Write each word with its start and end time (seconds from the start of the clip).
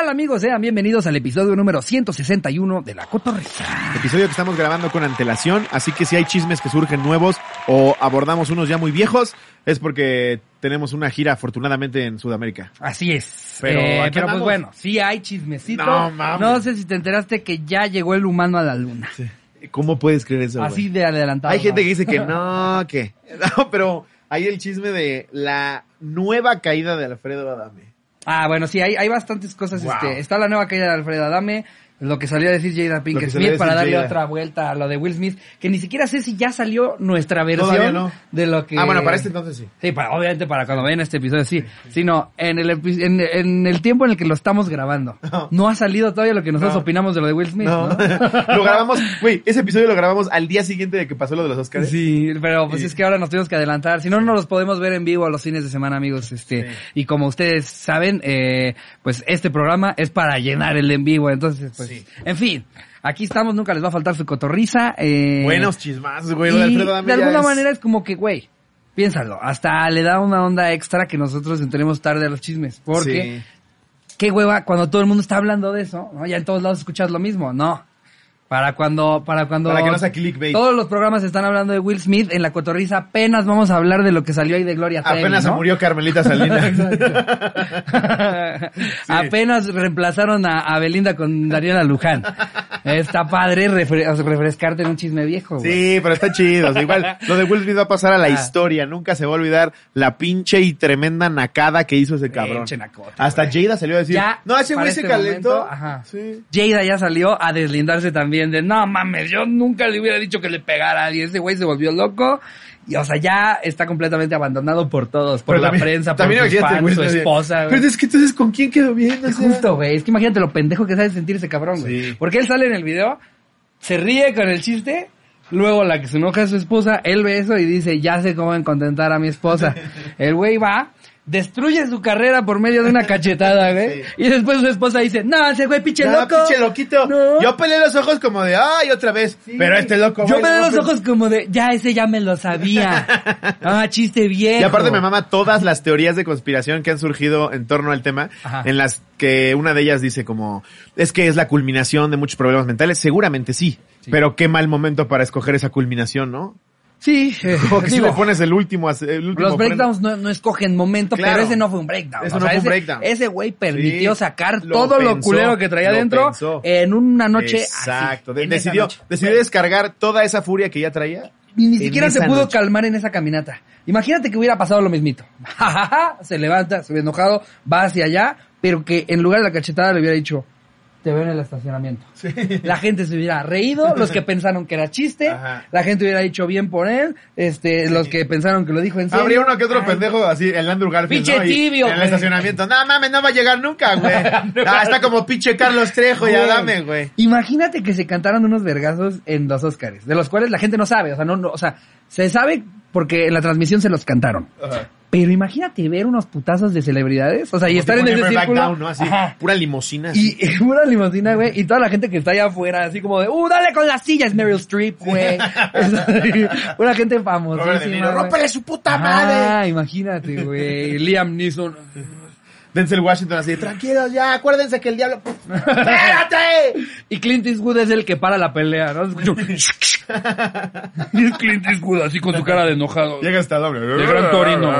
tal 0.00 0.08
amigos? 0.08 0.40
Sean 0.40 0.62
bienvenidos 0.62 1.06
al 1.06 1.16
episodio 1.16 1.54
número 1.54 1.82
161 1.82 2.80
de 2.80 2.94
La 2.94 3.04
Cotorreza. 3.04 3.66
Episodio 3.94 4.24
que 4.24 4.30
estamos 4.30 4.56
grabando 4.56 4.90
con 4.90 5.04
antelación, 5.04 5.66
así 5.70 5.92
que 5.92 6.06
si 6.06 6.16
hay 6.16 6.24
chismes 6.24 6.62
que 6.62 6.70
surgen 6.70 7.02
nuevos 7.02 7.36
o 7.66 7.94
abordamos 8.00 8.48
unos 8.48 8.66
ya 8.66 8.78
muy 8.78 8.92
viejos, 8.92 9.34
es 9.66 9.78
porque 9.78 10.40
tenemos 10.60 10.94
una 10.94 11.10
gira 11.10 11.34
afortunadamente 11.34 12.06
en 12.06 12.18
Sudamérica. 12.18 12.72
Así 12.80 13.12
es. 13.12 13.58
Pero, 13.60 13.80
Eh, 13.80 14.10
pero 14.14 14.28
pues 14.28 14.40
bueno, 14.40 14.70
sí 14.72 14.98
hay 14.98 15.20
chismecito. 15.20 15.84
No, 15.84 16.10
mames. 16.10 16.40
No 16.40 16.62
sé 16.62 16.76
si 16.76 16.86
te 16.86 16.94
enteraste 16.94 17.42
que 17.42 17.58
ya 17.66 17.84
llegó 17.84 18.14
el 18.14 18.24
humano 18.24 18.56
a 18.56 18.62
la 18.62 18.76
luna. 18.76 19.10
¿Cómo 19.70 19.98
puedes 19.98 20.24
creer 20.24 20.44
eso? 20.44 20.62
Así 20.62 20.88
de 20.88 21.04
adelantado. 21.04 21.52
Hay 21.52 21.60
gente 21.60 21.82
que 21.82 21.88
dice 21.88 22.06
que 22.06 22.20
no, 22.26 22.86
que 22.88 23.12
no, 23.58 23.70
pero 23.70 24.06
hay 24.30 24.46
el 24.46 24.56
chisme 24.56 24.92
de 24.92 25.28
la 25.30 25.84
nueva 26.00 26.60
caída 26.60 26.96
de 26.96 27.04
Alfredo 27.04 27.50
Adame. 27.50 27.89
Ah, 28.26 28.46
bueno, 28.48 28.66
sí, 28.66 28.80
hay, 28.80 28.96
hay 28.96 29.08
bastantes 29.08 29.54
cosas. 29.54 29.82
Wow. 29.82 29.94
Este, 29.94 30.20
está 30.20 30.38
la 30.38 30.48
nueva 30.48 30.66
caída 30.66 30.86
de 30.86 30.92
Alfredo 30.92 31.24
Adame, 31.24 31.64
lo 32.00 32.18
que 32.18 32.26
salió 32.26 32.48
a 32.48 32.52
decir 32.52 32.74
Jada 32.74 33.02
Pinkett 33.02 33.30
Smith 33.30 33.56
para 33.58 33.74
darle 33.74 33.92
Jada. 33.92 34.06
otra 34.06 34.24
vuelta 34.26 34.70
a 34.70 34.74
lo 34.74 34.88
de 34.88 34.96
Will 34.96 35.14
Smith, 35.14 35.38
que 35.58 35.68
ni 35.68 35.78
siquiera 35.78 36.06
sé 36.06 36.22
si 36.22 36.36
ya 36.36 36.50
salió 36.50 36.96
nuestra 36.98 37.44
versión 37.44 37.92
no. 37.94 38.12
de 38.32 38.46
lo 38.46 38.66
que... 38.66 38.78
Ah, 38.78 38.84
bueno, 38.86 39.02
para 39.04 39.16
este 39.16 39.28
entonces 39.28 39.56
sí. 39.58 39.66
Sí, 39.80 39.92
para, 39.92 40.10
obviamente 40.12 40.46
para 40.46 40.66
cuando 40.66 40.82
vean 40.84 41.00
este 41.00 41.18
episodio, 41.18 41.44
sí. 41.44 41.62
Sino 41.90 42.32
en 42.36 42.58
el, 42.58 42.70
en, 42.70 43.20
en 43.20 43.66
el 43.66 43.82
tiempo 43.82 44.04
en 44.06 44.12
el 44.12 44.16
que 44.16 44.24
lo 44.24 44.34
estamos 44.34 44.68
grabando. 44.68 45.18
No. 45.30 45.48
No 45.50 45.68
ha 45.68 45.74
salido 45.74 46.12
todavía 46.12 46.34
lo 46.34 46.42
que 46.42 46.52
nosotros 46.52 46.74
No. 46.74 46.80
opinamos 46.80 47.14
de 47.14 47.20
lo 47.20 47.26
de 47.26 47.32
Will 47.34 47.48
Smith, 47.48 47.68
lo 47.68 48.62
grabamos, 48.64 48.98
güey, 49.20 49.42
ese 49.44 49.60
episodio 49.60 49.86
lo 49.86 49.94
grabamos 49.94 50.28
al 50.30 50.48
día 50.48 50.62
siguiente 50.64 50.96
de 50.96 51.06
que 51.06 51.14
pasó 51.14 51.34
lo 51.36 51.42
de 51.42 51.50
los 51.50 51.58
Oscars. 51.58 51.88
Sí, 51.90 52.28
pero 52.40 52.68
pues 52.68 52.80
Sí. 52.80 52.86
es 52.86 52.94
que 52.94 53.04
ahora 53.04 53.18
nos 53.18 53.28
tuvimos 53.28 53.48
que 53.48 53.56
adelantar. 53.56 54.00
Si 54.00 54.08
no, 54.08 54.20
no 54.20 54.32
los 54.34 54.46
podemos 54.46 54.80
ver 54.80 54.94
en 54.94 55.04
vivo 55.04 55.26
a 55.26 55.30
los 55.30 55.42
fines 55.42 55.64
de 55.64 55.70
semana, 55.70 55.96
amigos. 55.96 56.32
Este, 56.32 56.62
Sí. 56.70 56.76
y 56.94 57.04
como 57.04 57.26
ustedes 57.26 57.66
saben, 57.66 58.20
eh, 58.24 58.74
pues 59.02 59.22
este 59.26 59.50
programa 59.50 59.92
es 59.96 60.10
para 60.10 60.38
llenar 60.38 60.76
el 60.76 60.90
en 60.90 61.04
vivo. 61.04 61.30
Entonces, 61.30 61.72
pues, 61.76 61.89
Sí. 61.90 62.06
en 62.24 62.36
fin, 62.36 62.64
aquí 63.02 63.24
estamos, 63.24 63.54
nunca 63.54 63.74
les 63.74 63.82
va 63.82 63.88
a 63.88 63.92
faltar 63.92 64.14
su 64.14 64.24
cotorriza. 64.24 64.94
Eh, 64.98 65.42
Buenos 65.44 65.76
chismazos, 65.78 66.34
güey, 66.34 66.52
y 66.52 66.76
de 66.76 67.12
alguna 67.12 67.38
es- 67.40 67.44
manera 67.44 67.70
es 67.70 67.78
como 67.78 68.02
que, 68.04 68.14
güey, 68.14 68.48
piénsalo, 68.94 69.38
hasta 69.42 69.88
le 69.90 70.02
da 70.02 70.20
una 70.20 70.44
onda 70.44 70.72
extra 70.72 71.06
que 71.06 71.18
nosotros 71.18 71.60
entremos 71.60 72.00
tarde 72.00 72.26
a 72.26 72.30
los 72.30 72.40
chismes. 72.40 72.80
Porque, 72.84 73.42
Sí. 74.06 74.14
qué 74.18 74.30
hueva 74.30 74.64
cuando 74.64 74.88
todo 74.90 75.02
el 75.02 75.08
mundo 75.08 75.20
está 75.22 75.36
hablando 75.36 75.72
de 75.72 75.82
eso, 75.82 76.10
¿no? 76.14 76.26
Ya 76.26 76.36
en 76.36 76.44
todos 76.44 76.62
lados 76.62 76.78
escuchas 76.78 77.10
lo 77.10 77.18
mismo, 77.18 77.52
no. 77.52 77.84
Para 78.50 78.74
cuando, 78.74 79.22
para 79.24 79.46
cuando... 79.46 79.70
Para 79.70 79.84
que 79.84 79.92
no 79.92 79.98
sea 79.98 80.10
clickbait. 80.10 80.52
Todos 80.52 80.74
los 80.74 80.88
programas 80.88 81.22
están 81.22 81.44
hablando 81.44 81.72
de 81.72 81.78
Will 81.78 82.00
Smith, 82.00 82.32
en 82.32 82.42
la 82.42 82.50
cotorriza 82.52 82.96
apenas 82.96 83.46
vamos 83.46 83.70
a 83.70 83.76
hablar 83.76 84.02
de 84.02 84.10
lo 84.10 84.24
que 84.24 84.32
salió 84.32 84.56
ahí 84.56 84.64
de 84.64 84.74
Gloria 84.74 85.04
Trevi, 85.04 85.20
Apenas 85.20 85.44
se 85.44 85.52
murió 85.52 85.78
Carmelita 85.78 86.24
Salinas. 86.24 86.64
Apenas 89.08 89.72
reemplazaron 89.72 90.44
a, 90.46 90.62
a 90.62 90.80
Belinda 90.80 91.14
con 91.14 91.48
Daniela 91.48 91.84
Luján. 91.84 92.24
Está 92.82 93.28
padre 93.28 93.70
refre- 93.70 94.16
refrescarte 94.24 94.82
en 94.82 94.88
un 94.88 94.96
chisme 94.96 95.24
viejo. 95.26 95.60
Sí, 95.60 96.00
pero 96.02 96.12
está 96.14 96.32
chido. 96.32 96.70
o 96.70 96.72
sea, 96.72 96.82
igual, 96.82 97.18
lo 97.28 97.36
de 97.36 97.44
Will 97.44 97.62
Smith 97.62 97.76
va 97.78 97.82
a 97.82 97.88
pasar 97.88 98.14
a 98.14 98.18
la 98.18 98.26
Ah. 98.26 98.30
historia. 98.30 98.84
Nunca 98.84 99.14
se 99.14 99.26
va 99.26 99.32
a 99.32 99.34
olvidar 99.36 99.72
la 99.94 100.18
pinche 100.18 100.60
y 100.60 100.72
tremenda 100.74 101.28
nacada 101.28 101.84
que 101.84 101.94
hizo 101.94 102.16
ese 102.16 102.32
cabrón. 102.32 102.64
Nacota, 102.78 103.12
Hasta. 103.16 103.48
Jada 103.50 103.76
salió 103.76 103.94
a 103.96 104.00
decir, 104.00 104.16
Ya, 104.16 104.40
no, 104.44 104.58
ese 104.58 104.74
güey 104.74 104.90
se 104.92 105.00
este 105.02 105.08
calentó. 105.08 105.50
momento, 105.50 105.72
ajá. 105.72 106.02
Sí. 106.04 106.42
Jada 106.52 106.82
ya 106.82 106.98
salió 106.98 107.40
a 107.40 107.52
deslindarse 107.52 108.10
también 108.10 108.39
de, 108.48 108.62
no 108.62 108.86
mames, 108.86 109.30
yo 109.30 109.44
nunca 109.46 109.88
le 109.88 110.00
hubiera 110.00 110.18
dicho 110.18 110.40
que 110.40 110.48
le 110.48 110.60
pegara 110.60 111.02
a 111.02 111.06
alguien. 111.06 111.28
Ese 111.28 111.38
güey 111.38 111.56
se 111.56 111.64
volvió 111.64 111.92
loco. 111.92 112.40
Y, 112.88 112.96
o 112.96 113.04
sea, 113.04 113.16
ya 113.18 113.58
está 113.62 113.86
completamente 113.86 114.34
abandonado 114.34 114.88
por 114.88 115.06
todos, 115.08 115.42
por 115.42 115.54
Pero 115.56 115.62
la 115.64 115.68
también- 115.70 115.82
prensa, 116.02 116.16
por 116.16 116.26
sus 116.32 116.60
fans, 116.60 116.80
güey, 116.80 116.94
su 116.94 117.02
esposa, 117.02 117.64
güey. 117.66 117.76
Pero 117.76 117.86
es 117.88 117.96
que 117.96 118.06
entonces, 118.06 118.32
¿con 118.32 118.50
quién 118.50 118.70
quedó 118.70 118.94
bien? 118.94 119.22
O 119.22 119.28
Es 119.28 119.36
sea, 119.36 119.48
justo, 119.48 119.76
güey. 119.76 119.96
Es 119.96 120.02
que 120.02 120.10
imagínate 120.10 120.40
lo 120.40 120.50
pendejo 120.50 120.86
que 120.86 120.96
sabe 120.96 121.10
sentir 121.10 121.36
ese 121.36 121.48
cabrón, 121.48 121.80
güey. 121.82 122.14
Porque 122.14 122.38
él 122.38 122.46
sale 122.46 122.66
en 122.66 122.74
el 122.74 122.82
video, 122.82 123.18
se 123.80 123.98
ríe 123.98 124.32
con 124.34 124.48
el 124.48 124.60
chiste, 124.62 125.08
luego 125.50 125.84
la 125.84 126.00
que 126.00 126.06
se 126.08 126.16
enoja 126.16 126.42
es 126.42 126.50
su 126.50 126.56
esposa, 126.56 127.00
él 127.04 127.22
ve 127.22 127.38
eso 127.38 127.56
y 127.58 127.64
dice, 127.64 128.00
ya 128.00 128.22
sé 128.22 128.34
cómo 128.34 128.52
contentar 128.64 129.12
a 129.12 129.18
mi 129.18 129.28
esposa. 129.28 129.74
el 130.18 130.34
güey 130.34 130.56
va, 130.56 130.90
destruye 131.26 131.86
su 131.86 132.00
carrera 132.00 132.44
por 132.44 132.58
medio 132.60 132.82
de 132.82 132.90
una 132.90 133.06
cachetada, 133.06 133.72
güey. 133.72 134.02
Sí. 134.02 134.02
Y 134.18 134.28
después 134.28 134.58
su 134.60 134.66
esposa 134.66 135.00
dice, 135.00 135.22
no, 135.24 135.48
ese 135.50 135.66
güey 135.66 135.82
pinche 135.82 136.04
Ya, 136.04 136.12
loco. 136.22 136.34
pinche 136.46 136.60
loquito. 136.60 137.06
No. 137.06 137.40
Yo 137.40 137.56
peleé 137.56 137.78
los 137.78 137.94
ojos 137.94 138.18
como 138.18 138.42
de, 138.42 138.56
ay, 138.56 138.90
otra 138.90 139.12
vez. 139.12 139.38
Pero 139.58 139.76
este 139.78 139.96
loco, 139.96 140.26
Yo 140.26 140.36
no, 140.36 140.42
veo 140.42 140.70
los 140.70 140.78
ojos 140.78 141.00
como 141.02 141.28
de, 141.28 141.46
ya 141.50 141.68
ese 141.68 141.94
ya 141.94 142.06
me 142.06 142.20
lo 142.20 142.36
sabía. 142.36 143.06
ah, 143.62 143.86
chiste 143.88 144.26
viejo. 144.28 144.60
Y 144.60 144.64
aparte 144.64 144.90
me 144.90 145.00
mama 145.00 145.28
todas 145.28 145.62
las 145.62 145.82
teorías 145.82 146.16
de 146.16 146.24
conspiración 146.24 146.82
que 146.82 146.90
han 146.90 146.98
surgido 146.98 147.52
en 147.52 147.66
torno 147.66 147.92
al 147.92 148.02
tema, 148.02 148.30
Ajá. 148.42 148.62
en 148.64 148.76
las 148.76 149.02
que 149.16 149.54
una 149.54 149.74
de 149.74 149.82
ellas 149.82 150.00
dice 150.00 150.24
como, 150.24 150.64
es 150.96 151.12
que 151.12 151.28
es 151.28 151.36
la 151.36 151.46
culminación 151.48 152.10
de 152.10 152.16
muchos 152.16 152.36
problemas 152.36 152.66
mentales. 152.66 152.98
Seguramente 152.98 153.52
sí, 153.52 153.78
Sí. 154.00 154.10
pero 154.10 154.34
qué 154.34 154.48
mal 154.48 154.66
momento 154.66 155.08
para 155.08 155.22
escoger 155.22 155.54
esa 155.54 155.68
culminación, 155.68 156.32
¿no? 156.32 156.56
Sí, 157.00 157.34
eh, 157.42 157.56
Como 157.68 157.80
que 157.80 157.90
si 157.90 157.98
le 158.00 158.12
pones 158.12 158.38
el 158.40 158.52
último, 158.52 158.90
el 158.90 159.28
último 159.28 159.48
Los 159.48 159.56
breakdowns 159.56 160.00
no, 160.02 160.16
no 160.16 160.28
escogen 160.28 160.76
momento, 160.76 161.16
Claro. 161.16 161.32
pero 161.32 161.46
ese 161.46 161.56
no 161.56 161.70
fue 161.70 161.80
un 161.80 161.86
breakdown. 161.86 162.26
Eso 162.26 162.36
no 162.38 162.42
sea, 162.42 162.50
fue 162.50 162.52
un 162.52 162.58
ese- 162.60 162.68
breakdown. 162.68 163.00
Ese 163.02 163.26
güey 163.28 163.52
permitió 163.52 164.14
Sí, 164.14 164.18
sacar 164.18 164.62
lo 164.64 164.72
todo 164.74 165.00
lo 165.00 165.14
pensó, 165.14 165.28
culero 165.30 165.56
que 165.56 165.68
traía 165.70 165.90
lo 165.90 165.96
dentro 165.96 166.24
pensó. 166.26 166.60
en 166.62 166.92
una 166.92 167.26
noche 167.28 167.62
Exacto. 167.62 168.32
así, 168.32 168.46
decidió, 168.46 168.82
noche. 168.82 169.00
decidió 169.08 169.34
descargar 169.34 169.94
toda 169.98 170.24
esa 170.24 170.42
furia 170.42 170.68
que 170.68 170.78
ya 170.80 170.90
traía. 170.90 171.32
Y 171.56 171.66
ni 171.66 171.76
en 171.76 171.82
siquiera 171.82 172.10
se 172.10 172.20
pudo 172.22 172.42
noche. 172.42 172.58
calmar 172.58 172.84
en 172.84 172.94
esa 172.94 173.10
caminata. 173.10 173.60
Imagínate 173.86 174.30
que 174.30 174.36
hubiera 174.36 174.56
pasado 174.58 174.80
lo 174.82 174.90
mismito. 174.90 175.24
se 176.20 176.38
levanta, 176.38 176.82
se 176.82 176.92
ve 176.92 177.00
enojado, 177.00 177.42
va 177.70 177.84
hacia 177.84 178.04
allá, 178.04 178.36
pero 178.60 178.84
que 178.84 179.04
en 179.08 179.22
lugar 179.22 179.40
de 179.40 179.48
la 179.48 179.52
cachetada 179.52 179.92
le 179.94 180.00
hubiera 180.00 180.14
dicho, 180.14 180.44
te 181.02 181.12
veo 181.12 181.22
en 181.22 181.30
el 181.30 181.40
estacionamiento. 181.40 182.04
La 182.62 182.76
gente 182.76 183.06
se 183.06 183.14
hubiera 183.16 183.42
reído, 183.42 183.94
los 183.96 184.10
que 184.10 184.22
pensaron 184.22 184.66
que 184.66 184.74
era 184.74 184.90
chiste, 184.90 185.28
Ajá. 185.28 185.64
la 185.72 185.82
gente 185.82 186.04
hubiera 186.04 186.20
dicho 186.20 186.46
bien 186.46 186.68
por 186.68 186.88
él, 186.88 187.16
este, 187.36 187.88
los 187.90 188.08
que 188.08 188.24
pensaron 188.26 188.66
que 188.66 188.72
lo 188.72 188.80
dijo 188.80 189.00
en 189.00 189.08
serio. 189.08 189.22
Habría 189.22 189.40
uno 189.40 189.56
que 189.56 189.64
otro 189.64 189.80
Ay, 189.80 189.86
pendejo 189.86 190.24
así, 190.24 190.50
el 190.50 190.68
Andrew 190.68 190.90
Garfield. 190.90 191.24
Pinche 191.24 191.38
¿no? 191.38 191.44
Y 191.44 191.48
tibio, 191.48 191.86
En 191.88 191.94
el 191.94 192.02
estacionamiento. 192.02 192.66
No 192.66 192.86
mames, 192.86 193.10
no 193.10 193.22
va 193.22 193.28
a 193.28 193.32
llegar 193.32 193.60
nunca, 193.60 193.94
güey. 193.96 194.14
Ah, 194.66 194.82
está 194.82 195.00
como 195.00 195.24
pinche 195.24 195.56
Carlos 195.56 195.92
Trejo 195.92 196.28
y 196.28 196.32
Güey. 196.32 196.42
Adame, 196.42 196.82
güey. 196.82 197.10
Imagínate 197.16 197.82
que 197.82 197.94
se 197.94 198.06
cantaran 198.06 198.44
unos 198.44 198.62
vergazos 198.62 199.20
en 199.26 199.48
los 199.48 199.64
Oscars, 199.64 200.04
de 200.06 200.14
los 200.14 200.28
cuales 200.28 200.50
la 200.50 200.58
gente 200.58 200.76
no 200.76 200.86
sabe, 200.86 201.12
o 201.12 201.16
sea, 201.16 201.24
no, 201.24 201.36
no, 201.36 201.48
o 201.48 201.58
sea, 201.58 201.76
se 202.08 202.28
sabe 202.28 202.62
porque 202.92 203.26
en 203.26 203.34
la 203.34 203.40
transmisión 203.40 203.80
se 203.80 203.88
los 203.88 204.04
cantaron. 204.04 204.48
Pero 205.10 205.32
imagínate 205.32 205.88
ver 205.88 206.06
unos 206.06 206.26
putazos 206.26 206.72
de 206.72 206.82
celebridades, 206.82 207.52
o 207.52 207.58
sea, 207.58 207.68
y 207.68 207.78
estar 207.78 207.98
en 207.98 208.06
ese 208.06 208.28
círculo. 208.28 208.60
down, 208.60 208.78
¿no? 208.78 208.86
Así, 208.88 209.02
Ajá. 209.02 209.36
pura 209.38 209.54
limusina. 209.54 210.10
así. 210.10 210.38
Y 210.40 210.62
una 210.62 210.84
limusina, 210.84 211.34
güey, 211.34 211.58
y 211.58 211.64
toda 211.64 211.80
la 211.80 211.88
gente 211.88 212.08
que 212.08 212.18
está 212.18 212.30
allá 212.30 212.46
afuera, 212.46 212.84
así 212.84 213.00
como 213.00 213.20
de, 213.20 213.28
¡uh, 213.28 213.48
dale 213.48 213.72
con 213.74 213.86
las 213.86 214.02
sillas, 214.04 214.34
Meryl 214.34 214.56
Streep, 214.56 214.98
güey! 215.00 215.36
una 216.78 216.94
gente 216.94 217.20
famosa. 217.20 217.64
¡rómpele 218.12 218.48
su 218.48 218.62
puta 218.62 218.98
madre! 218.98 219.34
Ah, 219.34 219.66
imagínate, 219.66 220.44
güey. 220.44 220.98
Liam 220.98 221.36
Neeson. 221.36 221.74
Denzel 222.72 223.00
Washington 223.00 223.38
así, 223.38 223.56
tranquilos 223.56 224.12
ya, 224.12 224.34
acuérdense 224.34 224.80
que 224.80 224.90
el 224.90 224.96
diablo... 224.96 225.20
¡Espérate! 225.48 226.74
Y 227.08 227.18
Clint 227.18 227.46
Eastwood 227.46 227.78
es 227.78 227.90
el 227.90 228.04
que 228.04 228.16
para 228.16 228.38
la 228.38 228.52
pelea, 228.52 228.92
¿no? 228.92 229.04
Y 231.12 231.24
es 231.24 231.38
Clint 231.38 231.66
Eastwood 231.66 232.02
así 232.02 232.20
con 232.20 232.34
su 232.34 232.42
cara 232.42 232.64
de 232.64 232.72
enojado. 232.72 233.20
Llega 233.20 233.40
hasta 233.40 233.58
doble. 233.58 233.80
De 233.80 234.06
Gran 234.06 234.30
Torino. 234.30 234.72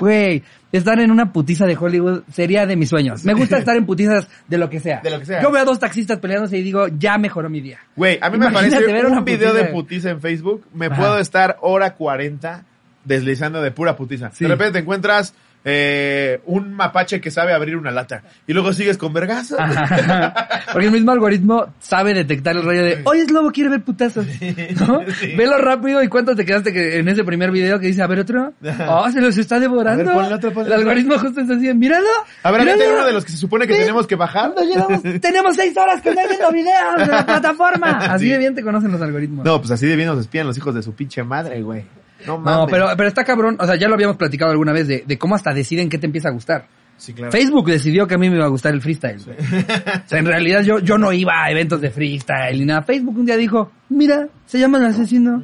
Güey, 0.00 0.42
estar 0.72 1.00
en 1.00 1.10
una 1.10 1.32
putiza 1.32 1.66
de 1.66 1.76
Hollywood 1.76 2.22
sería 2.32 2.66
de 2.66 2.76
mis 2.76 2.88
sueños. 2.88 3.24
Me 3.24 3.34
gusta 3.34 3.58
estar 3.58 3.76
en 3.76 3.86
putizas 3.86 4.28
de 4.46 4.58
lo 4.58 4.68
que 4.68 4.80
sea. 4.80 5.00
De 5.00 5.10
lo 5.10 5.18
que 5.20 5.26
sea. 5.26 5.42
Yo 5.42 5.50
veo 5.50 5.62
a 5.62 5.64
dos 5.64 5.78
taxistas 5.78 6.18
peleándose 6.18 6.58
y 6.58 6.62
digo, 6.62 6.88
ya 6.88 7.18
mejoró 7.18 7.48
mi 7.48 7.60
día. 7.60 7.78
Güey, 7.96 8.18
a 8.20 8.30
mí 8.30 8.38
me 8.38 8.50
parece 8.50 8.80
ver 8.84 9.06
un 9.06 9.24
video 9.24 9.52
de 9.54 9.64
putiza. 9.64 9.72
putiza 9.74 10.10
en 10.10 10.20
Facebook, 10.20 10.66
me 10.74 10.86
Ajá. 10.86 10.96
puedo 10.96 11.18
estar 11.18 11.56
hora 11.60 11.94
40 11.94 12.64
deslizando 13.04 13.62
de 13.62 13.70
pura 13.70 13.96
putiza. 13.96 14.30
Sí. 14.32 14.44
De 14.44 14.48
repente 14.50 14.72
te 14.74 14.78
encuentras 14.80 15.34
eh, 15.64 16.40
un 16.46 16.72
mapache 16.72 17.20
que 17.20 17.30
sabe 17.30 17.52
abrir 17.52 17.76
una 17.76 17.90
lata 17.90 18.22
y 18.46 18.52
luego 18.52 18.72
sigues 18.72 18.96
con 18.96 19.12
vergazo. 19.12 19.56
Porque 20.72 20.86
el 20.86 20.92
mismo 20.92 21.12
algoritmo 21.12 21.74
sabe 21.80 22.14
detectar 22.14 22.56
el 22.56 22.62
rollo 22.62 22.82
de, 22.84 23.00
oye, 23.04 23.22
es 23.22 23.30
lobo, 23.30 23.50
quiere 23.50 23.70
ver 23.70 23.82
putazos. 23.82 24.26
¿No? 24.26 25.00
sí. 25.20 25.34
Velo 25.36 25.58
rápido 25.58 26.02
y 26.02 26.08
cuánto 26.08 26.34
te 26.36 26.44
quedaste 26.44 26.72
que 26.72 26.98
en 26.98 27.08
ese 27.08 27.24
primer 27.24 27.50
video 27.50 27.78
que 27.78 27.86
dice, 27.88 28.02
a 28.02 28.06
ver 28.06 28.20
otro. 28.20 28.52
Oh, 28.88 29.10
se 29.10 29.20
los 29.20 29.36
está 29.36 29.58
devorando. 29.60 30.04
Ver, 30.04 30.12
ponle 30.14 30.34
otro, 30.34 30.52
ponle 30.52 30.68
el 30.68 30.72
otro. 30.80 30.90
algoritmo 30.90 31.18
justo 31.18 31.40
está 31.40 31.54
así, 31.54 31.72
míralo. 31.74 32.06
A 32.42 32.50
ver, 32.50 32.62
míralo. 32.62 32.94
uno 32.94 33.06
de 33.06 33.12
los 33.12 33.24
que 33.24 33.32
se 33.32 33.38
supone 33.38 33.66
que 33.66 33.74
Sí. 33.74 33.80
tenemos 33.80 34.06
que 34.06 34.16
bajar. 34.16 34.52
¿Cuándo 34.52 34.72
llevamos? 34.72 35.02
Tenemos 35.20 35.56
seis 35.56 35.76
horas 35.76 36.00
con 36.02 36.16
él 36.18 36.26
viendo 36.28 36.50
videos 36.52 36.96
de 36.98 37.06
la 37.06 37.24
plataforma. 37.26 37.98
Así 38.12 38.26
Sí. 38.26 38.30
de 38.32 38.38
bien 38.38 38.54
te 38.54 38.62
conocen 38.62 38.90
los 38.92 39.00
algoritmos. 39.00 39.44
No, 39.44 39.58
pues 39.58 39.70
así 39.70 39.86
de 39.86 39.96
bien 39.96 40.08
nos 40.08 40.18
espían 40.20 40.46
los 40.46 40.56
hijos 40.56 40.74
de 40.74 40.82
su 40.82 40.92
pinche 40.94 41.22
madre, 41.22 41.62
güey. 41.62 41.84
No 42.28 42.38
mames. 42.38 42.60
No, 42.60 42.66
pero, 42.68 42.88
pero 42.96 43.08
está 43.08 43.24
cabrón, 43.24 43.56
o 43.58 43.66
sea, 43.66 43.74
ya 43.76 43.88
lo 43.88 43.94
habíamos 43.94 44.16
platicado 44.16 44.52
alguna 44.52 44.72
vez 44.72 44.86
de, 44.86 45.02
de 45.04 45.18
cómo 45.18 45.34
hasta 45.34 45.52
deciden 45.52 45.88
qué 45.88 45.98
te 45.98 46.06
empieza 46.06 46.28
a 46.28 46.32
gustar. 46.32 46.66
Sí, 46.98 47.12
claro. 47.12 47.30
Facebook 47.30 47.70
decidió 47.70 48.08
que 48.08 48.16
a 48.16 48.18
mí 48.18 48.28
me 48.28 48.34
iba 48.34 48.44
a 48.44 48.48
gustar 48.48 48.74
el 48.74 48.80
freestyle. 48.80 49.20
O 49.20 50.08
sea, 50.08 50.18
en 50.18 50.26
realidad 50.26 50.62
yo, 50.62 50.80
yo 50.80 50.98
no 50.98 51.12
iba 51.12 51.44
a 51.44 51.48
eventos 51.48 51.80
de 51.80 51.90
freestyle 51.90 52.58
ni 52.58 52.64
nada. 52.64 52.82
Facebook 52.82 53.16
un 53.16 53.24
día 53.24 53.36
dijo, 53.36 53.70
mira, 53.88 54.26
se 54.46 54.58
llama 54.58 54.78
el 54.78 54.86
asesino. 54.86 55.40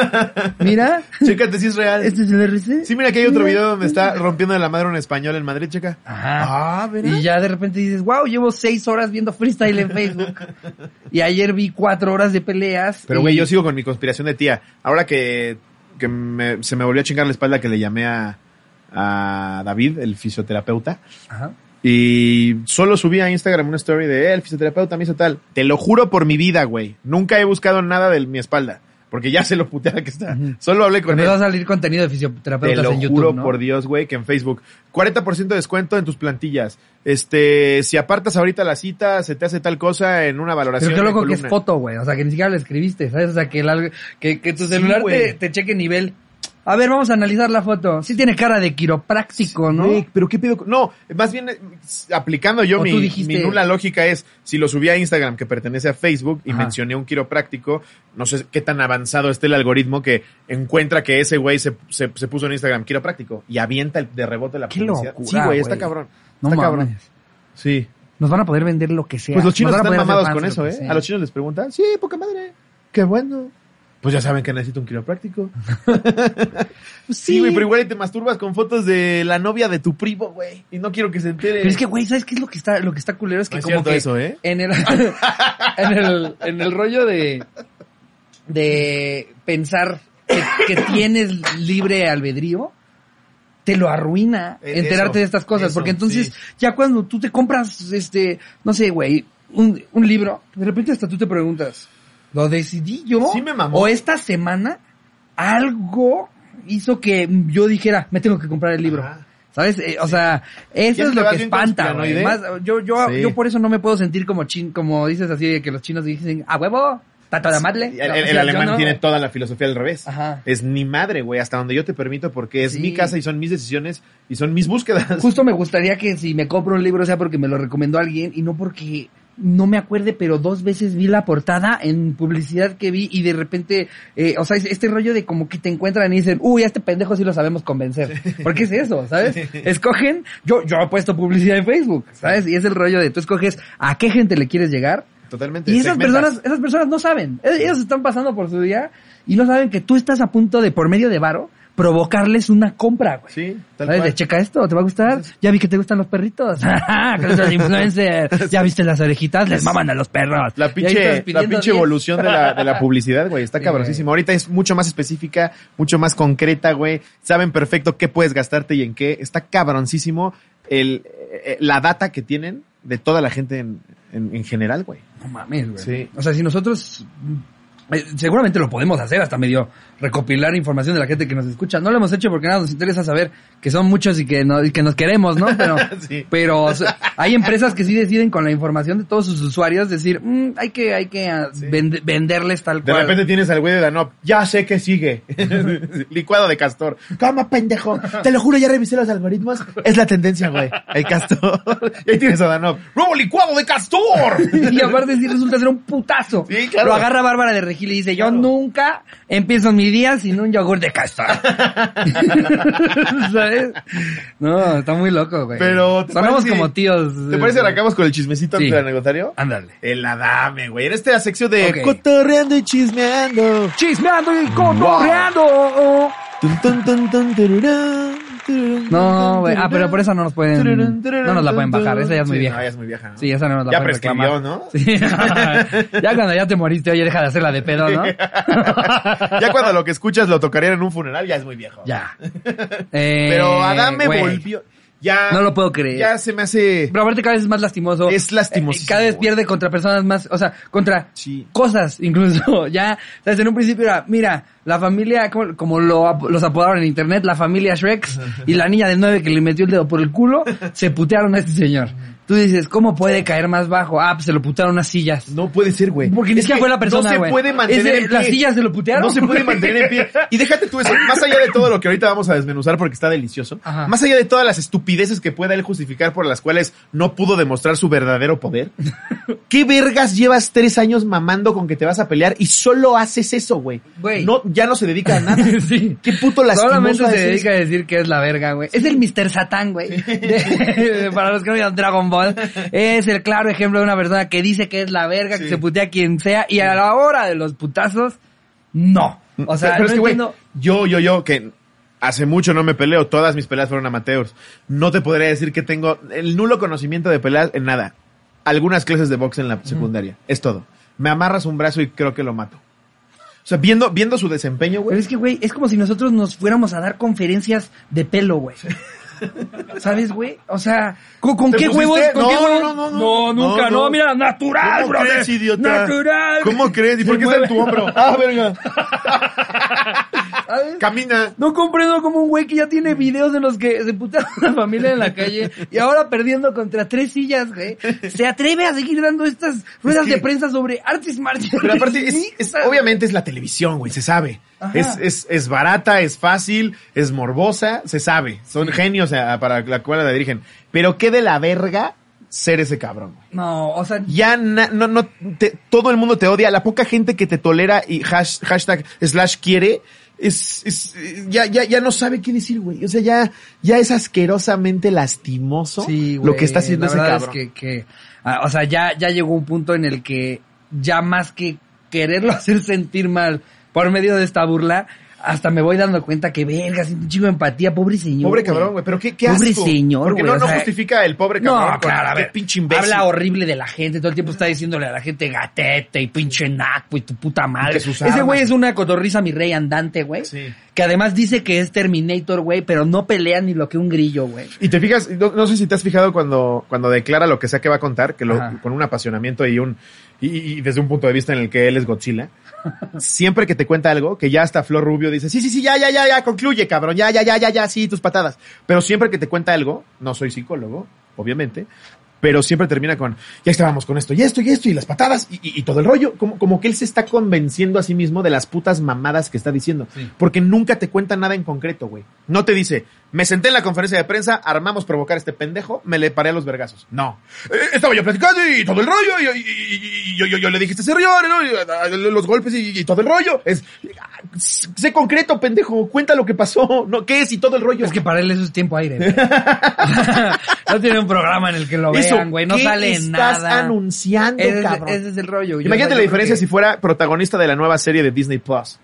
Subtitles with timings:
[0.58, 2.02] Mira, Chécate si es real.
[2.02, 2.84] este es el RC.
[2.84, 5.44] Sí, mira que hay otro video donde está rompiendo de la madre un español en
[5.44, 5.98] Madrid, checa.
[6.04, 6.84] Ajá.
[6.84, 6.90] Ah.
[7.04, 10.34] Y ya de repente dices, wow, llevo seis horas viendo freestyle en Facebook.
[11.12, 13.04] y ayer vi cuatro horas de peleas.
[13.06, 14.62] Pero y- güey, yo sigo con mi conspiración de tía.
[14.82, 15.58] Ahora que,
[15.98, 18.38] que me- se me volvió a chingar la espalda que le llamé a,
[18.92, 20.98] a David, el fisioterapeuta.
[21.28, 21.52] Ajá.
[21.82, 25.38] Y solo subí a Instagram una story de "Eh, el fisioterapeuta me hizo tal.
[25.52, 26.96] Te lo juro por mi vida, güey.
[27.04, 28.80] Nunca he buscado nada de mi espalda.
[29.10, 30.36] Porque ya sé lo puteada que está.
[30.58, 31.28] Solo hablé con Cuando él.
[31.30, 33.42] va a salir contenido de Te fisioterapeutas lo en YouTube, juro ¿no?
[33.42, 34.60] por Dios, güey, que en Facebook.
[34.92, 36.78] 40% de descuento en tus plantillas.
[37.04, 40.90] Este, si apartas ahorita la cita, se te hace tal cosa en una valoración.
[40.92, 41.96] Pero qué loco que es foto, güey.
[41.96, 43.30] O sea, que ni siquiera lo escribiste, ¿sabes?
[43.30, 46.12] O sea, que, el- que, que tu celular te, te cheque nivel.
[46.70, 48.02] A ver, vamos a analizar la foto.
[48.02, 49.88] Sí tiene cara de quiropráctico, ¿no?
[50.12, 51.58] Pero qué con- No, más bien eh,
[52.12, 55.88] aplicando yo mi, dijiste- mi nula lógica es, si lo subí a Instagram que pertenece
[55.88, 56.58] a Facebook y Ajá.
[56.64, 57.80] mencioné un quiropráctico,
[58.16, 62.10] no sé qué tan avanzado esté el algoritmo que encuentra que ese güey se, se,
[62.14, 65.12] se puso en Instagram quiropráctico y avienta el- de rebote la Qué publicidad.
[65.12, 66.06] locura, sí, güey, está cabrón.
[66.42, 66.86] No está mames.
[66.86, 66.98] cabrón.
[67.54, 67.88] Sí.
[68.18, 69.34] Nos van a poder vender lo que sea.
[69.36, 70.86] Pues los chinos están mamados con eso, ¿eh?
[70.88, 72.52] A los chinos les preguntan, sí, poca madre,
[72.92, 73.50] qué bueno.
[74.00, 75.50] Pues ya saben que necesito un quiropráctico.
[77.10, 80.62] Sí, güey, pero igual te masturbas con fotos de la novia de tu primo, güey.
[80.70, 81.60] Y no quiero que se entere.
[81.60, 83.40] Pero es que, güey, ¿sabes qué es lo que está, lo que está culero?
[83.40, 84.36] Es que No como que eso, ¿eh?
[84.42, 84.70] en el,
[85.78, 87.42] en el, en el rollo de,
[88.46, 92.72] de pensar que, que tienes libre albedrío,
[93.64, 95.68] te lo arruina Eh, enterarte eso, de estas cosas.
[95.70, 96.32] eso, porque entonces, sí.
[96.58, 99.24] ya cuando tú te compras, este, no sé, güey,
[99.54, 101.88] un, un libro, de repente hasta tú te preguntas,
[102.32, 103.30] ¿lo decidí yo?
[103.32, 103.78] Sí me mamó.
[103.78, 104.78] O esta semana,
[105.36, 106.28] algo
[106.66, 109.02] hizo que yo dijera, me tengo que comprar el libro.
[109.02, 109.24] Ajá.
[109.50, 109.78] ¿Sabes?
[109.78, 110.42] Eh, o sea,
[110.72, 112.12] eso es lo que espanta, güey.
[112.14, 112.22] conspiranoide.
[112.52, 113.20] Más, yo, yo, Sí.
[113.22, 115.82] yo por eso no me puedo sentir como chin, como dices así, de que los
[115.82, 117.86] chinos dicen, a huevo, tato de madre.
[117.86, 118.76] El, el- No, el o sea, yo alemán no.
[118.76, 120.06] tiene toda la filosofía al revés.
[120.06, 120.42] Ajá.
[120.44, 122.80] Es ni madre, güey, hasta donde yo te permito porque es Sí.
[122.80, 125.20] mi casa y son mis decisiones y son mis búsquedas.
[125.20, 128.30] Justo me gustaría que si me compro un libro sea porque me lo recomendó alguien
[128.34, 129.08] y no porque
[129.40, 133.32] no me acuerde, pero dos veces vi la portada en publicidad que vi y de
[133.32, 136.64] repente, eh, o sea, es- este rollo de como que te encuentran y dicen, uy,
[136.64, 138.20] a este pendejo sí lo sabemos convencer.
[138.42, 139.06] ¿Por qué es eso?
[139.08, 139.36] ¿Sabes?
[139.54, 142.46] Escogen, yo, yo he puesto publicidad en Facebook, ¿sabes?
[142.46, 145.70] Y es el rollo de tú escoges a qué gente le quieres llegar Totalmente.
[145.70, 146.20] Y esas segmentas.
[146.22, 147.38] personas, esas personas no saben.
[147.42, 148.90] E- Ellos están pasando por su día
[149.26, 152.74] y no saben que tú estás a punto de, por medio de varo, provocarles una
[152.74, 153.32] compra, güey.
[153.32, 154.00] Sí, tal ¿Sabes?
[154.00, 154.10] cual.
[154.10, 155.22] De checa esto, ¿te va a gustar?
[155.40, 156.58] Ya vi que te gustan los perritos.
[156.60, 158.50] Con esos influencers.
[158.50, 160.54] Ya viste las orejitas, les maman a los perros.
[160.56, 161.76] La pinche, la pinche 10.
[161.76, 164.10] evolución de la, de la publicidad, güey, está Sí, cabrosísima.
[164.10, 167.00] Ahorita es mucho más específica, mucho más concreta, güey.
[167.22, 169.16] Saben perfecto qué puedes gastarte y en qué.
[169.20, 170.34] Está cabroncísimo
[170.68, 171.02] el,
[171.44, 173.78] eh, la data que tienen de toda la gente en,
[174.12, 174.98] en, en general, güey.
[175.22, 175.84] No mames, güey.
[175.84, 176.10] Sí.
[176.16, 177.06] O sea, si nosotros
[177.92, 179.68] eh, seguramente lo podemos hacer hasta medio
[180.00, 181.80] recopilar información de la gente que nos escucha.
[181.80, 183.30] No lo hemos hecho porque nada nos interesa saber
[183.60, 185.48] que son muchos y que, no, y que nos queremos, ¿no?
[185.56, 185.76] Pero,
[186.08, 186.24] Sí.
[186.30, 186.68] pero
[187.16, 190.70] hay empresas que sí deciden con la información de todos sus usuarios decir, "Mm, hay
[190.70, 191.66] que, hay que ah, Sí.
[191.66, 193.02] vend- venderles tal De cual.
[193.02, 195.22] repente tienes al güey de Danop, ya sé que sigue.
[196.10, 196.96] Licuado de castor.
[197.18, 198.00] ¿Cómo, pendejo?
[198.22, 199.60] Te lo juro, ya revisé los algoritmos.
[199.84, 200.70] Es la tendencia, güey.
[200.94, 201.62] El castor.
[202.06, 202.78] Y ahí tienes a Danop.
[202.94, 204.36] ¡Nuevo licuado de castor!
[204.72, 206.46] y aparte sí resulta ser un putazo.
[206.48, 206.88] Sí, claro.
[206.88, 208.40] Lo agarra Bárbara de Regil y dice, yo Claro.
[208.42, 211.26] nunca empiezo mi día sin un yogur de castor.
[213.32, 213.70] ¿Sabes?
[214.38, 215.58] No, está muy loco, güey.
[215.58, 217.12] Pero, ¿te Sonamos parece- como tíos.
[217.30, 218.72] ¿Te parece que arrancamos con el chismecito Sí.
[218.72, 219.32] anecdotario?
[219.36, 219.68] Ándale.
[219.82, 220.86] El adame, güey.
[220.86, 221.82] En esta sección de Ok.
[221.84, 223.70] cotorreando y chismeando.
[223.76, 225.42] Chismeando y cotorreando.
[225.42, 226.08] Tun,
[228.90, 229.54] No, güey.
[229.58, 230.64] Ah, pero por eso no nos pueden,
[231.02, 231.98] no nos la pueden bajar.
[231.98, 232.56] Esa ya es muy Sí, vieja.
[232.56, 233.08] No, ya es muy vieja.
[233.10, 233.18] ¿no?
[233.18, 234.42] Sí, esa no nos la Ya pueden reclamar.
[234.42, 234.62] ¿no?
[234.72, 234.98] Sí.
[236.02, 238.06] ya cuando ya te moriste, oye, deja de hacerla de pedo, ¿no?
[239.40, 241.82] ya cuando lo que escuchas lo tocarían en un funeral, ya es muy viejo.
[241.84, 242.16] ya.
[242.92, 244.62] Eh, Pero Adame volvió.
[245.00, 245.30] Ya.
[245.32, 245.98] No lo puedo creer.
[245.98, 246.88] Ya se me hace.
[246.92, 248.08] Pero aparte cada vez es más lastimoso.
[248.10, 251.46] Es lastimosísimo, Eh, Cada vez pierde contra personas más, o sea, contra Sí.
[251.52, 252.66] cosas incluso.
[252.68, 256.84] Ya, sabes, en un principio era, mira, la familia, como, como lo, los apodaron en
[256.84, 258.08] internet, la familia Shrek
[258.46, 261.34] y la niña de nueve que le metió el dedo por el culo, se putearon
[261.34, 261.88] a este señor.
[262.28, 264.00] Tú dices, ¿cómo puede caer más bajo?
[264.00, 265.28] Ah, pues se lo putearon unas sillas.
[265.30, 266.10] No puede ser, güey.
[266.10, 267.30] Porque ni siquiera fue la persona, No se güey.
[267.30, 268.18] puede mantener Ese- en pie.
[268.18, 269.02] Las sillas se lo putearon.
[269.02, 270.08] No se puede mantener en pie.
[270.30, 272.92] Y déjate tú eso, más allá de todo lo que ahorita vamos a desmenuzar porque
[272.92, 273.88] está delicioso, Ajá.
[273.88, 277.36] más allá de todas las estupideces que pueda él justificar por las cuales no pudo
[277.36, 278.70] demostrar su verdadero poder,
[279.48, 283.32] ¿qué vergas llevas tres años mamando con que te vas a pelear y solo haces
[283.32, 283.80] eso, güey?
[284.02, 284.26] Güey.
[284.26, 285.42] No, ya no se dedica a nada.
[285.66, 285.96] sí.
[286.02, 288.68] ¿Qué puto lastimoso Solamente se es dedica a decir que es la verga, güey.
[288.72, 289.30] Es el Mr.
[289.30, 289.88] Satán, güey.
[289.88, 292.10] De- Para los que no vieron Dragon
[292.72, 295.58] Es el claro ejemplo de una persona que dice que es la verga, que se
[295.58, 298.18] putea a quien sea, y a la hora de los putazos,
[298.72, 299.20] no.
[299.46, 300.16] O sea, pero no es que,
[300.60, 301.52] yo, yo, yo, que
[302.00, 304.34] hace mucho no me peleo, todas mis peleas fueron amateurs.
[304.66, 307.94] No te podría decir que tengo el nulo conocimiento de peleas en nada.
[308.44, 310.64] Algunas clases de box en la secundaria, es todo.
[310.96, 312.56] Me amarras un brazo y creo que lo mato.
[312.56, 314.98] O sea, viendo, viendo su desempeño, Pero güey.
[314.98, 318.56] es que, güey, es como si nosotros nos fuéramos a dar conferencias de pelo, güey.
[319.78, 320.38] ¿Sabes, güey?
[320.46, 321.86] O sea, ¿con, con ¿Te qué pusiste?
[321.86, 322.12] huevos?
[322.12, 322.62] ¿Con No, qué no, huevos?
[322.62, 323.32] no, no, no.
[323.50, 325.08] nunca, No, mira, natural, ¿Cómo brother.
[325.12, 325.68] crees, idiota?
[325.80, 326.40] Natural.
[326.44, 327.00] ¿Cómo crees?
[327.00, 327.86] ¿Y por qué está en tu hombro?
[327.96, 328.54] Ah, verga.
[330.46, 330.76] ¿Sabes?
[330.78, 331.34] Camina.
[331.36, 334.28] No comprendo como un güey que ya tiene videos en los que se putea a
[334.40, 337.76] una familia en la calle y ahora perdiendo contra tres sillas, güey,
[338.08, 341.58] se atreve a seguir dando estas ruedas que- de prensa sobre artes marciales.
[341.60, 342.66] Pero aparte, es, es- mixtas.
[342.66, 344.40] obviamente es la televisión, güey, se sabe.
[344.74, 348.40] Es, es, es barata, es fácil, es morbosa, se sabe.
[348.48, 350.42] Son genios eh, para la cual la dirigen.
[350.72, 351.94] Pero qué de la verga
[352.28, 353.26] ser ese cabrón, güey.
[353.32, 356.50] No, o sea, Ya na- no, no, te- todo el mundo te odia.
[356.50, 359.80] La poca gente que te tolera y hash- hashtag slash quiere,
[360.18, 360.94] es, es,
[361.28, 362.84] ya, ya, ya no sabe qué decir, güey.
[362.84, 363.30] O sea, ya,
[363.62, 367.28] ya es asquerosamente lastimoso sí, lo que está haciendo la ese cabrón.
[367.30, 367.84] Es que, que,
[368.24, 371.56] ah, o sea, ya, ya llegó un punto en el que ya más que
[371.90, 373.42] quererlo hacer sentir mal
[373.84, 374.86] por medio de esta burla,
[375.20, 378.30] hasta me voy dando cuenta que verga, siento un chingo de empatía, pobre señor.
[378.30, 378.84] Pobre cabrón, güey.
[378.84, 379.64] Pero qué, qué Pobre asco.
[379.64, 381.72] señor, Porque güey, no, o no sea, justifica el pobre cabrón.
[381.74, 382.84] No, claro, a qué ver, pinche imbécil.
[382.92, 386.06] habla horrible de la gente, todo el tiempo está diciéndole a la gente gatete y
[386.06, 387.78] pinche naco y tu puta madre.
[387.78, 390.24] Ese güey es una cotorriza mi rey andante, güey.
[390.24, 390.54] Sí.
[390.72, 394.26] Que además dice que es Terminator, güey, pero no pelea ni lo que un grillo,
[394.26, 394.46] güey.
[394.60, 397.48] Y te fijas, no, no sé si te has fijado cuando, cuando declara lo que
[397.48, 398.60] sea que va a contar, que lo, Ajá.
[398.62, 399.76] con un apasionamiento y un,
[400.20, 402.28] y, y desde un punto de vista en el que él es Godzilla.
[402.98, 405.76] Siempre que te cuenta algo, que ya hasta Flor Rubio dice, sí, sí, sí, ya,
[405.76, 408.38] ya, ya, ya, concluye, cabrón, ya, ya, ya, ya, ya, sí, tus patadas.
[408.66, 411.66] Pero siempre que te cuenta algo, no soy psicólogo, obviamente,
[412.20, 415.28] pero siempre termina con, ya estábamos con esto y esto y esto y las patadas
[415.30, 417.94] y, y- y todo el rollo, como, como que él se está convenciendo a sí
[417.94, 419.86] mismo de las putas mamadas que está diciendo.
[419.94, 420.10] Sí.
[420.18, 422.02] Porque nunca te cuenta nada en concreto, güey.
[422.26, 425.80] No te dice, me senté en la conferencia de prensa, armamos provocar a este pendejo,
[425.84, 426.86] me le paré a los vergazos.
[426.90, 427.18] No.
[427.50, 430.50] Eh, estaba yo platicando y todo el rollo, y, y- y- y yo, yo, yo
[430.50, 431.40] le dije este señor, ¿no?
[432.10, 433.40] Los golpes y, todo el rollo.
[433.46, 433.64] Es,
[434.00, 437.06] ah, sé concreto, pendejo, cuenta lo que pasó, ¿no?
[437.06, 437.86] ¿Qué es y todo el rollo?
[437.86, 438.98] Es que para él eso es tiempo aire.
[440.70, 442.46] no tiene un programa en el que lo Eso, vean, güey.
[442.46, 443.58] No ¿qué sale estás nada.
[443.60, 444.88] anunciando, Ese cabrón?
[444.88, 445.60] ese es el rollo.
[445.60, 448.78] Yo- Imagínate la diferencia que- si fuera protagonista de la nueva serie de Disney Plus.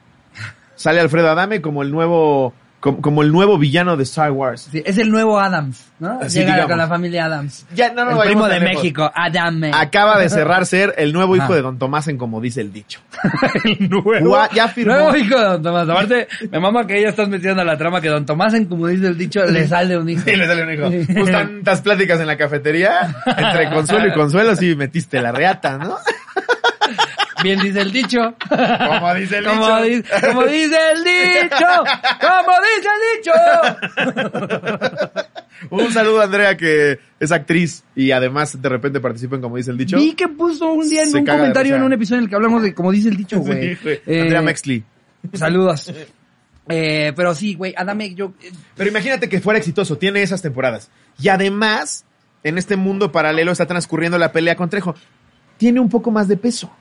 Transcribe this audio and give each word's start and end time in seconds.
Sale 0.76 1.00
Alfredo 1.00 1.30
Adame 1.30 1.60
como 1.60 1.82
el 1.82 1.90
nuevo, 1.92 2.52
como, 2.84 3.00
como 3.00 3.22
el 3.22 3.32
nuevo 3.32 3.56
villano 3.56 3.96
de 3.96 4.02
Star 4.02 4.30
Wars. 4.30 4.68
Sí, 4.70 4.82
es 4.84 4.98
el 4.98 5.10
nuevo 5.10 5.40
Adams, 5.40 5.86
¿no? 6.00 6.20
Sí, 6.28 6.40
Llega 6.40 6.52
digamos. 6.52 6.68
con 6.68 6.76
la 6.76 6.86
familia 6.86 7.24
Adams. 7.24 7.64
Ya, 7.74 7.90
no, 7.94 8.04
no, 8.04 8.22
el 8.22 8.28
primo 8.28 8.46
de. 8.46 8.60
México, 8.60 9.10
Adame. 9.14 9.70
Acaba 9.72 10.18
de 10.18 10.28
cerrar 10.28 10.66
ser 10.66 10.92
el 10.98 11.14
nuevo 11.14 11.34
hijo 11.34 11.46
Ajá. 11.46 11.54
de 11.54 11.62
Don 11.62 11.78
Tomás 11.78 12.08
en 12.08 12.18
como 12.18 12.42
dice 12.42 12.60
el 12.60 12.74
dicho. 12.74 13.00
el 13.64 13.88
nuevo. 13.88 14.36
Ya 14.52 14.68
firmó. 14.68 14.92
Nuevo 14.92 15.16
hijo 15.16 15.34
de 15.34 15.44
Don 15.46 15.62
Tomás. 15.62 15.88
Aparte, 15.88 16.28
me 16.50 16.60
mama 16.60 16.86
que 16.86 16.98
ella 16.98 17.08
estás 17.08 17.26
metiendo 17.30 17.62
a 17.62 17.64
la 17.64 17.78
trama 17.78 18.02
que 18.02 18.10
Don 18.10 18.26
Tomás, 18.26 18.52
en 18.52 18.66
como 18.66 18.86
dice 18.88 19.06
el 19.06 19.16
dicho, 19.16 19.42
le 19.46 19.66
sale 19.66 19.96
un 19.96 20.06
hijo. 20.10 20.20
Sí, 20.22 20.36
le 20.36 20.46
sale 20.46 20.62
un 20.64 20.72
hijo. 20.74 21.14
Pues 21.14 21.32
tantas 21.32 21.80
pláticas 21.80 22.20
en 22.20 22.26
la 22.26 22.36
cafetería, 22.36 23.16
entre 23.24 23.70
consuelo 23.70 24.08
y 24.08 24.12
consuelo, 24.12 24.54
sí 24.56 24.76
metiste 24.76 25.22
la 25.22 25.32
reata, 25.32 25.78
¿no? 25.78 25.96
Bien 27.44 27.60
dice 27.60 27.80
el 27.82 27.92
dicho. 27.92 28.34
Como 28.48 29.14
dice 29.14 29.38
el 29.38 29.44
Como, 29.44 29.80
dicho. 29.82 29.84
di- 29.84 30.02
como 30.32 30.42
dice 30.46 30.78
el 30.92 31.04
dicho. 31.04 31.66
Como 32.20 32.52
dice 32.64 32.88
el 32.94 33.00
dicho. 33.16 33.32
Un 35.70 35.92
saludo 35.92 36.20
a 36.20 36.24
Andrea 36.24 36.56
que 36.56 36.98
es 37.20 37.32
actriz 37.32 37.84
y 37.94 38.10
además 38.10 38.60
de 38.60 38.68
repente 38.68 39.00
participa 39.00 39.36
en 39.36 39.42
como 39.42 39.56
dice 39.56 39.70
el 39.70 39.76
dicho. 39.78 39.96
Vi 39.96 40.14
que 40.14 40.28
puso 40.28 40.72
un 40.72 40.88
día 40.88 41.02
en 41.02 41.10
Se 41.10 41.18
un 41.18 41.26
comentario 41.26 41.76
en 41.76 41.82
un 41.82 41.92
episodio 41.92 42.18
en 42.18 42.24
el 42.24 42.28
que 42.30 42.34
hablamos 42.36 42.62
de 42.62 42.74
como 42.74 42.90
dice 42.92 43.08
el 43.10 43.16
dicho, 43.16 43.38
güey. 43.40 43.76
Sí, 43.76 43.80
güey. 43.82 44.00
Eh, 44.06 44.20
Andrea 44.22 44.42
Mexley. 44.42 44.82
Saludos. 45.34 45.92
Eh, 46.68 47.12
pero 47.14 47.34
sí, 47.34 47.54
güey, 47.54 47.74
Adame, 47.76 48.14
yo... 48.14 48.32
eh, 48.42 48.50
Pero 48.74 48.88
imagínate 48.88 49.28
que 49.28 49.40
fuera 49.40 49.58
exitoso, 49.58 49.98
tiene 49.98 50.22
esas 50.22 50.40
temporadas. 50.42 50.90
Y 51.20 51.28
además, 51.28 52.04
en 52.42 52.56
este 52.58 52.76
mundo 52.76 53.12
paralelo 53.12 53.52
está 53.52 53.66
transcurriendo 53.66 54.16
la 54.18 54.32
pelea 54.32 54.56
con 54.56 54.70
Trejo. 54.70 54.94
Tiene 55.58 55.78
un 55.80 55.88
poco 55.90 56.10
más 56.10 56.26
de 56.26 56.36
peso. 56.38 56.74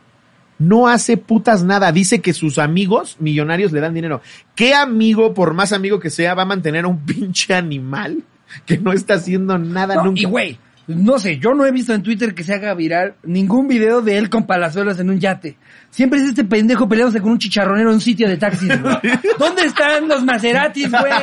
No 0.59 0.87
hace 0.87 1.17
putas 1.17 1.63
nada. 1.63 1.91
Dice 1.91 2.21
que 2.21 2.33
sus 2.33 2.57
amigos 2.57 3.17
millonarios 3.19 3.71
le 3.71 3.79
dan 3.79 3.93
dinero. 3.93 4.21
¿Qué 4.55 4.73
amigo, 4.73 5.33
por 5.33 5.53
más 5.53 5.73
amigo 5.73 5.99
que 5.99 6.09
sea, 6.09 6.33
va 6.33 6.43
a 6.43 6.45
mantener 6.45 6.85
a 6.85 6.87
un 6.87 6.99
pinche 7.05 7.53
animal 7.53 8.23
que 8.65 8.77
no 8.77 8.93
está 8.93 9.15
haciendo 9.15 9.57
nada 9.57 9.95
no, 9.95 10.05
nunca? 10.05 10.21
y 10.21 10.25
güey, 10.25 10.59
no 10.87 11.17
sé, 11.19 11.37
yo 11.39 11.53
no 11.53 11.65
he 11.65 11.71
visto 11.71 11.93
en 11.93 12.03
Twitter 12.03 12.33
que 12.35 12.43
se 12.43 12.53
haga 12.53 12.73
viral 12.73 13.15
ningún 13.23 13.67
video 13.67 14.01
de 14.01 14.17
él 14.17 14.29
con 14.29 14.45
palazuelos 14.45 14.99
en 14.99 15.09
un 15.09 15.19
yate. 15.19 15.57
Siempre 15.89 16.19
es 16.19 16.29
este 16.29 16.43
pendejo 16.43 16.89
peleándose 16.89 17.21
con 17.21 17.31
un 17.31 17.37
chicharronero 17.37 17.89
en 17.89 17.95
un 17.95 18.01
sitio 18.01 18.27
de 18.27 18.35
taxis, 18.37 18.81
güey. 18.81 18.95
¿Dónde 19.39 19.63
están 19.63 20.07
los 20.07 20.23
Maseratis, 20.23 20.89
güey? 20.89 21.13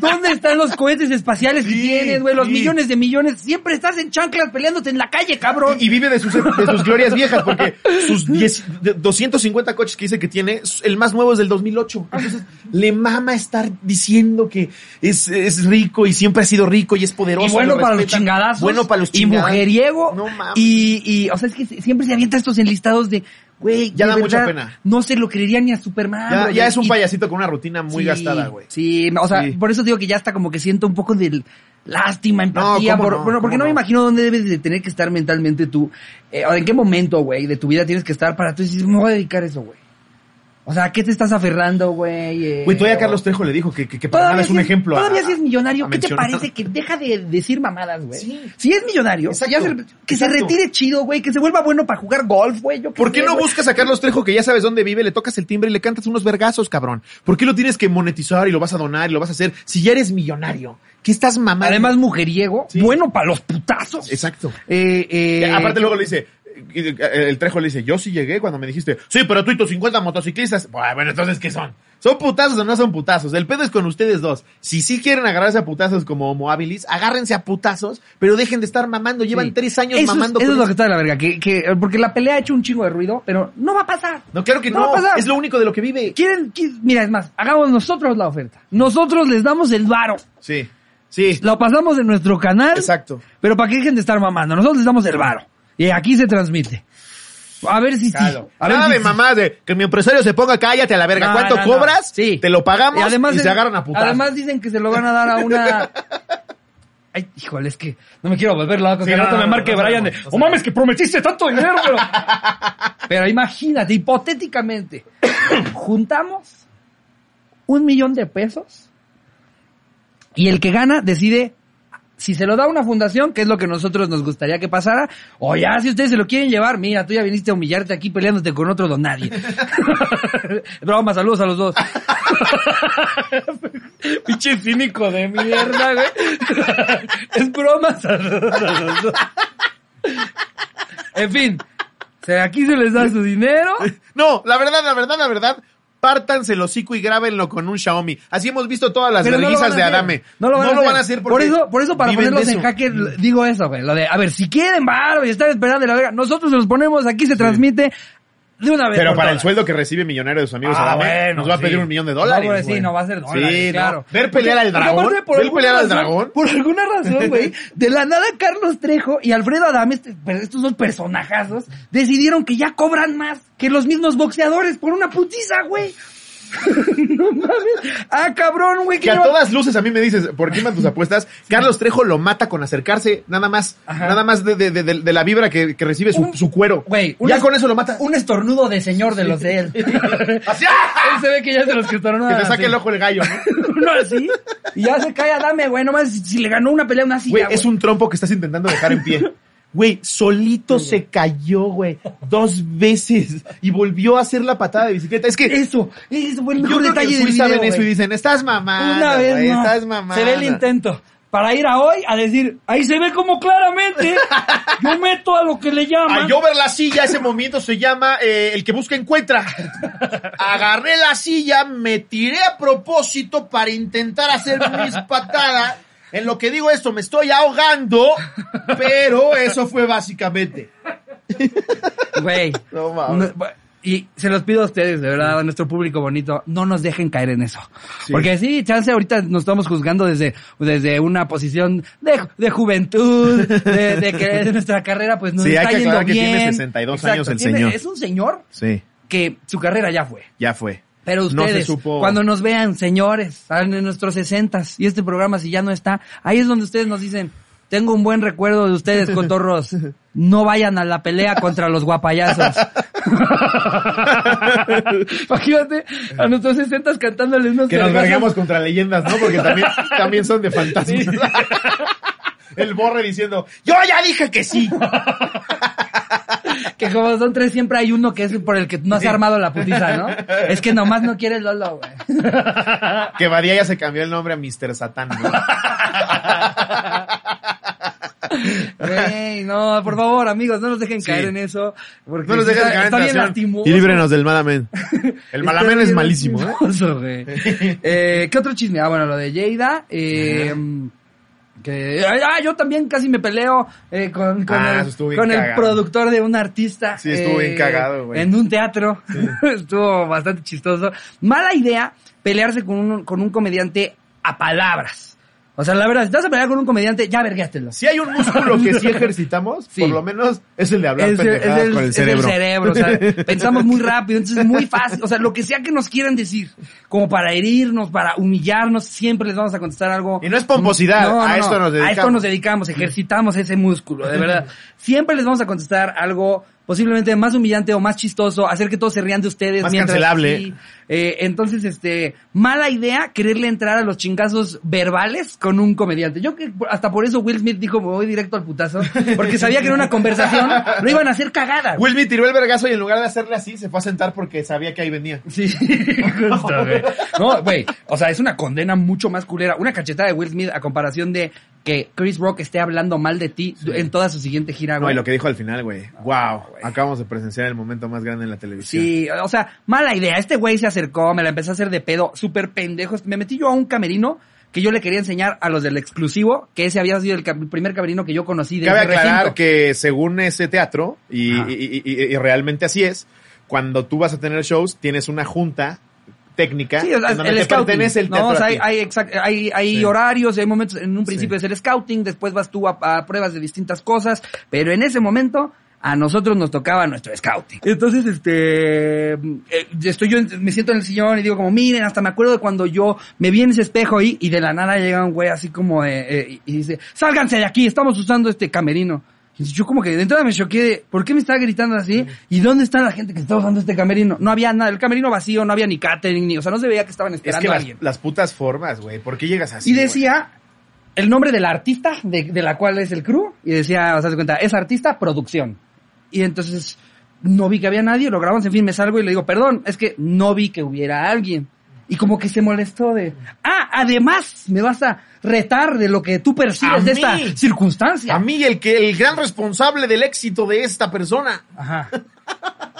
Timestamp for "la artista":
421.38-421.92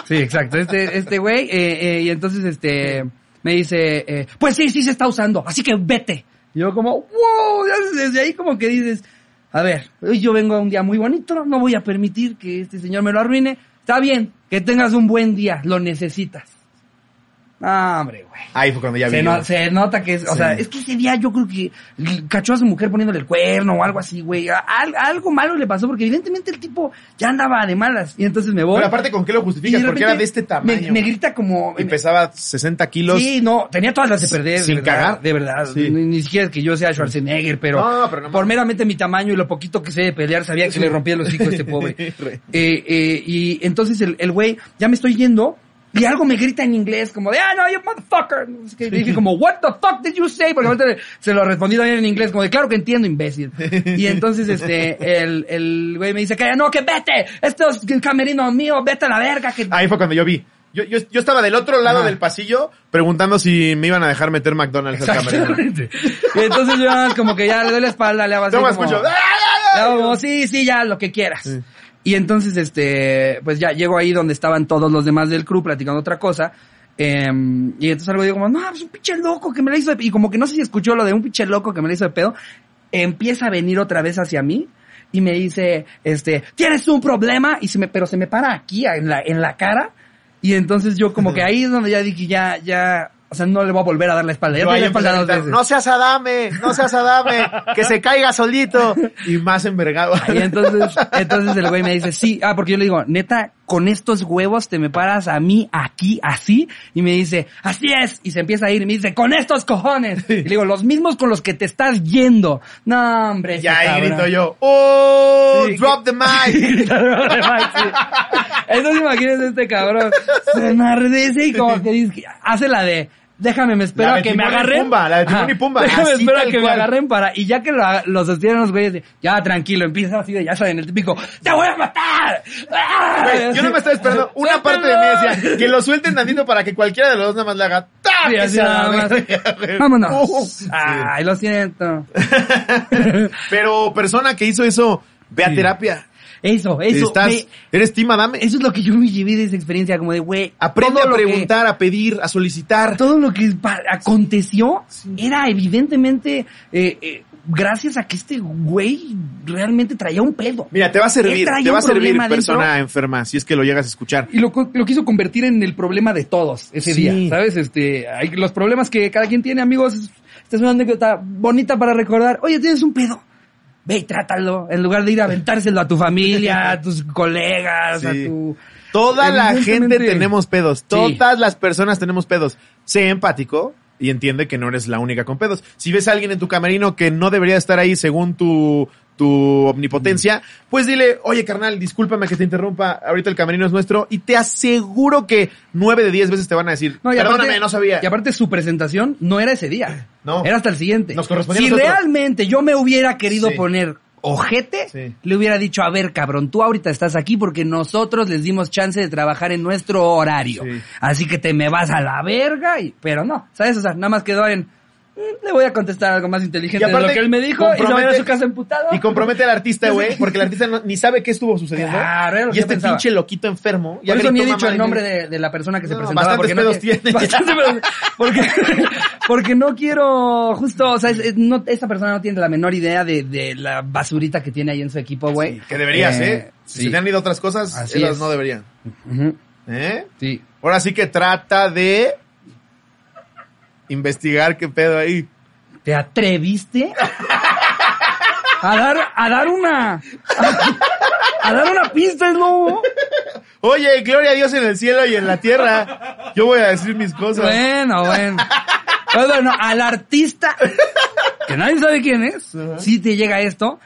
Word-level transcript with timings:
Sí, 0.04 0.16
exacto. 0.16 0.58
Este, 0.58 0.98
este 0.98 1.18
güey, 1.18 1.48
eh, 1.50 1.98
eh, 1.98 2.02
y 2.02 2.10
entonces 2.10 2.44
este, 2.44 3.04
me 3.42 3.52
dice, 3.52 4.04
eh, 4.06 4.26
pues 4.38 4.56
sí, 4.56 4.68
sí 4.70 4.82
se 4.82 4.92
está 4.92 5.06
usando, 5.06 5.44
así 5.46 5.62
que 5.62 5.74
vete. 5.78 6.24
Y 6.54 6.60
yo 6.60 6.72
como, 6.72 6.92
wow, 6.92 7.64
desde 7.94 8.20
ahí 8.20 8.32
como 8.32 8.56
que 8.56 8.68
dices, 8.68 9.04
a 9.52 9.62
ver, 9.62 9.90
hoy 10.00 10.20
yo 10.20 10.32
vengo 10.32 10.54
a 10.54 10.60
un 10.60 10.70
día 10.70 10.82
muy 10.82 10.98
bonito, 10.98 11.44
no 11.44 11.60
voy 11.60 11.74
a 11.74 11.82
permitir 11.82 12.36
que 12.36 12.62
este 12.62 12.78
señor 12.78 13.02
me 13.02 13.12
lo 13.12 13.20
arruine. 13.20 13.58
Está 13.80 14.00
bien, 14.00 14.32
que 14.50 14.60
tengas 14.60 14.92
un 14.92 15.06
buen 15.06 15.34
día, 15.34 15.60
lo 15.64 15.80
necesitas. 15.80 16.57
No, 17.60 18.00
hombre, 18.00 18.24
güey. 18.28 18.40
Ahí 18.54 18.70
fue 18.70 18.80
cuando 18.80 18.98
ya. 18.98 19.10
Se, 19.10 19.20
no- 19.22 19.42
se 19.42 19.70
nota 19.70 20.00
que 20.02 20.14
es, 20.14 20.22
o 20.28 20.32
Sí. 20.32 20.38
sea, 20.38 20.52
es 20.52 20.68
que 20.68 20.78
ese 20.78 20.94
día 20.96 21.16
yo 21.16 21.32
creo 21.32 21.48
que 21.48 21.72
cachó 22.28 22.52
a 22.54 22.56
su 22.56 22.64
mujer 22.64 22.88
poniéndole 22.88 23.18
el 23.18 23.26
cuerno 23.26 23.74
o 23.74 23.82
algo 23.82 23.98
así, 23.98 24.20
güey. 24.20 24.48
Al- 24.48 24.94
algo 24.96 25.32
malo 25.32 25.56
le 25.56 25.66
pasó 25.66 25.88
porque 25.88 26.04
evidentemente 26.04 26.52
el 26.52 26.60
tipo 26.60 26.92
ya 27.18 27.30
andaba 27.30 27.66
de 27.66 27.74
malas. 27.74 28.14
Y 28.16 28.24
entonces 28.24 28.54
me 28.54 28.62
voy. 28.62 28.76
Pero 28.76 28.86
aparte, 28.86 29.10
¿con 29.10 29.24
qué 29.24 29.32
lo 29.32 29.42
justificas? 29.42 29.82
Porque 29.82 30.04
era 30.04 30.14
de 30.14 30.22
este 30.24 30.42
tamaño. 30.44 30.80
Me, 30.82 30.92
me 30.92 31.02
grita 31.02 31.34
como... 31.34 31.74
y 31.78 31.84
pesaba 31.84 32.30
60 32.32 32.88
kilos. 32.90 33.20
Sí, 33.20 33.40
no, 33.42 33.68
tenía 33.72 33.92
todas 33.92 34.10
las 34.10 34.20
de 34.22 34.28
perder. 34.28 34.60
Sin 34.60 34.76
de 34.76 34.80
verdad, 34.82 34.96
cagar. 35.02 35.20
De 35.20 35.32
verdad. 35.32 35.66
Sí. 35.74 35.90
Ni, 35.90 36.04
ni 36.04 36.22
siquiera 36.22 36.48
que 36.50 36.62
yo 36.62 36.76
sea 36.76 36.92
Schwarzenegger, 36.92 37.58
pero, 37.58 37.80
No, 37.80 38.08
pero 38.08 38.22
no 38.22 38.30
por 38.30 38.46
meramente 38.46 38.84
mi 38.84 38.94
tamaño 38.94 39.32
y 39.32 39.36
lo 39.36 39.48
poquito 39.48 39.82
que 39.82 39.90
sé 39.90 40.02
de 40.02 40.12
pelear, 40.12 40.44
sabía 40.44 40.68
que 40.68 40.78
le 40.78 40.88
rompía 40.88 41.14
el 41.14 41.22
hocico 41.22 41.44
a 41.44 41.48
este 41.48 41.64
pobre. 41.64 41.96
Re. 42.18 42.34
Eh, 42.52 42.84
eh, 42.86 43.22
y 43.26 43.58
entonces 43.66 44.00
el, 44.00 44.14
el 44.20 44.30
güey, 44.30 44.56
ya 44.78 44.86
me 44.88 44.94
estoy 44.94 45.16
yendo, 45.16 45.56
y 45.98 46.04
algo 46.04 46.24
me 46.24 46.36
grita 46.36 46.62
en 46.64 46.74
inglés, 46.74 47.12
como 47.12 47.30
de, 47.30 47.38
ah, 47.38 47.54
no, 47.56 47.70
you 47.72 47.80
motherfucker. 47.84 48.46
Y 48.78 48.90
dije 48.90 49.14
como, 49.14 49.32
what 49.32 49.56
the 49.60 49.68
fuck 49.80 50.00
did 50.02 50.14
you 50.14 50.28
say? 50.28 50.54
Porque 50.54 50.68
ahorita 50.68 50.84
se 51.20 51.34
lo 51.34 51.44
respondí 51.44 51.76
también 51.76 51.98
en 51.98 52.06
inglés, 52.06 52.30
como 52.30 52.42
de, 52.42 52.50
claro 52.50 52.68
que 52.68 52.76
entiendo, 52.76 53.06
imbécil. 53.06 53.50
Y 53.84 54.06
entonces, 54.06 54.48
este, 54.48 55.22
el, 55.22 55.46
el 55.48 55.94
güey 55.98 56.12
me 56.12 56.20
dice, 56.20 56.36
que 56.36 56.54
no, 56.56 56.70
que 56.70 56.80
vete, 56.80 57.26
esto 57.42 57.68
es 57.68 57.80
camerino 58.00 58.50
mío, 58.52 58.82
vete 58.84 59.06
a 59.06 59.08
la 59.08 59.18
verga, 59.18 59.52
que... 59.52 59.66
Ahí 59.70 59.88
fue 59.88 59.96
cuando 59.96 60.14
yo 60.14 60.24
vi. 60.24 60.44
Yo, 60.74 60.84
yo, 60.84 60.98
yo 61.10 61.20
estaba 61.20 61.40
del 61.40 61.54
otro 61.54 61.80
lado 61.80 62.00
Ajá. 62.00 62.06
del 62.08 62.18
pasillo 62.18 62.70
preguntando 62.90 63.38
si 63.38 63.74
me 63.74 63.86
iban 63.86 64.02
a 64.02 64.08
dejar 64.08 64.30
meter 64.30 64.54
McDonald's 64.54 65.08
al 65.08 65.16
camerino. 65.16 65.56
Y 66.34 66.38
entonces 66.40 66.78
yo 66.78 66.90
como 67.16 67.34
que 67.34 67.46
ya 67.46 67.64
le 67.64 67.72
doy 67.72 67.80
la 67.80 67.88
espalda, 67.88 68.26
le 68.28 68.34
hago 68.34 68.44
así 68.44 68.56
Toma, 68.56 68.74
como- 68.74 68.84
escucho. 68.84 69.02
le 69.74 69.80
hago 69.80 69.96
como, 69.96 70.16
sí, 70.16 70.46
sí, 70.46 70.66
ya, 70.66 70.84
lo 70.84 70.98
que 70.98 71.10
quieras. 71.10 71.40
Sí. 71.44 71.58
Y 72.08 72.14
entonces, 72.14 72.56
este, 72.56 73.38
pues 73.44 73.58
ya 73.58 73.72
llego 73.72 73.98
ahí 73.98 74.12
donde 74.12 74.32
estaban 74.32 74.66
todos 74.66 74.90
los 74.90 75.04
demás 75.04 75.28
del 75.28 75.44
crew 75.44 75.62
platicando 75.62 76.00
otra 76.00 76.18
cosa. 76.18 76.52
em, 76.96 77.74
y 77.78 77.88
entonces 77.88 78.08
algo 78.08 78.22
digo 78.22 78.36
como, 78.36 78.48
no, 78.48 78.60
pues 78.70 78.80
un 78.80 78.88
pinche 78.88 79.14
loco 79.18 79.52
que 79.52 79.60
me 79.60 79.70
la 79.70 79.76
hizo 79.76 79.94
de... 79.94 80.02
Y 80.02 80.10
como 80.10 80.30
que 80.30 80.38
no 80.38 80.46
sé 80.46 80.54
si 80.54 80.62
escuchó 80.62 80.94
lo 80.94 81.04
de 81.04 81.12
un 81.12 81.20
pinche 81.20 81.44
loco 81.44 81.74
que 81.74 81.82
me 81.82 81.88
la 81.88 81.92
hizo 81.92 82.06
de 82.06 82.10
pedo. 82.12 82.34
Empieza 82.90 83.48
a 83.48 83.50
venir 83.50 83.78
otra 83.78 84.00
vez 84.00 84.18
hacia 84.18 84.42
mí 84.42 84.66
y 85.12 85.20
me 85.20 85.32
dice, 85.32 85.84
este, 86.02 86.44
tienes 86.54 86.88
un 86.88 87.02
problema, 87.02 87.58
y 87.60 87.68
se 87.68 87.78
me, 87.78 87.88
pero 87.88 88.06
se 88.06 88.16
me 88.16 88.26
para 88.26 88.54
aquí, 88.54 88.86
en 88.86 89.06
la, 89.06 89.20
en 89.22 89.42
la 89.42 89.58
cara. 89.58 89.90
Y 90.40 90.54
entonces 90.54 90.96
yo 90.96 91.12
como 91.12 91.34
que 91.34 91.42
ahí 91.42 91.64
es 91.64 91.70
donde 91.70 91.90
ya 91.90 92.00
dije, 92.00 92.26
ya, 92.26 92.56
ya, 92.56 93.10
o 93.30 93.34
sea, 93.34 93.46
no 93.46 93.62
le 93.64 93.72
voy 93.72 93.80
a 93.80 93.84
volver 93.84 94.10
a 94.10 94.14
dar 94.14 94.24
la 94.24 94.32
espalda. 94.32 94.58
Ya 94.58 94.64
Yo 94.64 94.70
te 94.70 94.74
di 94.74 94.76
ahí 94.76 94.80
la 94.80 94.86
empecé 94.88 95.06
espalda 95.08 95.10
a 95.10 95.12
dos 95.20 95.26
gritar, 95.26 95.38
veces. 95.38 95.52
no 95.52 95.64
seas 95.64 95.86
Adame, 95.86 96.50
no 96.62 96.74
seas 96.74 96.94
Adame, 96.94 97.50
que 97.74 97.84
se 97.84 98.00
caiga 98.00 98.32
solito. 98.32 98.94
Y 99.26 99.38
más 99.38 99.64
envergado. 99.64 100.14
Y 100.32 100.38
entonces, 100.38 100.94
entonces 101.12 101.56
el 101.56 101.68
güey 101.68 101.82
me 101.82 101.92
dice, 101.94 102.12
sí, 102.12 102.40
ah, 102.42 102.54
porque 102.56 102.72
yo 102.72 102.78
le 102.78 102.84
digo, 102.84 103.04
neta, 103.06 103.52
con 103.68 103.86
estos 103.86 104.22
huevos 104.22 104.68
te 104.68 104.78
me 104.78 104.90
paras 104.90 105.28
a 105.28 105.38
mí 105.38 105.68
aquí, 105.70 106.18
así, 106.22 106.68
y 106.94 107.02
me 107.02 107.12
dice, 107.12 107.46
así 107.62 107.92
es, 107.92 108.18
y 108.24 108.32
se 108.32 108.40
empieza 108.40 108.66
a 108.66 108.70
ir, 108.70 108.82
y 108.82 108.86
me 108.86 108.94
dice, 108.94 109.14
con 109.14 109.32
estos 109.32 109.64
cojones. 109.64 110.24
Y 110.28 110.42
le 110.42 110.42
digo, 110.42 110.64
los 110.64 110.82
mismos 110.82 111.16
con 111.16 111.28
los 111.28 111.42
que 111.42 111.54
te 111.54 111.66
estás 111.66 112.02
yendo. 112.02 112.60
No, 112.86 113.30
hombre. 113.30 113.60
Ya 113.60 113.78
ahí 113.78 113.86
cabrón. 113.86 114.08
grito 114.08 114.26
yo, 114.26 114.56
¡Oh! 114.58 115.64
Sí, 115.66 115.76
¡Drop 115.76 116.04
the 116.04 116.12
mic! 116.12 116.90
Entonces 118.68 119.00
imagínense 119.00 119.46
este 119.48 119.68
cabrón, 119.68 120.10
se 120.54 120.70
enardece 120.70 121.46
y 121.46 121.52
como 121.52 121.80
que 121.82 121.92
dice, 121.92 122.24
hace 122.42 122.68
la 122.68 122.82
de, 122.82 123.10
déjame, 123.38 123.76
me 123.76 123.84
espero 123.84 124.14
a 124.14 124.22
que 124.22 124.34
me 124.34 124.44
agarren. 124.44 124.82
Pumba, 124.82 125.08
la 125.08 125.18
de 125.20 125.26
Timón 125.26 125.50
y 125.50 125.54
Pumba, 125.54 125.82
Déjame, 125.82 126.02
así 126.12 126.22
espero 126.22 126.38
a 126.38 126.42
tal 126.42 126.50
que 126.50 126.58
me 126.58 126.70
agarren 126.70 127.08
para, 127.08 127.32
y 127.34 127.46
ya 127.46 127.62
que 127.62 127.72
lo, 127.72 127.82
lo 128.06 128.24
sostienen 128.24 128.60
los 128.60 128.70
güeyes, 128.72 129.02
ya 129.22 129.40
tranquilo, 129.42 129.84
empieza 129.84 130.20
así 130.20 130.32
de, 130.32 130.44
ya 130.44 130.54
saben, 130.56 130.78
el 130.78 130.86
típico, 130.86 131.16
¡te 131.42 131.52
voy 131.52 131.66
a 131.66 131.76
matar! 131.76 132.42
¡Ah! 132.72 133.22
Güey, 133.24 133.54
Yo 133.54 133.62
no 133.62 133.70
me 133.70 133.78
estaba 133.78 133.94
esperando. 133.94 134.32
Una 134.34 134.62
parte 134.62 134.86
de 134.86 134.96
mí 134.96 135.06
decía 135.38 135.56
que 135.56 135.68
lo 135.68 135.80
suelten 135.82 136.14
tantito 136.14 136.44
para 136.44 136.62
que 136.64 136.74
cualquiera 136.74 137.10
de 137.10 137.16
los 137.16 137.26
dos 137.28 137.34
nada 137.36 137.46
más 137.46 137.56
le 137.56 137.64
haga 137.64 137.88
¡tac! 138.02 138.12
Sí, 138.30 138.36
así 138.36 138.56
nada 138.58 138.92
más. 138.92 139.10
Vámonos. 139.78 140.10
Uh, 140.30 140.44
sí. 140.46 140.68
Ay, 140.72 141.24
lo 141.24 141.34
siento. 141.36 142.06
Pero 143.50 143.92
persona 143.94 144.34
que 144.36 144.46
hizo 144.46 144.64
eso, 144.64 145.02
ve 145.30 145.44
a 145.44 145.48
Sí. 145.50 145.54
terapia. 145.56 146.06
Eso, 146.42 146.80
eso. 146.80 147.06
Estás, 147.06 147.32
me- 147.32 147.46
eres 147.72 147.92
Team 147.92 148.10
Adame. 148.10 148.38
eso 148.42 148.56
es 148.58 148.62
lo 148.62 148.72
que 148.72 148.82
yo 148.82 148.94
me 148.94 149.08
llevé 149.08 149.36
de 149.36 149.44
esa 149.44 149.56
experiencia, 149.56 149.98
como 149.98 150.12
de, 150.12 150.20
güey. 150.20 150.52
Aprende 150.58 151.00
a 151.00 151.04
que- 151.08 151.14
preguntar, 151.14 151.66
a 151.66 151.76
pedir, 151.78 152.18
a 152.22 152.28
solicitar. 152.28 152.96
todo 152.96 153.18
lo 153.18 153.32
que 153.32 153.52
aconteció 153.90 154.84
era 155.16 155.48
evidentemente 155.48 156.46
eh, 156.72 156.98
eh, 157.00 157.22
gracias 157.46 157.96
a 157.96 158.04
que 158.06 158.16
este 158.16 158.38
güey 158.38 159.16
realmente 159.44 159.96
traía 159.96 160.22
un 160.22 160.34
pedo. 160.34 160.68
Mira, 160.70 160.92
te 160.92 160.98
va 160.98 161.06
a 161.06 161.10
servir, 161.10 161.46
te 161.62 161.70
va 161.70 161.78
a 161.78 161.82
servir 161.82 162.16
persona 162.28 162.64
dentro. 162.64 162.82
enferma, 162.82 163.24
si 163.24 163.36
es 163.36 163.44
que 163.44 163.56
lo 163.56 163.64
llegas 163.64 163.86
a 163.86 163.88
escuchar. 163.88 164.28
Y 164.32 164.38
lo, 164.38 164.52
quiso 164.86 165.04
convertir 165.04 165.44
en 165.44 165.62
el 165.62 165.74
problema 165.74 166.12
de 166.12 166.24
todos 166.24 166.68
ese 166.72 166.94
Sí. 166.94 167.02
día, 167.08 167.28
¿sabes? 167.30 167.56
Este, 167.56 168.08
hay 168.08 168.28
los 168.30 168.52
problemas 168.52 168.90
que 168.90 169.10
cada 169.10 169.26
quien 169.26 169.42
tiene, 169.42 169.60
amigos. 169.62 169.94
Esta 170.44 170.56
es 170.56 170.62
una 170.62 170.70
anécdota 170.70 171.20
bonita 171.22 171.78
para 171.78 171.92
recordar. 171.94 172.38
Oye, 172.42 172.58
tienes 172.58 172.82
un 172.82 172.92
pedo. 172.92 173.22
Ve 173.88 173.96
y 173.96 174.02
trátalo, 174.02 174.68
en 174.70 174.82
lugar 174.82 175.02
de 175.04 175.12
ir 175.12 175.22
a 175.22 175.24
aventárselo 175.28 175.80
a 175.80 175.88
tu 175.88 175.96
familia, 175.96 176.70
a 176.70 176.80
tus 176.82 177.02
colegas, 177.02 178.04
a 178.04 178.12
tu... 178.12 178.54
Toda 178.92 179.30
la 179.30 179.54
gente 179.62 179.98
tenemos 179.98 180.46
pedos. 180.46 180.84
Todas 180.84 181.38
las 181.38 181.56
personas 181.56 181.98
tenemos 181.98 182.26
pedos. 182.26 182.58
Sé 182.84 183.08
empático 183.08 183.74
y 183.98 184.10
entiende 184.10 184.46
que 184.46 184.58
no 184.58 184.68
eres 184.68 184.88
la 184.88 184.98
única 184.98 185.24
con 185.24 185.38
pedos. 185.38 185.64
Si 185.76 185.92
ves 185.92 186.08
a 186.08 186.12
alguien 186.12 186.30
en 186.32 186.38
tu 186.38 186.48
camerino 186.48 186.96
que 186.96 187.10
no 187.10 187.30
debería 187.30 187.56
estar 187.56 187.78
ahí 187.78 187.96
según 187.96 188.34
tu, 188.34 188.88
tu 189.18 189.66
omnipotencia, 189.66 190.40
pues 190.70 190.86
dile, 190.86 191.18
oye 191.24 191.44
carnal, 191.44 191.78
discúlpame 191.78 192.26
que 192.26 192.36
te 192.36 192.44
interrumpa, 192.44 192.92
ahorita 192.92 193.28
el 193.28 193.36
camerino 193.36 193.66
es 193.66 193.72
nuestro 193.72 194.06
y 194.08 194.20
te 194.20 194.36
aseguro 194.38 195.26
que 195.26 195.50
nueve 195.74 196.04
de 196.04 196.10
diez 196.10 196.30
veces 196.30 196.48
te 196.48 196.54
van 196.54 196.68
a 196.68 196.70
decir, 196.70 196.98
No, 197.02 197.12
y 197.12 197.16
perdóname, 197.16 197.42
aparte- 197.44 197.60
no 197.60 197.68
sabía. 197.68 198.00
Y 198.02 198.06
aparte 198.06 198.32
su 198.32 198.48
presentación 198.48 199.16
no 199.20 199.40
era 199.40 199.52
ese 199.52 199.68
día. 199.68 200.06
No. 200.24 200.44
Era 200.44 200.56
hasta 200.58 200.68
el 200.68 200.76
siguiente. 200.76 201.14
Nos 201.14 201.26
correspondía 201.26 201.66
si 201.68 201.74
realmente 201.74 202.46
yo 202.46 202.60
me 202.60 202.74
hubiera 202.74 203.16
querido 203.16 203.48
Sí. 203.48 203.54
poner 203.56 203.96
ojete, 204.20 204.88
Sí. 204.90 205.14
le 205.22 205.36
hubiera 205.36 205.56
dicho, 205.56 205.80
a 205.82 205.90
ver, 205.90 206.12
cabrón, 206.12 206.50
tú 206.50 206.62
ahorita 206.62 206.90
estás 206.90 207.16
aquí 207.16 207.36
porque 207.38 207.64
nosotros 207.64 208.28
les 208.28 208.42
dimos 208.42 208.68
chance 208.70 209.00
de 209.00 209.08
trabajar 209.08 209.52
en 209.52 209.62
nuestro 209.62 210.04
horario. 210.04 210.64
Sí. 210.64 210.80
Así 211.00 211.26
que 211.26 211.38
te 211.38 211.54
me 211.54 211.70
vas 211.70 211.88
a 211.90 212.00
la 212.02 212.20
verga 212.22 212.78
y, 212.80 212.94
pero 213.00 213.24
no, 213.24 213.48
¿sabes? 213.54 213.78
O 213.78 213.80
sea, 213.80 213.94
nada 213.94 214.08
más 214.10 214.22
quedó 214.22 214.46
en, 214.48 214.60
"Mm, 214.60 214.66
le 215.44 215.52
voy 215.52 215.64
a 215.64 215.72
contestar 215.72 216.12
algo 216.14 216.28
más 216.28 216.42
inteligente 216.44 216.86
de 216.86 216.92
lo 216.92 217.08
que 217.08 217.18
él 217.18 217.28
me 217.28 217.40
dijo 217.40 217.64
y 217.74 217.78
se 217.78 217.92
va 217.92 218.08
a 218.10 218.14
su 218.14 218.24
casa 218.24 218.44
emputado. 218.44 218.88
Y 218.92 219.00
compromete 219.00 219.44
al 219.44 219.50
artista, 219.50 219.90
güey, 219.90 220.16
porque 220.16 220.38
el 220.38 220.42
artista 220.44 220.66
no- 220.66 220.80
ni 220.84 220.96
sabe 220.96 221.22
qué 221.22 221.30
estuvo 221.32 221.58
sucediendo. 221.58 221.92
Claro, 221.96 222.46
lo 222.46 222.50
y 222.50 222.54
que 222.54 222.60
este 222.60 222.74
pensaba. 222.74 222.94
pinche 222.94 223.10
loquito 223.10 223.48
enfermo. 223.48 224.00
Por 224.06 224.16
eso 224.16 224.30
ni 224.32 224.40
he 224.42 224.46
dicho 224.46 224.68
el 224.68 224.78
nombre 224.78 225.02
de, 225.02 225.28
de 225.28 225.38
la 225.38 225.50
persona 225.50 225.80
que 225.80 225.88
se 225.88 225.94
No, 225.94 226.00
presentaba. 226.00 226.36
bastantes 226.36 226.54
porque 226.54 226.54
no 226.54 226.62
pedos 226.62 226.78
tiene. 226.78 227.80
Porque, 228.16 228.40
porque 229.28 229.54
no 229.54 229.74
quiero, 229.76 230.54
justo, 230.56 230.90
o 230.92 230.98
sea, 230.98 231.10
es- 231.10 231.18
es- 231.18 231.36
no, 231.36 231.62
esa 231.66 231.86
persona 231.86 232.12
no 232.12 232.20
tiene 232.20 232.40
la 232.40 232.48
menor 232.48 232.74
idea 232.74 233.04
de, 233.04 233.22
de 233.22 233.54
la 233.54 233.82
basurita 233.82 234.42
que 234.42 234.50
tiene 234.50 234.72
ahí 234.72 234.82
en 234.82 234.90
su 234.90 234.98
equipo, 234.98 235.30
güey. 235.32 235.54
Sí, 235.54 235.62
que 235.68 235.78
deberías, 235.78 236.18
Eh, 236.20 236.32
¿eh? 236.34 236.50
Si 236.64 236.78
sí. 236.78 236.84
se 236.86 236.90
te 236.90 236.96
han 236.96 237.06
ido 237.06 237.18
otras 237.18 237.40
cosas, 237.40 237.74
Así 237.76 238.02
es. 238.02 238.18
no 238.18 238.28
deberían. 238.30 238.64
¿Eh? 239.68 240.06
Sí. 240.18 240.42
Ahora 240.62 240.80
sí 240.80 240.92
que 240.92 241.06
trata 241.06 241.70
de 241.70 242.14
investigar 243.88 244.56
qué 244.56 244.68
pedo 244.68 244.98
ahí. 244.98 245.28
¿Te 245.82 245.94
atreviste 245.94 246.92
a 248.60 248.76
dar, 248.76 248.96
a 249.14 249.28
dar 249.28 249.48
una, 249.48 249.92
a, 249.92 250.00
a 251.42 251.52
dar 251.52 251.70
una 251.70 251.90
pista, 251.92 252.32
no? 252.32 252.82
Oye, 253.60 254.00
gloria 254.02 254.30
a 254.30 254.34
Dios 254.34 254.52
en 254.54 254.64
el 254.64 254.76
cielo 254.76 255.06
y 255.06 255.16
en 255.16 255.26
la 255.26 255.38
tierra. 255.38 256.32
Yo 256.34 256.46
voy 256.46 256.60
a 256.60 256.68
decir 256.68 256.94
mis 256.94 257.14
cosas. 257.14 257.44
Bueno, 257.44 258.04
bueno. 258.04 258.36
Pues 259.12 259.26
bueno, 259.26 259.52
al 259.58 259.80
artista, 259.80 260.54
que 261.46 261.56
nadie 261.56 261.78
sabe 261.78 262.02
quién 262.02 262.22
es, 262.24 262.54
si 262.78 262.98
te 262.98 263.16
llega 263.16 263.40
esto, 263.40 263.80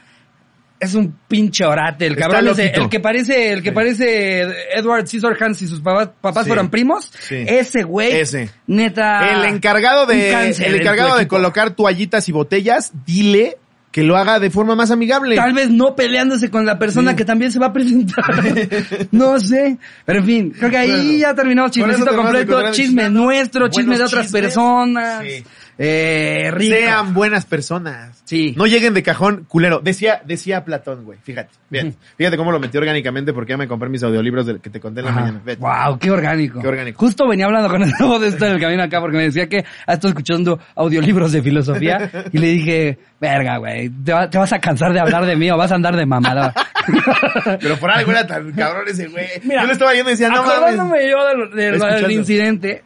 es 0.83 0.95
un 0.95 1.16
pinche 1.29 1.64
orate, 1.64 2.07
el 2.07 2.16
cabrón 2.16 2.49
ese, 2.49 2.73
el 2.75 2.88
que 2.88 2.99
parece, 3.01 3.53
el 3.53 3.62
que 3.62 3.71
Sí. 3.71 3.75
parece 3.75 4.42
Edward 4.75 5.07
Scissorhands 5.07 5.62
y 5.62 5.68
sus 5.68 5.81
papás, 5.81 6.11
papás 6.21 6.45
Sí. 6.45 6.49
fueran 6.49 6.71
primos, 6.71 7.11
Sí. 7.21 7.37
ese 7.47 7.85
güey, 7.85 8.12
Ese. 8.12 8.51
neta. 8.66 9.31
el 9.31 9.45
encargado 9.55 10.07
de, 10.07 10.31
cáncer 10.31 10.66
el 10.68 10.81
encargado 10.81 11.16
de 11.16 11.29
colocar 11.29 11.71
toallitas 11.71 12.29
y 12.29 12.33
botellas, 12.33 12.92
dile 13.07 13.59
que 13.92 14.03
lo 14.03 14.16
haga 14.16 14.40
de 14.40 14.49
forma 14.49 14.75
más 14.75 14.90
amigable. 14.90 15.37
Tal 15.37 15.53
vez 15.53 15.68
no 15.68 15.95
peleándose 15.95 16.51
con 16.51 16.64
la 16.64 16.79
persona 16.79 17.14
que 17.14 17.27
también 17.27 17.53
se 17.53 17.59
va 17.59 17.66
a 17.66 17.73
presentar. 17.75 18.25
no 19.12 19.38
sé. 19.38 19.77
Pero 20.07 20.21
en 20.21 20.25
fin, 20.25 20.51
creo 20.59 20.71
que 20.71 20.79
ahí 20.79 20.90
Bueno, 20.90 21.12
ya 21.18 21.35
terminamos 21.35 21.71
chismecito 21.73 22.16
completo. 22.16 22.73
Chisme 22.73 23.11
nuestro, 23.11 23.68
chisme 23.68 23.99
de 23.99 24.05
otras 24.05 24.25
chismes. 24.25 24.42
personas. 24.45 25.23
Sí. 25.23 25.45
Eh, 25.78 26.50
rico. 26.52 26.76
Sean 26.76 27.14
buenas 27.14 27.46
personas. 27.46 28.20
Sí. 28.24 28.54
No 28.56 28.66
lleguen 28.66 28.92
de 28.94 29.02
cajón 29.02 29.46
culero. 29.48 29.80
Decía, 29.80 30.20
decía 30.24 30.64
Platón, 30.64 31.04
güey. 31.04 31.18
Fíjate. 31.22 31.50
Bien. 31.70 31.88
Ujú. 31.88 31.96
Fíjate 32.18 32.37
cómo 32.37 32.52
lo 32.52 32.61
metí 32.61 32.76
orgánicamente 32.78 33.32
porque 33.32 33.52
ya 33.52 33.56
me 33.56 33.66
compré 33.66 33.88
mis 33.88 34.02
audiolibros 34.02 34.46
del 34.46 34.61
que 34.61 34.68
te 34.70 34.78
conté 34.80 35.00
en 35.00 35.06
la 35.06 35.12
Ajá. 35.12 35.20
mañana. 35.32 35.40
Wow, 35.58 35.98
qué 35.98 36.11
orgánico. 36.11 36.61
Qué 36.61 36.68
orgánico. 36.68 36.98
Justo 36.98 37.26
venía 37.26 37.46
hablando 37.46 37.68
con 37.70 37.82
el 37.82 37.90
nuevo 37.98 38.18
de 38.18 38.28
esto 38.28 38.46
en 38.46 38.52
el 38.52 38.61
camino 38.61 38.82
acá 38.82 39.00
porque 39.00 39.16
me 39.16 39.24
decía 39.24 39.48
que 39.48 39.64
ha 39.87 39.92
estado 39.94 40.08
escuchando 40.11 40.61
audiolibros 40.76 41.32
de 41.32 41.42
filosofía 41.42 42.11
y 42.32 42.38
le 42.38 42.46
dije, 42.48 42.98
verga, 43.20 43.56
güey, 43.56 43.88
te, 43.88 44.12
va- 44.12 44.28
te 44.28 44.38
vas 44.38 44.52
a 44.52 44.58
cansar 44.61 44.92
de 44.92 45.00
hablar 45.00 45.24
de 45.26 45.37
mí 45.37 45.50
o 45.50 45.56
vas 45.56 45.72
a 45.72 45.76
andar 45.76 45.96
de 45.96 46.04
mamada. 46.06 46.54
Pero 47.61 47.76
por 47.78 47.90
algo 47.90 48.11
era 48.11 48.26
tan 48.26 48.52
cabrón 48.52 48.85
ese 48.88 49.08
güey. 49.08 49.26
Mira, 49.44 49.62
Yo 49.62 49.66
lo 49.68 49.72
estaba 49.72 49.92
viendo 49.92 50.11
y 50.11 50.14
decía, 50.14 50.28
no 50.28 50.44
mames. 50.44 50.76
Yo 51.11 51.87
del 51.96 52.12
incidente, 52.12 52.85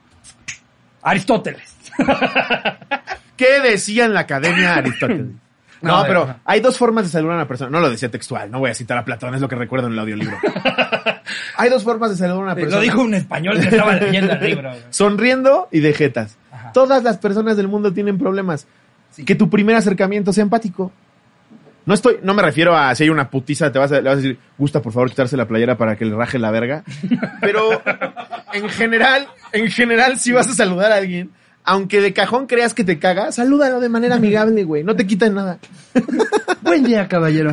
Aristóteles. 1.03 1.76
¿Qué 3.37 3.61
decía 3.61 4.07
en 4.07 4.15
la 4.15 4.21
academia 4.21 4.75
Aristóteles? 4.75 5.27
No, 5.83 5.99
No, 5.99 6.05
pero 6.07 6.27
no. 6.27 6.37
hay 6.47 6.61
dos 6.61 6.79
formas 6.79 7.05
de 7.05 7.11
saludar 7.11 7.35
a 7.35 7.37
una 7.41 7.49
persona. 7.49 7.71
No 7.71 7.81
lo 7.81 7.91
decía 7.91 8.11
textual, 8.11 8.51
no 8.51 8.61
voy 8.61 8.71
a 8.71 8.75
citar 8.75 8.97
a 8.97 9.05
Platón, 9.05 9.35
es 9.35 9.43
lo 9.43 9.49
que 9.49 9.57
recuerdo 9.57 9.87
en 9.89 9.93
el 9.93 9.99
audiolibro. 9.99 10.35
hay 11.59 11.69
dos 11.69 11.85
formas 11.85 12.11
de 12.11 12.17
saludar 12.17 12.39
a 12.39 12.43
una 12.45 12.55
persona. 12.55 12.77
Lo 12.77 12.83
dijo 12.83 13.03
un 13.03 13.13
español 13.13 13.61
que 13.61 13.69
estaba 13.69 13.95
leyendo 13.97 14.33
el 14.33 14.41
libro. 14.43 14.73
Sonriendo 14.89 15.69
y 15.71 15.81
de 15.81 15.93
jetas. 15.93 16.39
Ajá. 16.51 16.73
Todas 16.73 17.03
las 17.03 17.19
personas 17.19 17.59
del 17.59 17.69
mundo 17.69 17.93
tienen 17.93 18.17
problemas. 18.17 18.67
Sí. 19.11 19.27
Que 19.27 19.35
tu 19.35 19.51
primer 19.51 19.77
acercamiento 19.77 20.33
sea 20.33 20.43
empático. 20.43 20.93
No 21.85 21.93
estoy, 21.93 22.21
no 22.23 22.33
me 22.33 22.43
refiero 22.43 22.75
a 22.75 22.95
si 22.95 23.05
hay 23.05 23.11
una 23.11 23.29
putiza, 23.29 23.71
te 23.71 23.79
vas 23.79 23.93
a, 23.93 23.97
le 23.97 24.09
vas 24.09 24.15
a 24.15 24.17
decir, 24.17 24.39
gusta 24.57 24.81
por 24.81 24.95
favor 24.95 25.11
quitarse 25.11 25.37
la 25.37 25.47
playera 25.47 25.77
para 25.77 25.95
que 25.97 26.07
le 26.07 26.17
raje 26.17 26.39
la 26.39 26.51
verga. 26.51 26.85
Pero 27.43 27.83
en 28.55 28.69
general, 28.71 29.29
en 29.53 29.71
general, 29.71 30.19
si 30.19 30.33
vas 30.33 30.49
a 30.49 30.55
saludar 30.55 30.91
a 30.91 30.97
alguien, 30.97 31.31
aunque 31.67 32.01
de 32.01 32.13
cajón 32.13 32.47
creas 32.47 32.73
que 32.75 32.85
te 32.85 32.99
caga, 32.99 33.33
salúdalo 33.33 33.81
de 33.81 33.89
manera 33.89 34.15
amigable, 34.15 34.63
güey. 34.63 34.85
No 34.85 34.95
te 34.95 35.07
quitan 35.07 35.35
nada. 35.35 35.59
Buen 36.63 36.85
día, 36.85 37.09
caballero. 37.09 37.53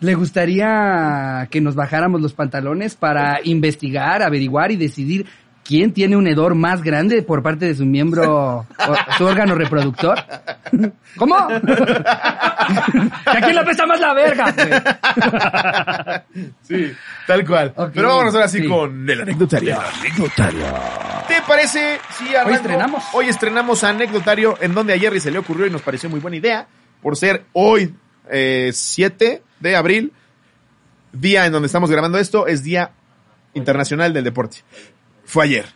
¿Le 0.00 0.14
gustaría 0.14 1.48
que 1.50 1.60
nos 1.60 1.74
bajáramos 1.74 2.20
los 2.20 2.32
pantalones 2.32 2.94
para 2.94 3.40
investigar, 3.42 4.22
averiguar 4.22 4.70
y 4.70 4.76
decidir 4.76 5.26
quién 5.66 5.92
tiene 5.92 6.16
un 6.16 6.26
hedor 6.26 6.54
más 6.54 6.82
grande 6.82 7.22
por 7.22 7.42
parte 7.42 7.66
de 7.66 7.74
su 7.74 7.84
miembro, 7.84 8.66
o 8.68 8.96
su 9.16 9.24
órgano 9.24 9.54
reproductor? 9.54 10.18
¿Cómo? 11.16 11.48
¿Que 11.48 11.54
a 11.64 13.40
quién 13.42 13.54
le 13.54 13.60
apesta 13.60 13.86
más 13.86 14.00
la 14.00 14.14
verga? 14.14 14.52
güey? 14.52 14.68
Sí, 16.62 16.92
tal 17.26 17.46
cual. 17.46 17.72
Pero 17.94 18.08
vámonos 18.08 18.34
ahora 18.34 18.48
sí, 18.48 18.60
sí. 18.60 18.68
con 18.68 19.08
el 19.08 19.20
anecdotario. 19.20 19.78
¿Te 21.28 21.42
parece 21.46 21.98
si 22.16 22.34
arranco? 22.34 22.50
Hoy 22.50 22.54
estrenamos. 22.54 23.04
Hoy 23.12 23.28
estrenamos 23.28 23.84
anecdotario 23.84 24.58
en 24.60 24.74
donde 24.74 24.94
a 24.94 24.98
Jerry 24.98 25.20
se 25.20 25.30
le 25.30 25.38
ocurrió 25.38 25.66
y 25.66 25.70
nos 25.70 25.82
pareció 25.82 26.10
muy 26.10 26.20
buena 26.20 26.36
idea 26.36 26.66
por 27.02 27.16
ser 27.16 27.44
hoy 27.52 27.94
eh, 28.30 28.70
7 28.72 29.42
de 29.60 29.76
abril, 29.76 30.12
día 31.12 31.46
en 31.46 31.52
donde 31.52 31.66
estamos 31.66 31.90
grabando 31.90 32.18
esto, 32.18 32.46
es 32.46 32.62
Día 32.62 32.90
Internacional 33.54 34.12
del 34.12 34.24
Deporte. 34.24 34.58
Fue 35.26 35.44
ayer. 35.44 35.66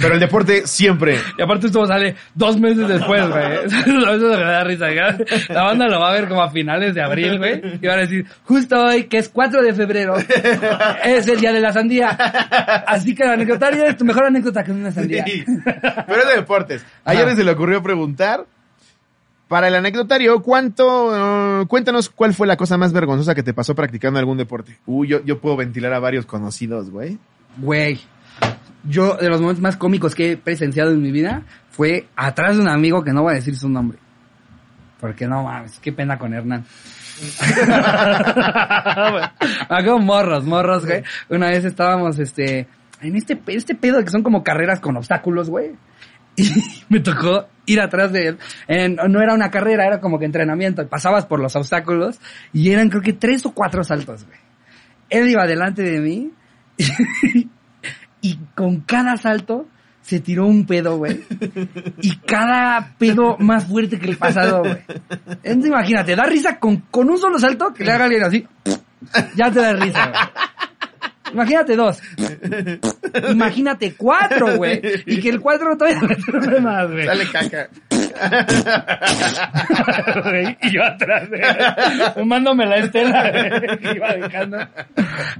Pero 0.00 0.14
el 0.14 0.20
deporte 0.20 0.66
siempre. 0.66 1.18
Y 1.38 1.42
aparte 1.42 1.66
esto 1.66 1.86
sale 1.86 2.16
dos 2.34 2.58
meses 2.58 2.88
después, 2.88 3.28
güey. 3.28 3.64
Eso 3.66 4.28
me 4.28 4.36
da 4.38 4.64
risa. 4.64 4.86
güey. 4.86 4.96
La 5.50 5.64
banda 5.64 5.86
lo 5.86 6.00
va 6.00 6.10
a 6.10 6.12
ver 6.14 6.28
como 6.28 6.42
a 6.42 6.50
finales 6.50 6.94
de 6.94 7.02
abril, 7.02 7.38
güey. 7.38 7.60
Y 7.80 7.86
van 7.86 7.98
a 7.98 8.02
decir, 8.02 8.26
justo 8.44 8.82
hoy, 8.82 9.04
que 9.04 9.18
es 9.18 9.28
4 9.28 9.62
de 9.62 9.74
febrero, 9.74 10.14
es 11.04 11.28
el 11.28 11.40
día 11.40 11.52
de 11.52 11.60
la 11.60 11.72
sandía. 11.72 12.08
Así 12.86 13.14
que 13.14 13.24
el 13.24 13.30
anecdotario 13.30 13.84
es 13.84 13.96
tu 13.96 14.04
mejor 14.04 14.24
anécdota 14.24 14.64
que 14.64 14.72
una 14.72 14.92
sandía. 14.92 15.24
Sí. 15.26 15.44
Pero 15.64 16.22
es 16.22 16.28
de 16.28 16.36
deportes. 16.36 16.86
A 17.04 17.10
Ajá. 17.10 17.20
Jerry 17.20 17.36
se 17.36 17.44
le 17.44 17.50
ocurrió 17.50 17.82
preguntar 17.82 18.46
para 19.48 19.68
el 19.68 19.74
anecdotario, 19.74 20.40
¿cuánto, 20.42 21.60
eh, 21.60 21.66
cuéntanos 21.66 22.08
cuál 22.08 22.32
fue 22.32 22.46
la 22.46 22.56
cosa 22.56 22.78
más 22.78 22.94
vergonzosa 22.94 23.34
que 23.34 23.42
te 23.42 23.52
pasó 23.52 23.74
practicando 23.74 24.18
algún 24.18 24.38
deporte? 24.38 24.78
Uy, 24.86 25.08
yo, 25.08 25.22
yo 25.24 25.40
puedo 25.40 25.56
ventilar 25.58 25.92
a 25.92 25.98
varios 25.98 26.24
conocidos, 26.24 26.88
güey. 26.88 27.18
Güey. 27.58 28.00
Yo, 28.84 29.16
de 29.16 29.28
los 29.28 29.40
momentos 29.40 29.62
más 29.62 29.76
cómicos 29.76 30.14
que 30.14 30.32
he 30.32 30.36
presenciado 30.36 30.90
en 30.90 31.00
mi 31.02 31.12
vida, 31.12 31.42
fue 31.70 32.06
atrás 32.16 32.56
de 32.56 32.62
un 32.62 32.68
amigo 32.68 33.02
que 33.04 33.12
no 33.12 33.22
voy 33.22 33.32
a 33.32 33.36
decir 33.36 33.56
su 33.56 33.68
nombre. 33.68 33.98
Porque 35.00 35.26
no 35.26 35.44
mames, 35.44 35.78
qué 35.80 35.92
pena 35.92 36.18
con 36.18 36.32
Hernán. 36.34 36.64
Hago 39.68 39.98
morros, 39.98 40.44
morros, 40.44 40.86
güey. 40.86 41.02
Una 41.28 41.50
vez 41.50 41.64
estábamos, 41.64 42.18
este, 42.18 42.66
en 43.00 43.16
este, 43.16 43.40
este 43.48 43.74
pedo 43.74 44.02
que 44.04 44.10
son 44.10 44.22
como 44.22 44.42
carreras 44.42 44.80
con 44.80 44.96
obstáculos, 44.96 45.50
güey. 45.50 45.72
Y 46.36 46.48
me 46.88 47.00
tocó 47.00 47.46
ir 47.66 47.80
atrás 47.80 48.12
de 48.12 48.28
él. 48.28 48.38
En- 48.68 48.96
no 48.96 49.20
era 49.20 49.34
una 49.34 49.50
carrera, 49.50 49.86
era 49.86 50.00
como 50.00 50.18
que 50.18 50.24
entrenamiento. 50.24 50.86
Pasabas 50.88 51.26
por 51.26 51.40
los 51.40 51.54
obstáculos 51.56 52.18
y 52.52 52.70
eran 52.70 52.88
creo 52.88 53.02
que 53.02 53.12
tres 53.12 53.44
o 53.46 53.52
cuatro 53.52 53.84
saltos, 53.84 54.24
güey. 54.24 54.38
Él 55.10 55.28
iba 55.28 55.46
delante 55.46 55.82
de 55.82 56.00
mí 56.00 56.30
y 58.22 58.38
con 58.54 58.80
cada 58.80 59.18
salto 59.18 59.66
se 60.00 60.20
tiró 60.20 60.46
un 60.46 60.64
pedo, 60.66 60.96
güey. 60.96 61.22
Y 62.00 62.16
cada 62.16 62.94
pedo 62.98 63.36
más 63.38 63.66
fuerte 63.66 63.98
que 63.98 64.08
el 64.08 64.16
pasado, 64.16 64.60
güey. 64.60 64.78
Entonces 65.42 65.66
imagínate, 65.66 66.16
da 66.16 66.24
risa 66.24 66.58
con, 66.58 66.78
con 66.90 67.10
un 67.10 67.18
solo 67.18 67.38
salto 67.38 67.74
que 67.74 67.84
le 67.84 67.92
haga 67.92 68.04
alguien 68.06 68.24
así. 68.24 68.46
Ya 69.36 69.50
te 69.50 69.60
da 69.60 69.72
risa, 69.74 70.08
güey. 70.08 71.34
Imagínate 71.34 71.76
dos. 71.76 72.00
Imagínate 73.30 73.94
cuatro, 73.94 74.56
güey. 74.56 74.80
Y 75.06 75.20
que 75.20 75.30
el 75.30 75.40
cuatro 75.40 75.76
todavía 75.76 76.00
más, 76.60 76.90
güey. 76.90 77.06
Dale 77.06 77.26
caca. 77.30 77.68
Güey, 80.24 80.56
y 80.62 80.70
yo 80.70 80.84
atrás 80.84 81.30
de 81.30 81.38
él, 81.38 81.56
tomándome 82.14 82.66
la 82.66 82.76
estela 82.76 83.32
que 83.78 83.92
iba 83.94 84.12
dejando. 84.14 84.58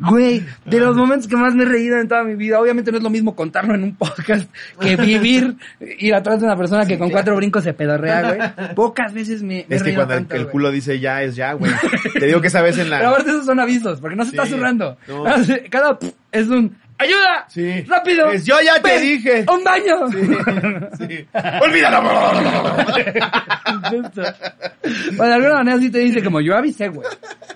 Güey, 0.08 0.44
de 0.64 0.80
los 0.80 0.96
momentos 0.96 1.28
que 1.28 1.36
más 1.36 1.54
me 1.54 1.64
he 1.64 1.66
reído 1.66 1.98
en 1.98 2.08
toda 2.08 2.24
mi 2.24 2.34
vida, 2.34 2.60
obviamente 2.60 2.90
no 2.90 2.98
es 2.98 3.02
lo 3.04 3.10
mismo 3.10 3.34
contarlo 3.34 3.74
en 3.74 3.84
un 3.84 3.96
podcast 3.96 4.48
que 4.80 4.96
vivir, 4.96 5.56
ir 5.80 6.14
atrás 6.14 6.40
de 6.40 6.46
una 6.46 6.56
persona 6.56 6.86
que 6.86 6.98
con 6.98 7.10
cuatro 7.10 7.36
brincos 7.36 7.64
se 7.64 7.72
pedorrea, 7.74 8.22
güey. 8.34 8.74
Pocas 8.74 9.12
veces 9.12 9.42
me, 9.42 9.66
me 9.68 9.76
he 9.76 9.76
Es 9.76 9.82
que 9.82 9.94
cuando 9.94 10.14
el, 10.14 10.20
tanto, 10.20 10.34
el 10.34 10.42
güey. 10.42 10.52
culo 10.52 10.70
dice 10.70 10.98
ya 11.00 11.22
es 11.22 11.36
ya, 11.36 11.52
güey. 11.54 11.72
Te 12.18 12.26
digo 12.26 12.40
que 12.40 12.48
esa 12.48 12.62
vez 12.62 12.78
en 12.78 12.88
Pero 12.90 13.02
la... 13.02 13.08
aparte 13.10 13.30
esos 13.30 13.46
son 13.46 13.60
avisos, 13.60 14.00
porque 14.00 14.16
no 14.16 14.24
se 14.24 14.30
está 14.30 14.46
zurrando. 14.46 14.96
no. 15.08 15.24
Cada 15.70 15.98
es 16.32 16.48
un 16.48 16.76
¡Ayuda! 17.02 17.44
Sí. 17.48 17.82
¡Rápido! 17.82 18.30
Es, 18.30 18.44
yo 18.44 18.54
ya 18.64 18.80
te 18.80 18.90
¡Ven! 18.90 19.02
dije. 19.02 19.44
¡Un 19.48 19.64
baño! 19.64 20.08
Sí. 20.98 21.26
¡Olvídalo! 21.62 22.10
Justo. 23.90 24.22
Bueno, 25.16 25.26
de 25.26 25.34
alguna 25.34 25.54
manera 25.54 25.78
sí 25.78 25.90
te 25.90 25.98
dice 25.98 26.22
como 26.22 26.40
yo 26.40 26.56
avisé, 26.56 26.88
güey. 26.88 27.06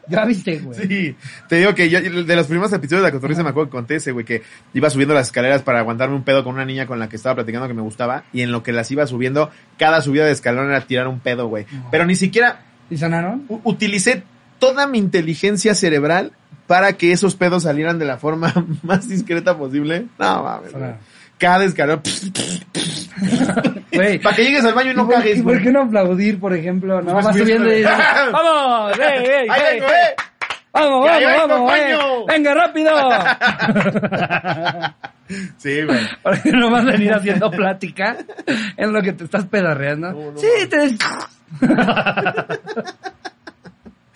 Yo 0.08 0.20
avisé, 0.20 0.58
güey. 0.58 0.78
Sí, 0.86 1.16
te 1.48 1.56
digo 1.56 1.74
que 1.74 1.88
yo, 1.88 2.00
de 2.00 2.36
los 2.36 2.46
primeros 2.46 2.72
episodios 2.72 3.02
de 3.02 3.08
la 3.08 3.12
cotorriza 3.12 3.42
me 3.42 3.50
acuerdo 3.50 3.70
que 3.70 3.76
conté 3.76 3.96
ese, 3.96 4.12
güey, 4.12 4.24
que 4.24 4.42
iba 4.74 4.90
subiendo 4.90 5.14
las 5.14 5.26
escaleras 5.28 5.62
para 5.62 5.80
aguantarme 5.80 6.14
un 6.14 6.22
pedo 6.24 6.44
con 6.44 6.54
una 6.54 6.64
niña 6.64 6.86
con 6.86 6.98
la 6.98 7.08
que 7.08 7.16
estaba 7.16 7.36
platicando 7.36 7.68
que 7.68 7.74
me 7.74 7.82
gustaba, 7.82 8.24
y 8.32 8.42
en 8.42 8.52
lo 8.52 8.62
que 8.62 8.72
las 8.72 8.90
iba 8.90 9.06
subiendo, 9.06 9.50
cada 9.78 10.00
subida 10.02 10.24
de 10.26 10.32
escalón 10.32 10.68
era 10.70 10.80
tirar 10.82 11.08
un 11.08 11.20
pedo, 11.20 11.48
güey. 11.48 11.66
Pero 11.90 12.06
ni 12.06 12.14
siquiera 12.16 12.60
¿Y 12.90 12.96
sonaron? 12.96 13.44
u- 13.48 13.60
utilicé 13.64 14.22
toda 14.58 14.86
mi 14.86 14.98
inteligencia 14.98 15.74
cerebral 15.74 16.32
para 16.66 16.92
que 16.94 17.12
esos 17.12 17.34
pedos 17.34 17.62
salieran 17.64 17.98
de 17.98 18.04
la 18.06 18.16
forma 18.18 18.52
más 18.82 19.08
discreta 19.08 19.56
posible. 19.56 20.06
No, 20.18 20.42
mames. 20.42 20.72
Cada 21.38 21.64
escalón. 21.64 22.00
Para 24.22 24.36
que 24.36 24.44
llegues 24.44 24.64
al 24.64 24.74
baño 24.74 24.92
y 24.92 24.94
no 24.94 25.02
¿Y 25.02 25.06
por- 25.06 25.14
cagues, 25.14 25.38
¿Y 25.38 25.42
por 25.42 25.62
qué 25.62 25.70
no 25.70 25.82
aplaudir, 25.82 26.38
por 26.40 26.54
ejemplo? 26.54 27.00
No, 27.02 27.12
Pues 27.12 27.24
vas 27.24 27.34
muy 27.34 27.42
subiendo 27.42 27.72
y 27.72 27.76
dices, 27.76 27.92
¡Vamos! 28.32 28.98
¡Ey, 28.98 29.24
ey, 29.24 29.46
¡Ahí 29.50 29.62
vengo, 29.74 29.86
eh! 29.86 30.14
¡Vamos, 30.72 31.06
¡Ya, 31.06 31.36
vamos, 31.36 31.48
vengo, 31.48 31.66
vamos! 31.66 31.72
eh! 31.78 32.24
¡Venga, 32.28 32.54
rápido! 32.54 32.90
Sí, 35.56 35.82
güey. 35.82 35.98
Porque 36.22 36.52
no 36.52 36.70
vas 36.70 36.82
a 36.82 36.90
venir 36.92 37.12
haciendo 37.12 37.50
plática 37.50 38.16
en 38.76 38.92
lo 38.92 39.02
que 39.02 39.12
te 39.12 39.24
estás. 39.24 39.46
No, 39.50 39.74
no, 40.32 40.38
sí, 40.38 40.46
te... 40.70 40.96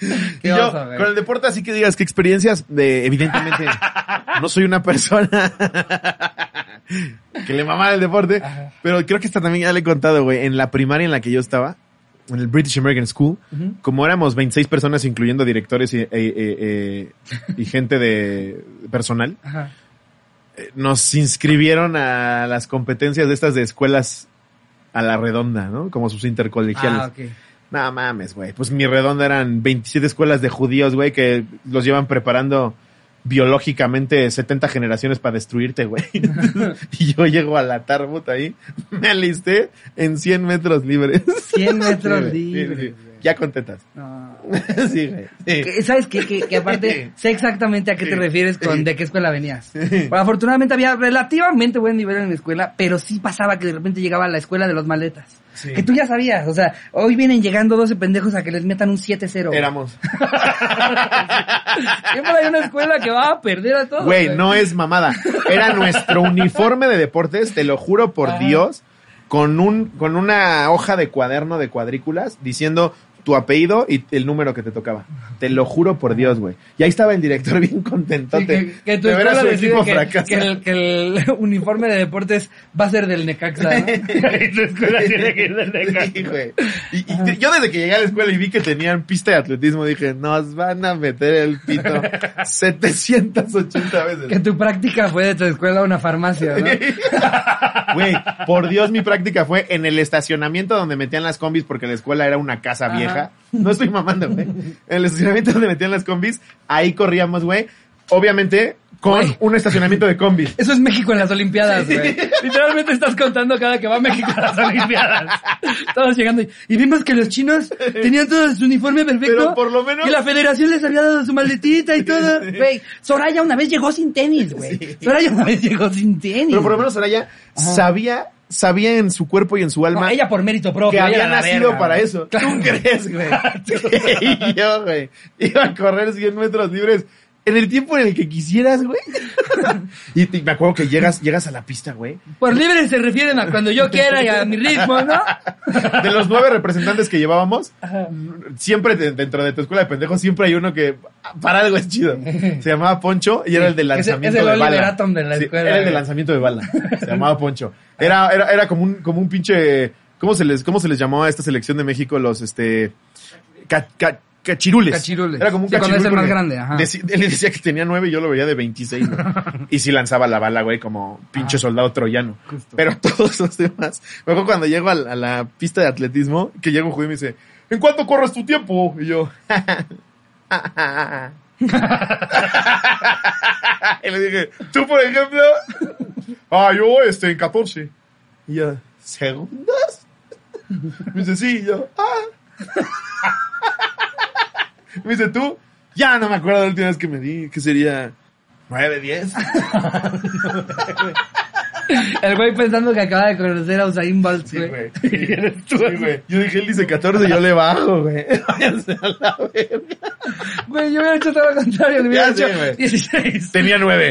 Y 0.36 0.38
¿Qué 0.40 0.48
yo, 0.48 0.56
vas 0.58 0.74
a 0.74 0.84
ver? 0.84 0.98
con 0.98 1.08
el 1.08 1.14
deporte, 1.14 1.46
así 1.46 1.62
que 1.62 1.72
digas 1.72 1.96
que 1.96 2.02
experiencias 2.02 2.64
de, 2.68 3.06
evidentemente, 3.06 3.66
no 4.40 4.48
soy 4.48 4.64
una 4.64 4.82
persona 4.82 5.28
que 7.46 7.52
le 7.52 7.64
mamaba 7.64 7.94
el 7.94 8.00
deporte, 8.00 8.42
pero 8.82 9.04
creo 9.06 9.20
que 9.20 9.26
esta 9.26 9.40
también 9.40 9.64
ya 9.66 9.72
le 9.72 9.80
he 9.80 9.84
contado, 9.84 10.22
güey, 10.24 10.44
en 10.46 10.56
la 10.56 10.70
primaria 10.70 11.04
en 11.04 11.10
la 11.10 11.20
que 11.20 11.30
yo 11.30 11.40
estaba, 11.40 11.76
en 12.28 12.38
el 12.38 12.46
British 12.48 12.78
American 12.78 13.06
School, 13.06 13.38
como 13.82 14.06
éramos 14.06 14.34
26 14.34 14.66
personas, 14.68 15.04
incluyendo 15.04 15.44
directores 15.44 15.92
y, 15.94 15.98
eh, 16.00 16.08
eh, 16.12 16.56
eh, 16.58 17.12
y 17.56 17.64
gente 17.64 17.98
de 17.98 18.64
personal, 18.90 19.36
Ajá. 19.42 19.70
eh, 20.56 20.70
nos 20.74 21.14
inscribieron 21.14 21.96
a 21.96 22.46
las 22.46 22.66
competencias 22.66 23.28
de 23.28 23.34
estas 23.34 23.54
de 23.54 23.62
escuelas 23.62 24.28
a 24.92 25.02
la 25.02 25.16
redonda, 25.16 25.68
¿no? 25.68 25.90
Como 25.90 26.08
sus 26.08 26.24
intercolegiales. 26.24 27.00
Ah, 27.02 27.06
ok. 27.06 27.30
No 27.70 27.92
mames, 27.92 28.34
güey. 28.34 28.52
Pues 28.52 28.70
mi 28.70 28.86
redonda 28.86 29.24
eran 29.24 29.62
27 29.62 30.06
escuelas 30.06 30.42
de 30.42 30.48
judíos, 30.48 30.94
güey, 30.94 31.12
que 31.12 31.44
los 31.64 31.84
llevan 31.84 32.06
preparando 32.06 32.74
biológicamente 33.22 34.30
70 34.30 34.68
generaciones 34.68 35.18
para 35.18 35.34
destruirte, 35.34 35.84
güey. 35.84 36.04
y 36.98 37.14
yo 37.14 37.26
llego 37.26 37.56
a 37.56 37.62
la 37.62 37.84
tarbuta 37.84 38.32
ahí, 38.32 38.54
me 38.90 39.08
alisté 39.08 39.70
en 39.96 40.18
100 40.18 40.44
metros 40.44 40.84
libres. 40.84 41.22
100 41.54 41.78
metros 41.78 42.24
sí, 42.32 42.52
libres. 42.52 42.78
sí. 42.78 43.09
Ya 43.22 43.34
contentas. 43.34 43.82
No. 43.94 44.36
sí, 44.90 45.08
güey. 45.08 45.26
Sí. 45.46 45.82
¿Sabes 45.82 46.06
qué? 46.06 46.26
Que, 46.26 46.42
que 46.42 46.56
aparte 46.56 47.12
sé 47.16 47.30
exactamente 47.30 47.92
a 47.92 47.96
qué 47.96 48.06
te 48.06 48.16
refieres 48.16 48.58
con 48.58 48.84
de 48.84 48.96
qué 48.96 49.04
escuela 49.04 49.30
venías. 49.30 49.70
Bueno, 49.74 50.16
afortunadamente 50.16 50.74
había 50.74 50.96
relativamente 50.96 51.78
buen 51.78 51.96
nivel 51.96 52.16
en 52.16 52.28
mi 52.28 52.34
escuela, 52.34 52.74
pero 52.76 52.98
sí 52.98 53.20
pasaba 53.20 53.58
que 53.58 53.66
de 53.66 53.72
repente 53.72 54.00
llegaba 54.00 54.24
a 54.24 54.28
la 54.28 54.38
escuela 54.38 54.66
de 54.66 54.74
los 54.74 54.86
maletas. 54.86 55.40
Sí. 55.54 55.72
Que 55.74 55.82
tú 55.82 55.92
ya 55.92 56.06
sabías, 56.06 56.46
o 56.48 56.54
sea, 56.54 56.74
hoy 56.92 57.16
vienen 57.16 57.42
llegando 57.42 57.76
12 57.76 57.96
pendejos 57.96 58.34
a 58.34 58.42
que 58.42 58.50
les 58.50 58.64
metan 58.64 58.88
un 58.88 58.96
7-0. 58.96 59.46
güey. 59.46 59.58
Éramos. 59.58 59.98
Siempre 62.12 62.32
hay 62.40 62.48
una 62.48 62.60
escuela 62.60 62.98
que 62.98 63.10
va 63.10 63.32
a 63.32 63.40
perder 63.40 63.76
a 63.76 63.86
todos. 63.86 64.04
Güey, 64.04 64.34
no 64.36 64.54
es 64.54 64.74
mamada. 64.74 65.12
Era 65.50 65.72
nuestro 65.72 66.22
uniforme 66.22 66.86
de 66.86 66.96
deportes, 66.96 67.52
te 67.52 67.64
lo 67.64 67.76
juro 67.76 68.14
por 68.14 68.30
Ajá. 68.30 68.38
Dios, 68.38 68.82
con 69.28 69.60
un, 69.60 69.86
con 69.86 70.16
una 70.16 70.70
hoja 70.70 70.96
de 70.96 71.08
cuaderno 71.08 71.58
de 71.58 71.68
cuadrículas 71.68 72.38
diciendo 72.42 72.94
tu 73.30 73.36
apellido 73.36 73.86
y 73.88 74.02
el 74.10 74.26
número 74.26 74.52
que 74.54 74.60
te 74.64 74.72
tocaba. 74.72 75.04
Te 75.38 75.48
lo 75.48 75.64
juro 75.64 76.00
por 76.00 76.16
Dios, 76.16 76.40
güey. 76.40 76.56
Y 76.76 76.82
ahí 76.82 76.88
estaba 76.88 77.14
el 77.14 77.20
director 77.20 77.60
bien 77.68 77.80
contentote. 77.80 78.58
Sí, 78.58 78.66
que, 78.84 78.92
que 78.92 78.98
tu 78.98 79.06
de 79.06 79.14
ver 79.14 79.28
a 79.28 79.32
escuela 79.32 79.56
su 79.56 79.64
equipo 79.64 79.84
que, 79.84 80.24
que 80.26 80.34
el, 80.34 80.60
que 80.60 81.06
el 81.06 81.24
uniforme 81.38 81.86
de 81.86 81.98
deportes 81.98 82.50
va 82.78 82.86
a 82.86 82.90
ser 82.90 83.06
del 83.06 83.24
Necaxa, 83.24 83.62
¿no? 83.62 83.86
Y 84.40 84.50
tu 84.50 84.62
escuela 84.62 85.00
tiene 85.06 85.32
que 85.32 85.44
ir 85.44 85.54
del 85.54 85.72
Necaxa. 85.72 86.12
Sí, 86.12 86.22
güey. 86.24 86.52
Y, 86.90 87.30
y 87.30 87.36
yo 87.38 87.52
desde 87.52 87.70
que 87.70 87.78
llegué 87.78 87.94
a 87.94 87.98
la 87.98 88.04
escuela 88.06 88.32
y 88.32 88.36
vi 88.36 88.50
que 88.50 88.60
tenían 88.60 89.04
pista 89.04 89.30
de 89.30 89.36
atletismo, 89.36 89.84
dije, 89.84 90.12
nos 90.12 90.56
van 90.56 90.84
a 90.84 90.96
meter 90.96 91.34
el 91.34 91.60
pito 91.60 92.02
780 92.42 94.04
veces. 94.06 94.26
Que 94.26 94.40
tu 94.40 94.58
práctica 94.58 95.08
fue 95.08 95.26
de 95.26 95.34
tu 95.36 95.44
escuela 95.44 95.80
a 95.80 95.82
una 95.84 96.00
farmacia, 96.00 96.56
¿no? 96.56 96.66
Güey, 97.94 98.14
por 98.46 98.68
Dios, 98.68 98.90
mi 98.90 99.02
práctica 99.02 99.44
fue 99.44 99.66
en 99.68 99.86
el 99.86 100.00
estacionamiento 100.00 100.76
donde 100.76 100.96
metían 100.96 101.22
las 101.22 101.38
combis 101.38 101.64
porque 101.64 101.86
la 101.86 101.92
escuela 101.92 102.26
era 102.26 102.38
una 102.38 102.60
casa 102.60 102.86
Ajá. 102.86 102.96
vieja. 102.96 103.19
No 103.52 103.70
estoy 103.70 103.88
mamando, 103.90 104.28
güey. 104.28 104.46
En 104.46 104.76
el 104.88 105.04
estacionamiento 105.06 105.52
donde 105.52 105.66
metían 105.68 105.90
las 105.90 106.04
combis, 106.04 106.40
ahí 106.68 106.92
corríamos, 106.92 107.44
güey. 107.44 107.66
Obviamente, 108.10 108.76
con 109.00 109.24
un 109.40 109.54
estacionamiento 109.56 110.04
de 110.06 110.16
combis. 110.16 110.52
Eso 110.58 110.72
es 110.72 110.80
México 110.80 111.12
en 111.12 111.18
las 111.20 111.30
Olimpiadas, 111.30 111.86
güey. 111.86 112.16
Literalmente 112.42 112.92
estás 112.92 113.14
contando 113.16 113.58
cada 113.58 113.78
que 113.78 113.86
va 113.86 113.98
México 114.00 114.30
a 114.36 114.40
las 114.40 114.58
Olimpiadas. 114.58 115.40
Todos 115.94 116.16
llegando 116.16 116.42
y, 116.42 116.48
y 116.68 116.76
vimos 116.76 117.02
que 117.04 117.14
los 117.14 117.28
chinos 117.28 117.72
tenían 117.92 118.28
todo 118.28 118.54
su 118.54 118.64
uniforme 118.64 119.04
perfecto. 119.04 119.36
Pero 119.36 119.54
por 119.54 119.70
lo 119.72 119.84
menos- 119.84 120.06
Y 120.06 120.10
la 120.10 120.22
federación 120.22 120.70
les 120.70 120.82
había 120.84 121.02
dado 121.02 121.24
su 121.24 121.32
maletita 121.32 121.96
y 121.96 122.02
todo. 122.02 122.40
Güey, 122.40 122.82
Soraya 123.00 123.42
una 123.42 123.56
vez 123.56 123.68
llegó 123.70 123.90
sin 123.92 124.12
tenis, 124.12 124.52
güey. 124.52 124.96
Soraya 125.02 125.30
una 125.30 125.44
vez 125.44 125.62
llegó 125.62 125.88
sin 125.90 126.18
tenis. 126.20 126.46
Pero 126.50 126.62
por 126.62 126.72
lo 126.72 126.78
menos 126.78 126.92
Soraya 126.94 127.28
sabía, 127.54 128.26
sabía 128.50 128.98
en 128.98 129.10
su 129.10 129.26
cuerpo 129.26 129.56
y 129.56 129.62
en 129.62 129.70
su 129.70 129.80
No, 129.80 129.86
alma 129.86 130.12
ella 130.12 130.28
por 130.28 130.42
mérito 130.42 130.72
propio. 130.72 130.90
que 130.90 131.00
había 131.00 131.26
nacido 131.26 131.68
verga, 131.70 131.78
para 131.78 131.94
güey. 131.94 132.04
eso. 132.04 132.28
Claro. 132.28 132.48
¿Tú 132.50 132.60
crees, 132.60 133.10
güey? 133.10 133.28
yo, 134.56 134.82
güey, 134.84 135.08
iba 135.38 135.64
a 135.64 135.74
correr 135.74 136.12
100 136.12 136.34
metros 136.36 136.70
libres 136.72 137.06
en 137.44 137.56
el 137.56 137.68
tiempo 137.68 137.96
en 137.98 138.08
el 138.08 138.14
que 138.14 138.28
quisieras, 138.28 138.82
güey. 138.84 138.98
y, 140.14 140.26
me 140.42 140.52
acuerdo 140.52 140.74
que 140.74 140.88
llegas, 140.88 141.20
llegas 141.22 141.46
a 141.46 141.50
la 141.50 141.62
pista, 141.62 141.92
güey. 141.92 142.18
Por 142.38 142.54
libre 142.56 142.86
se 142.88 142.98
refieren 142.98 143.38
a 143.38 143.50
cuando 143.50 143.70
yo 143.70 143.90
quiera 143.90 144.22
y 144.22 144.28
a 144.28 144.44
mi 144.44 144.56
ritmo, 144.56 145.00
¿no? 145.02 145.20
De 146.02 146.10
los 146.10 146.28
nueve 146.28 146.50
representantes 146.50 147.08
que 147.08 147.18
llevábamos, 147.18 147.72
siempre 148.56 148.96
de- 148.96 149.12
dentro 149.12 149.42
de 149.44 149.52
tu 149.52 149.62
escuela 149.62 149.82
de 149.84 149.88
pendejos, 149.88 150.20
siempre 150.20 150.46
hay 150.46 150.54
uno 150.54 150.72
que 150.74 150.96
para 151.40 151.60
algo 151.60 151.76
es 151.76 151.88
chido. 151.88 152.18
Se 152.60 152.70
llamaba 152.70 153.00
Poncho 153.00 153.42
y 153.46 153.56
era 153.56 153.68
el 153.68 153.74
de 153.76 153.82
Es 153.82 153.84
el- 153.84 153.88
lanzamiento 153.88 154.38
es 154.38 154.44
el 154.44 154.50
de 154.50 154.58
bala. 154.58 154.96
De 155.10 155.24
la 155.24 155.36
Sí, 155.38 155.44
escuela, 155.44 155.68
Era 155.70 155.78
el 155.78 155.84
de 155.86 155.90
lanzamiento 155.92 156.32
de 156.32 156.38
bala. 156.38 156.62
Se 156.98 157.06
llamaba 157.06 157.38
Poncho. 157.38 157.72
Era, 157.98 158.28
era, 158.30 158.50
era 158.52 158.68
como 158.68 158.82
un, 158.82 158.94
como 158.96 159.20
un 159.20 159.28
pinche, 159.28 159.92
¿cómo 160.18 160.34
se 160.34 160.44
les, 160.44 160.64
cómo 160.64 160.80
se 160.80 160.88
les 160.88 160.98
llamó 160.98 161.24
a 161.24 161.28
esta 161.28 161.42
selección 161.42 161.76
de 161.76 161.84
México 161.84 162.18
los, 162.18 162.40
este, 162.42 162.92
ca- 163.68 163.86
ca- 163.96 164.18
cachirules? 164.52 164.94
Cachirules. 164.94 165.40
Era 165.40 165.50
como 165.50 165.64
un 165.64 165.70
Sí, 165.70 165.76
cuando 165.78 165.96
cachirul 165.96 166.06
es 166.06 166.10
el 166.10 166.16
más 166.16 166.28
grande, 166.28 166.58
ajá. 166.58 166.76
él 167.08 167.20
decía 167.20 167.50
que 167.50 167.58
tenía 167.58 167.84
nueve 167.84 168.08
y 168.08 168.10
yo 168.10 168.20
lo 168.20 168.28
veía 168.30 168.46
de 168.46 168.54
26, 168.54 169.08
güey. 169.10 169.20
Y 169.70 169.78
sí 169.78 169.92
lanzaba 169.92 170.26
la 170.26 170.38
bala, 170.38 170.62
güey, 170.62 170.78
como 170.78 171.20
pinche 171.30 171.58
soldado 171.58 171.92
troyano. 171.92 172.36
Justo. 172.48 172.76
Pero 172.76 172.96
todos 173.00 173.38
los 173.40 173.56
demás. 173.56 174.02
Me 174.26 174.32
acuerdo 174.32 174.44
cuando 174.46 174.66
llego 174.66 174.88
a, 174.90 174.94
la- 174.94 175.12
a 175.12 175.16
la 175.16 175.44
pista 175.58 175.80
de 175.80 175.86
atletismo, 175.88 176.52
que 176.60 176.72
llega 176.72 176.84
un 176.86 176.92
judío 176.92 177.06
y 177.06 177.08
me 177.08 177.14
dice, 177.14 177.36
¿en 177.70 177.78
cuánto 177.78 178.06
corres 178.06 178.32
tu 178.32 178.44
tiempo? 178.44 178.96
Y 179.00 179.06
yo, 179.06 179.30
y 184.02 184.10
le 184.10 184.18
dije, 184.20 184.50
¿tú 184.72 184.86
por 184.86 185.00
ejemplo? 185.00 185.40
Ah, 186.50 186.72
yo, 186.76 187.02
este, 187.02 187.30
en 187.30 187.38
14. 187.38 187.88
Y 188.48 188.54
yo, 188.54 188.76
¿segundos? 189.02 190.00
Me 190.68 191.20
dice, 191.22 191.36
sí, 191.36 191.58
y 191.62 191.66
yo, 191.66 191.88
ah. 191.98 192.04
Me 195.04 195.10
dice, 195.10 195.28
¿tú? 195.28 195.58
Ya 195.94 196.18
no 196.18 196.28
me 196.28 196.36
acuerdo 196.36 196.60
de 196.60 196.64
la 196.66 196.70
última 196.70 196.86
vez 196.88 196.96
que 196.96 197.08
me 197.08 197.18
di, 197.18 197.48
que 197.48 197.60
sería 197.60 198.10
9, 198.68 199.00
10. 199.00 199.32
El 202.22 202.36
güey 202.36 202.54
pensando 202.54 202.92
que 202.92 203.00
acaba 203.00 203.28
de 203.28 203.36
conocer 203.36 203.80
a 203.80 203.86
Usain 203.86 204.22
Bolt, 204.22 204.46
Sí, 204.46 204.58
güey. 204.58 204.90
Sí. 205.02 206.20
Yo 206.28 206.38
dije, 206.38 206.58
él 206.58 206.66
dice 206.66 206.86
14, 206.86 207.28
yo 207.28 207.40
le 207.40 207.52
bajo, 207.52 208.02
güey. 208.02 208.24
Váyanse 208.46 208.92
a 208.92 209.08
la 209.20 209.36
verga. 209.52 209.96
Güey, 210.68 210.92
yo 210.92 211.00
hubiera 211.00 211.16
hecho 211.16 211.32
todo 211.32 211.50
lo 211.50 211.56
contrario, 211.56 212.02
le 212.02 212.08
hubiera 212.08 212.28
hecho 212.30 212.46
güey. 212.56 212.76
16. 212.76 213.52
Tenía 213.52 213.78
9. 213.78 214.10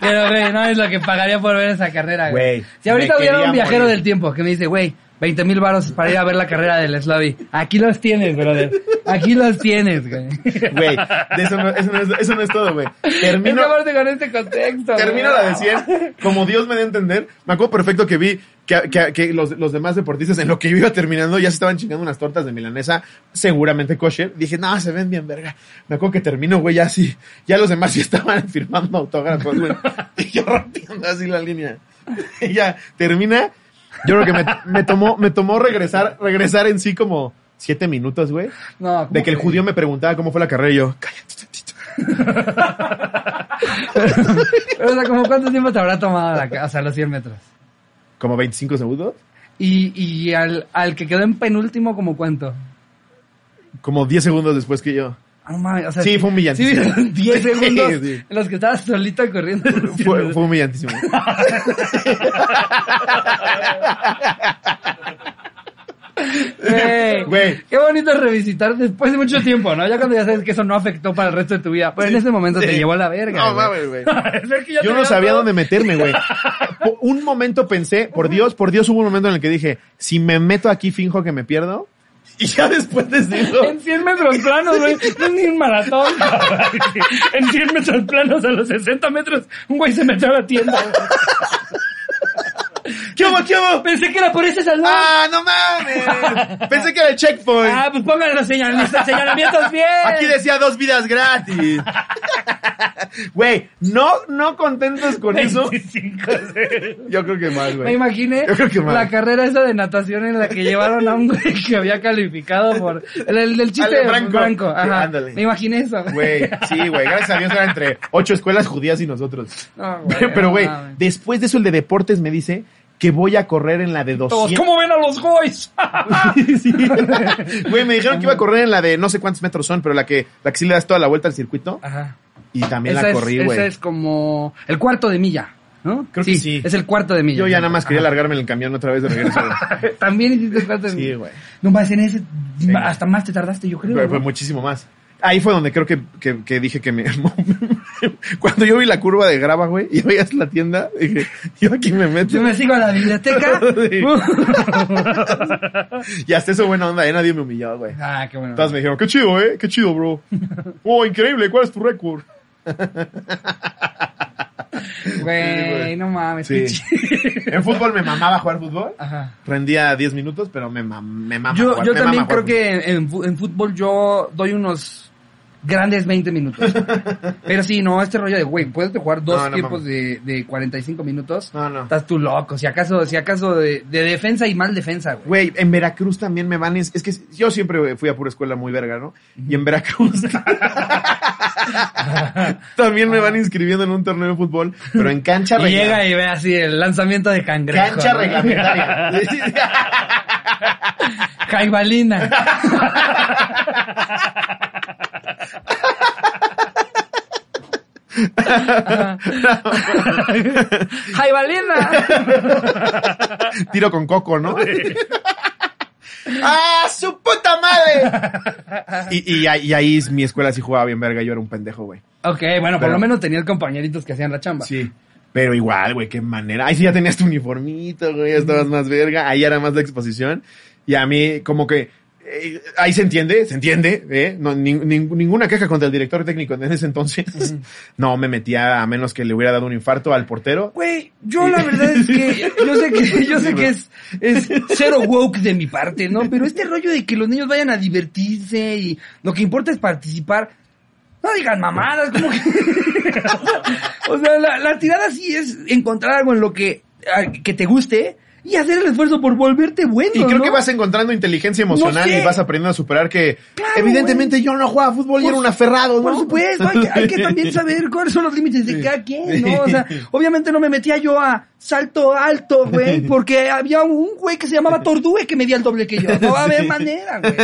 Pero, 0.00 0.28
güey, 0.28 0.52
no 0.52 0.64
es 0.64 0.78
lo 0.78 0.88
que 0.88 1.00
pagaría 1.00 1.38
por 1.38 1.56
ver 1.56 1.70
esa 1.70 1.90
carrera, 1.92 2.30
güey. 2.30 2.64
Si 2.80 2.88
ahorita 2.88 3.18
hubiera 3.18 3.44
un 3.44 3.52
viajero 3.52 3.80
morir. 3.80 3.96
del 3.96 4.02
tiempo 4.02 4.32
que 4.32 4.42
me 4.42 4.50
dice, 4.50 4.66
güey, 4.66 4.94
20 5.20 5.44
mil 5.44 5.60
baros 5.60 5.92
para 5.92 6.10
ir 6.10 6.16
a 6.16 6.24
ver 6.24 6.36
la 6.36 6.46
carrera 6.46 6.76
del 6.76 7.00
Slavi. 7.00 7.36
Aquí 7.52 7.78
los 7.78 8.00
tienes, 8.00 8.36
brother. 8.36 8.70
Aquí 9.04 9.34
los 9.34 9.58
tienes, 9.58 10.08
güey. 10.08 10.28
Güey, 10.72 10.96
eso, 11.38 11.56
no, 11.56 11.68
eso, 11.70 11.92
no 11.92 12.00
es, 12.00 12.08
eso 12.20 12.34
no 12.34 12.42
es 12.42 12.48
todo, 12.48 12.72
güey. 12.72 12.86
Termino, 13.20 13.62
con 13.68 14.08
este 14.08 14.30
contexto. 14.30 14.96
termino 14.96 15.30
la 15.30 15.50
de 15.50 15.54
100, 15.54 16.16
como 16.22 16.46
Dios 16.46 16.66
me 16.66 16.74
da 16.74 16.80
a 16.80 16.84
entender. 16.84 17.28
Me 17.44 17.54
acuerdo 17.54 17.70
perfecto 17.70 18.06
que 18.06 18.16
vi 18.16 18.40
que, 18.64 18.88
que, 18.90 19.12
que 19.12 19.32
los, 19.34 19.58
los 19.58 19.72
demás 19.72 19.96
deportistas, 19.96 20.38
en 20.38 20.48
lo 20.48 20.58
que 20.58 20.70
yo 20.70 20.76
iba 20.76 20.92
terminando, 20.92 21.38
ya 21.38 21.50
se 21.50 21.54
estaban 21.54 21.76
chingando 21.76 22.02
unas 22.02 22.18
tortas 22.18 22.44
de 22.44 22.52
milanesa, 22.52 23.02
seguramente 23.32 23.98
kosher. 23.98 24.32
Dije, 24.34 24.58
no, 24.58 24.78
se 24.80 24.92
ven 24.92 25.10
bien, 25.10 25.26
verga. 25.26 25.56
Me 25.88 25.96
acuerdo 25.96 26.12
que 26.12 26.20
termino, 26.20 26.58
güey, 26.58 26.76
ya 26.76 26.84
así. 26.84 27.14
Ya 27.46 27.58
los 27.58 27.68
demás 27.68 27.92
sí 27.92 28.00
estaban 28.00 28.48
firmando 28.48 28.98
autógrafos, 28.98 29.58
güey. 29.58 29.72
Y 30.16 30.30
yo 30.30 30.44
rompiendo 30.44 31.06
así 31.06 31.26
la 31.26 31.40
línea. 31.40 31.78
Y 32.40 32.52
ya, 32.52 32.76
termina. 32.96 33.50
Yo 34.06 34.20
creo 34.20 34.24
que 34.24 34.32
me, 34.32 34.44
me 34.66 34.84
tomó, 34.84 35.16
me 35.16 35.30
tomó 35.30 35.58
regresar, 35.58 36.16
regresar 36.20 36.66
en 36.66 36.80
sí 36.80 36.94
como 36.94 37.32
siete 37.56 37.86
minutos, 37.86 38.32
güey. 38.32 38.48
No, 38.78 39.06
¿cómo 39.06 39.10
De 39.10 39.22
que 39.22 39.30
el 39.30 39.36
judío 39.36 39.62
me 39.62 39.74
preguntaba 39.74 40.16
cómo 40.16 40.32
fue 40.32 40.40
la 40.40 40.48
carrera 40.48 40.70
y 40.70 40.76
yo, 40.76 40.94
cállate 40.98 41.34
tantito. 41.36 41.72
O 44.82 44.88
sea, 44.88 45.04
¿como 45.06 45.24
cuánto 45.24 45.50
tiempo 45.50 45.70
te 45.70 45.78
habrá 45.78 45.98
tomado 45.98 46.34
la, 46.34 46.64
o 46.64 46.68
sea, 46.68 46.80
los 46.80 46.94
100 46.94 47.10
metros? 47.10 47.34
Como 48.18 48.36
25 48.36 48.78
segundos. 48.78 49.14
Y, 49.58 49.92
y 49.94 50.32
al, 50.32 50.66
al 50.72 50.94
que 50.94 51.06
quedó 51.06 51.22
en 51.22 51.34
penúltimo, 51.34 51.94
¿como 51.94 52.16
cuánto? 52.16 52.54
Como 53.82 54.06
10 54.06 54.24
segundos 54.24 54.54
después 54.54 54.80
que 54.80 54.94
yo. 54.94 55.16
No 55.50 55.58
mames, 55.58 55.86
o 55.88 55.92
sea, 55.92 56.02
Sí, 56.02 56.16
fue 56.18 56.30
humillantísimo. 56.30 56.94
Sí, 56.94 57.10
10 57.10 57.36
Sí, 57.42 57.48
segundos 57.48 57.92
sí. 58.02 58.22
en 58.28 58.36
los 58.36 58.48
que 58.48 58.54
estabas 58.54 58.80
solito 58.82 59.30
corriendo. 59.32 59.68
Fue, 60.04 60.32
fue 60.32 60.42
humillantísimo. 60.44 60.92
Güey, 66.60 67.24
Güey. 67.24 67.60
Qué 67.68 67.78
bonito 67.78 68.12
revisitar 68.12 68.76
después 68.76 69.10
de 69.12 69.18
mucho 69.18 69.40
tiempo, 69.40 69.74
¿no? 69.74 69.88
Ya 69.88 69.96
cuando 69.96 70.14
ya 70.16 70.24
sabes 70.24 70.42
que 70.44 70.50
eso 70.52 70.64
no 70.64 70.74
afectó 70.74 71.14
para 71.14 71.30
el 71.30 71.34
resto 71.34 71.54
de 71.54 71.60
tu 71.60 71.70
vida. 71.70 71.94
Pero 71.94 72.08
en 72.08 72.16
ese 72.16 72.30
momento 72.30 72.60
te 72.60 72.74
llevó 72.76 72.92
a 72.92 72.96
la 72.96 73.08
verga. 73.08 73.38
No, 73.44 73.54
mames, 73.54 73.88
güey. 73.88 74.04
Yo 74.84 74.94
no 74.94 75.04
sabía 75.04 75.30
todo. 75.30 75.38
dónde 75.38 75.52
meterme, 75.52 75.96
güey. 75.96 76.12
Un 77.00 77.24
momento 77.24 77.66
pensé, 77.66 78.10
por 78.12 78.28
Dios, 78.28 78.54
por 78.54 78.70
Dios, 78.70 78.88
hubo 78.88 78.98
un 79.00 79.06
momento 79.06 79.28
en 79.28 79.34
el 79.34 79.40
que 79.40 79.48
dije, 79.48 79.78
si 79.96 80.18
me 80.18 80.38
meto 80.38 80.68
aquí 80.68 80.90
finjo 80.90 81.22
que 81.22 81.32
me 81.32 81.44
pierdo. 81.44 81.88
Y 82.38 82.46
ya 82.46 82.68
después 82.68 83.08
decido. 83.10 83.64
En 83.70 83.80
100 83.80 84.04
metros 84.04 84.38
planos, 84.38 84.78
güey. 84.78 84.96
No 85.18 85.26
es 85.26 85.32
ni 85.32 85.44
un 85.44 85.58
maratón. 85.58 86.12
en 87.34 87.50
100 87.50 87.74
metros 87.74 88.04
planos 88.04 88.44
a 88.44 88.48
los 88.48 88.68
60 88.68 89.10
metros, 89.10 89.44
un 89.68 89.78
güey 89.78 89.92
se 89.92 90.04
metió 90.04 90.28
a 90.28 90.40
la 90.40 90.46
tienda. 90.46 90.82
¿Qué 93.20 93.26
hubo, 93.30 93.44
qué 93.44 93.54
hubo? 93.56 93.82
Pensé 93.82 94.12
que 94.12 94.18
era 94.18 94.32
por 94.32 94.44
ese 94.44 94.62
salón. 94.62 94.86
¡Ah, 94.88 95.26
no 95.30 95.42
mames! 95.44 96.68
Pensé 96.70 96.92
que 96.94 97.00
era 97.00 97.08
el 97.10 97.16
checkpoint. 97.16 97.72
Ah, 97.74 97.88
pues 97.92 98.02
pongan 98.04 98.34
los 98.34 98.46
señal- 98.46 98.86
señalamientos 99.04 99.70
bien. 99.70 99.84
Aquí 100.04 100.26
decía 100.26 100.58
dos 100.58 100.76
vidas 100.76 101.06
gratis. 101.06 101.80
Güey, 103.34 103.68
no, 103.80 104.08
no 104.28 104.56
contentos 104.56 105.16
con 105.18 105.36
eso. 105.38 105.68
25, 105.68 106.30
Yo 107.08 107.24
creo 107.24 107.38
que 107.38 107.50
más, 107.50 107.70
Me 107.74 107.82
güey. 107.82 107.94
imaginé 107.94 108.44
Yo 108.46 108.54
creo 108.54 108.68
que 108.70 108.80
más. 108.80 108.94
la 108.94 109.08
carrera 109.08 109.44
esa 109.44 109.62
de 109.62 109.74
natación 109.74 110.26
en 110.26 110.38
la 110.38 110.48
que 110.48 110.62
llevaron 110.62 111.06
a 111.08 111.14
un 111.14 111.26
güey 111.28 111.40
que 111.66 111.76
había 111.76 112.00
calificado 112.00 112.78
por 112.78 113.02
el, 113.26 113.36
el 113.36 113.56
del 113.56 113.72
chiste 113.72 113.94
de 113.96 114.08
Franco. 114.08 114.30
Franco. 114.30 114.68
Ajá. 114.68 115.08
Me 115.34 115.42
imaginé 115.42 115.80
eso. 115.80 116.02
Güey, 116.12 116.48
sí, 116.68 116.88
güey. 116.88 117.04
Gracias 117.04 117.30
a 117.30 117.38
Dios 117.38 117.52
era 117.52 117.64
entre 117.64 117.98
ocho 118.12 118.34
escuelas 118.34 118.66
judías 118.66 119.00
y 119.00 119.06
nosotros. 119.06 119.68
No, 119.76 120.02
güey, 120.04 120.32
Pero, 120.34 120.50
güey, 120.50 120.68
después 120.96 121.40
de 121.40 121.46
eso 121.46 121.58
el 121.58 121.64
de 121.64 121.70
deportes 121.72 122.20
me 122.20 122.30
dice 122.30 122.64
que 123.00 123.10
voy 123.10 123.34
a 123.34 123.46
correr 123.48 123.80
en 123.80 123.92
la 123.92 124.04
de 124.04 124.14
Todos, 124.16 124.30
200. 124.52 124.58
¿cómo 124.64 124.78
ven 124.78 124.92
a 124.92 124.96
los 124.98 125.20
boys? 125.20 125.72
Sí. 126.60 126.72
Güey, 127.70 127.84
me 127.84 127.94
dijeron 127.94 128.18
que 128.18 128.24
iba 128.26 128.34
a 128.34 128.36
correr 128.36 128.64
en 128.64 128.70
la 128.70 128.80
de 128.82 128.96
no 128.98 129.08
sé 129.08 129.18
cuántos 129.18 129.42
metros 129.42 129.66
son, 129.66 129.80
pero 129.82 129.94
la 129.94 130.04
que, 130.06 130.26
la 130.44 130.52
que 130.52 130.58
sí 130.58 130.66
le 130.66 130.74
das 130.74 130.86
toda 130.86 131.00
la 131.00 131.06
vuelta 131.08 131.26
al 131.26 131.34
circuito. 131.34 131.80
Ajá. 131.82 132.16
Y 132.52 132.60
también 132.60 132.96
Esa 132.98 133.08
la 133.08 133.12
corrí, 133.14 133.36
esa 133.36 133.44
güey. 133.46 133.60
es 133.60 133.78
como 133.78 134.52
el 134.68 134.78
cuarto 134.78 135.08
de 135.08 135.18
milla, 135.18 135.48
¿no? 135.82 136.06
Creo 136.12 136.24
que 136.24 136.36
sí. 136.36 136.60
Es 136.62 136.74
el 136.74 136.84
cuarto 136.84 137.14
de 137.14 137.22
milla. 137.22 137.38
Yo 137.38 137.46
ya 137.48 137.58
nada 137.58 137.70
más 137.72 137.86
quería 137.86 138.02
largarme 138.02 138.34
en 138.34 138.40
el 138.40 138.46
camión 138.46 138.74
otra 138.74 138.92
vez 138.92 139.02
de 139.02 139.08
regreso. 139.08 139.40
También 139.98 140.34
hiciste 140.34 140.58
el 140.58 140.66
cuarto 140.66 140.86
de 140.88 140.90
Sí, 140.92 140.96
milla. 140.98 141.16
güey. 141.16 141.30
No 141.62 141.70
más 141.70 141.90
en 141.90 142.00
ese, 142.00 142.20
Sí. 142.58 142.70
hasta 142.76 143.06
más 143.06 143.24
te 143.24 143.32
tardaste, 143.32 143.66
yo 143.68 143.78
creo. 143.78 143.96
¿no? 143.96 144.08
fue 144.08 144.18
muchísimo 144.18 144.60
más. 144.60 144.86
Ahí 145.22 145.40
fue 145.40 145.52
donde 145.52 145.72
creo 145.72 145.86
que, 145.86 146.00
que, 146.18 146.42
que 146.44 146.60
dije 146.60 146.80
que 146.80 146.92
me... 146.92 147.04
Cuando 148.38 148.64
yo 148.64 148.78
vi 148.78 148.86
la 148.86 148.98
curva 148.98 149.26
de 149.26 149.38
grava, 149.38 149.66
güey, 149.66 149.86
y 149.90 150.00
veías 150.02 150.32
la 150.32 150.48
tienda, 150.48 150.88
dije, 150.98 151.26
yo 151.60 151.74
aquí 151.74 151.92
me 151.92 152.06
meto. 152.06 152.30
Yo 152.32 152.42
me 152.42 152.54
sigo 152.54 152.72
a 152.74 152.78
la 152.78 152.92
biblioteca. 152.92 153.60
Y 156.26 156.32
hasta 156.32 156.52
eso 156.52 156.66
buena 156.66 156.88
onda, 156.88 157.06
eh, 157.06 157.12
nadie 157.12 157.34
me 157.34 157.42
humilló, 157.42 157.76
güey. 157.76 157.94
ah, 158.00 158.26
qué 158.30 158.38
bueno. 158.38 158.54
Todas 158.54 158.72
me 158.72 158.78
dijeron, 158.78 158.96
qué 158.96 159.06
chido, 159.06 159.38
eh, 159.40 159.58
qué 159.58 159.68
chido, 159.68 159.94
bro. 159.94 160.22
Oh, 160.84 161.04
increíble, 161.04 161.50
¿cuál 161.50 161.64
es 161.64 161.72
tu 161.72 161.80
récord? 161.80 162.22
Güey, 165.22 165.96
no 165.96 166.08
mames. 166.08 166.46
Sí. 166.46 166.64
En 167.46 167.62
fútbol 167.62 167.92
me 167.92 168.02
mamaba 168.02 168.38
jugar 168.38 168.58
fútbol. 168.58 168.92
Ajá. 168.98 169.32
Rendía 169.46 169.94
10 169.96 170.14
minutos, 170.14 170.48
pero 170.52 170.70
me, 170.70 170.82
mam- 170.82 171.02
me 171.02 171.38
mama 171.38 171.58
Yo, 171.58 171.70
jugar- 171.72 171.86
yo 171.86 171.94
me 171.94 172.00
también 172.00 172.24
creo 172.26 172.44
que 172.44 172.90
en 172.90 173.38
fútbol 173.38 173.74
yo 173.74 174.30
doy 174.34 174.52
unos 174.52 175.09
grandes 175.62 176.06
20 176.06 176.32
minutos. 176.32 176.72
Pero 177.44 177.62
sí, 177.62 177.82
no, 177.82 178.02
este 178.02 178.18
rollo 178.18 178.36
de, 178.36 178.42
güey, 178.42 178.66
puedes 178.66 178.96
jugar 178.96 179.22
dos 179.24 179.36
No, 179.36 179.48
no 179.50 179.54
tiempos 179.54 179.84
de, 179.84 180.20
de 180.24 180.44
45 180.46 181.04
minutos. 181.04 181.52
No, 181.54 181.68
no. 181.68 181.82
Estás 181.84 182.06
tú 182.06 182.18
loco. 182.18 182.58
Si 182.58 182.66
acaso, 182.66 183.04
si 183.06 183.16
acaso 183.16 183.54
de, 183.54 183.84
de 183.88 184.02
defensa 184.02 184.46
y 184.46 184.54
mal 184.54 184.74
defensa, 184.74 185.14
güey. 185.14 185.50
Güey, 185.50 185.52
en 185.56 185.70
Veracruz 185.70 186.18
también 186.18 186.48
me 186.48 186.56
van... 186.56 186.76
Es, 186.76 186.90
es 186.94 187.02
que 187.02 187.12
yo 187.34 187.50
siempre 187.50 187.96
fui 187.96 188.08
a 188.08 188.16
pura 188.16 188.28
escuela 188.28 188.56
muy 188.56 188.72
verga, 188.72 188.98
¿no? 188.98 189.14
Y 189.48 189.54
en 189.54 189.64
Veracruz... 189.64 190.22
también 192.76 193.10
me 193.10 193.20
van 193.20 193.36
inscribiendo 193.36 193.84
en 193.84 193.90
un 193.90 194.02
torneo 194.04 194.30
de 194.30 194.36
fútbol, 194.36 194.74
pero 194.92 195.10
en 195.10 195.20
cancha 195.20 195.58
Y 195.68 195.72
llega 195.72 196.04
y 196.06 196.14
ve 196.14 196.24
así 196.24 196.54
el 196.54 196.78
lanzamiento 196.80 197.30
de 197.30 197.44
cangrejo. 197.44 197.86
Cancha 197.86 198.14
reglamentaria. 198.14 199.12
Jaibalina. 201.48 202.30
Jaibalina. 211.14 211.74
Tiro 213.72 213.90
con 213.90 214.06
coco, 214.06 214.38
¿no? 214.38 214.56
¡Ah, 216.42 216.86
su 216.90 217.18
puta 217.20 217.58
madre! 217.60 219.10
Y, 219.10 219.40
y, 219.40 219.46
ahí- 219.46 219.66
y 219.66 219.72
ahí 219.72 220.00
mi 220.10 220.22
escuela 220.22 220.52
sí 220.52 220.60
jugaba 220.60 220.84
bien 220.84 221.00
verga, 221.00 221.22
yo 221.22 221.32
era 221.32 221.40
un 221.40 221.48
pendejo, 221.48 221.84
güey. 221.84 222.00
Ok, 222.22 222.40
bueno, 222.60 222.76
por 222.78 222.80
Pero- 222.86 222.92
lo 222.92 222.98
menos 222.98 223.18
tenías 223.20 223.44
compañeritos 223.44 224.04
que 224.04 224.12
hacían 224.12 224.30
la 224.30 224.38
chamba. 224.40 224.64
Sí. 224.66 224.90
Pero 225.32 225.54
igual, 225.54 225.94
güey, 225.94 226.08
qué 226.08 226.20
manera. 226.20 226.66
Ahí 226.66 226.74
sí 226.76 226.82
ya 226.84 226.92
tenías 226.92 227.16
tu 227.16 227.24
uniformito, 227.24 228.14
güey, 228.14 228.32
ya 228.32 228.38
estabas 228.38 228.66
más 228.66 228.88
verga. 228.88 229.28
Ahí 229.28 229.44
era 229.44 229.58
más 229.60 229.74
la 229.74 229.80
exposición. 229.80 230.42
Y 230.86 230.94
a 230.96 231.06
mí, 231.06 231.40
como 231.40 231.66
que, 231.66 231.90
eh, 232.32 232.62
ahí 232.76 232.92
se 232.92 233.02
entiende, 233.02 233.44
se 233.46 233.54
entiende, 233.54 234.04
¿eh? 234.10 234.36
No, 234.38 234.54
nin- 234.54 234.82
nin- 234.84 235.10
ninguna 235.10 235.48
queja 235.48 235.66
contra 235.68 235.86
el 235.86 235.92
director 235.92 236.24
técnico 236.24 236.54
en 236.54 236.62
ese 236.64 236.86
entonces. 236.86 237.54
No 237.96 238.16
me 238.16 238.28
metía 238.28 238.80
a 238.82 238.86
menos 238.86 239.12
que 239.14 239.24
le 239.24 239.34
hubiera 239.34 239.52
dado 239.52 239.66
un 239.66 239.72
infarto 239.72 240.12
al 240.14 240.26
portero. 240.26 240.70
Güey, 240.74 241.12
yo 241.22 241.48
la 241.48 241.62
verdad 241.62 241.90
es 241.90 242.06
que 242.06 242.50
yo 242.66 242.74
sé 242.76 242.92
que 242.92 243.26
yo 243.26 243.40
sé 243.40 243.54
que 243.54 243.68
es, 243.68 243.90
es 244.20 244.48
cero 244.70 245.00
woke 245.06 245.38
de 245.38 245.54
mi 245.54 245.66
parte, 245.66 246.08
¿no? 246.08 246.28
Pero 246.30 246.46
este 246.46 246.64
rollo 246.64 246.90
de 246.90 247.04
que 247.04 247.16
los 247.16 247.28
niños 247.28 247.48
vayan 247.48 247.70
a 247.70 247.76
divertirse 247.76 248.76
y 248.76 248.98
lo 249.22 249.32
que 249.32 249.42
importa 249.42 249.70
es 249.72 249.78
participar. 249.78 250.50
No 251.22 251.34
digan 251.34 251.60
mamadas, 251.60 252.10
como 252.10 252.30
que 252.30 252.38
O 254.08 254.18
sea, 254.18 254.38
la, 254.38 254.58
la 254.58 254.78
tirada 254.78 255.10
sí 255.10 255.34
es 255.36 255.58
encontrar 255.68 256.14
algo 256.18 256.32
en 256.32 256.40
lo 256.40 256.52
que 256.52 256.82
que 257.42 257.54
te 257.54 257.64
guste 257.64 258.16
y 258.44 258.56
hacer 258.56 258.78
el 258.78 258.86
esfuerzo 258.86 259.20
por 259.20 259.34
volverte 259.36 259.84
bueno, 259.86 260.10
Y 260.14 260.24
creo 260.24 260.38
¿no? 260.38 260.44
que 260.44 260.50
vas 260.50 260.66
encontrando 260.68 261.12
inteligencia 261.12 261.62
emocional 261.62 262.08
sé. 262.08 262.20
y 262.20 262.24
vas 262.24 262.38
aprendiendo 262.38 262.70
a 262.70 262.74
superar 262.74 263.08
que 263.08 263.38
Claro, 263.54 263.72
evidentemente 263.76 264.40
yo 264.42 264.54
no 264.54 264.66
jugaba 264.68 264.94
fútbol 264.94 265.22
y 265.22 265.26
era 265.26 265.36
un 265.36 265.46
aferrado, 265.46 265.96
¿no? 265.96 266.02
Por 266.02 266.16
supuesto, 266.18 266.68
hay 266.68 266.80
que, 266.80 266.88
hay 266.92 267.06
que 267.06 267.22
también 267.22 267.52
saber 267.52 267.90
cuáles 267.90 268.12
son 268.12 268.24
los 268.24 268.34
límites 268.34 268.66
de 268.66 268.80
cada 268.80 269.02
quien, 269.02 269.42
¿no? 269.42 269.62
O 269.62 269.68
sea, 269.68 269.86
obviamente 270.10 270.50
no 270.52 270.60
me 270.60 270.68
metía 270.68 270.96
yo 270.96 271.18
a 271.20 271.46
salto 271.58 272.14
alto, 272.14 272.66
güey, 272.66 273.00
porque 273.06 273.50
había 273.50 273.82
un 273.82 274.08
güey 274.18 274.36
que 274.38 274.46
se 274.46 274.54
llamaba 274.54 274.82
Tordue 274.82 275.26
que 275.26 275.36
medía 275.36 275.56
el 275.56 275.62
doble 275.62 275.86
que 275.86 275.98
yo. 275.98 276.08
No 276.20 276.32
va 276.32 276.40
a 276.40 276.44
haber 276.44 276.62
Sí. 276.62 276.66
manera, 276.66 277.20
güey. 277.20 277.34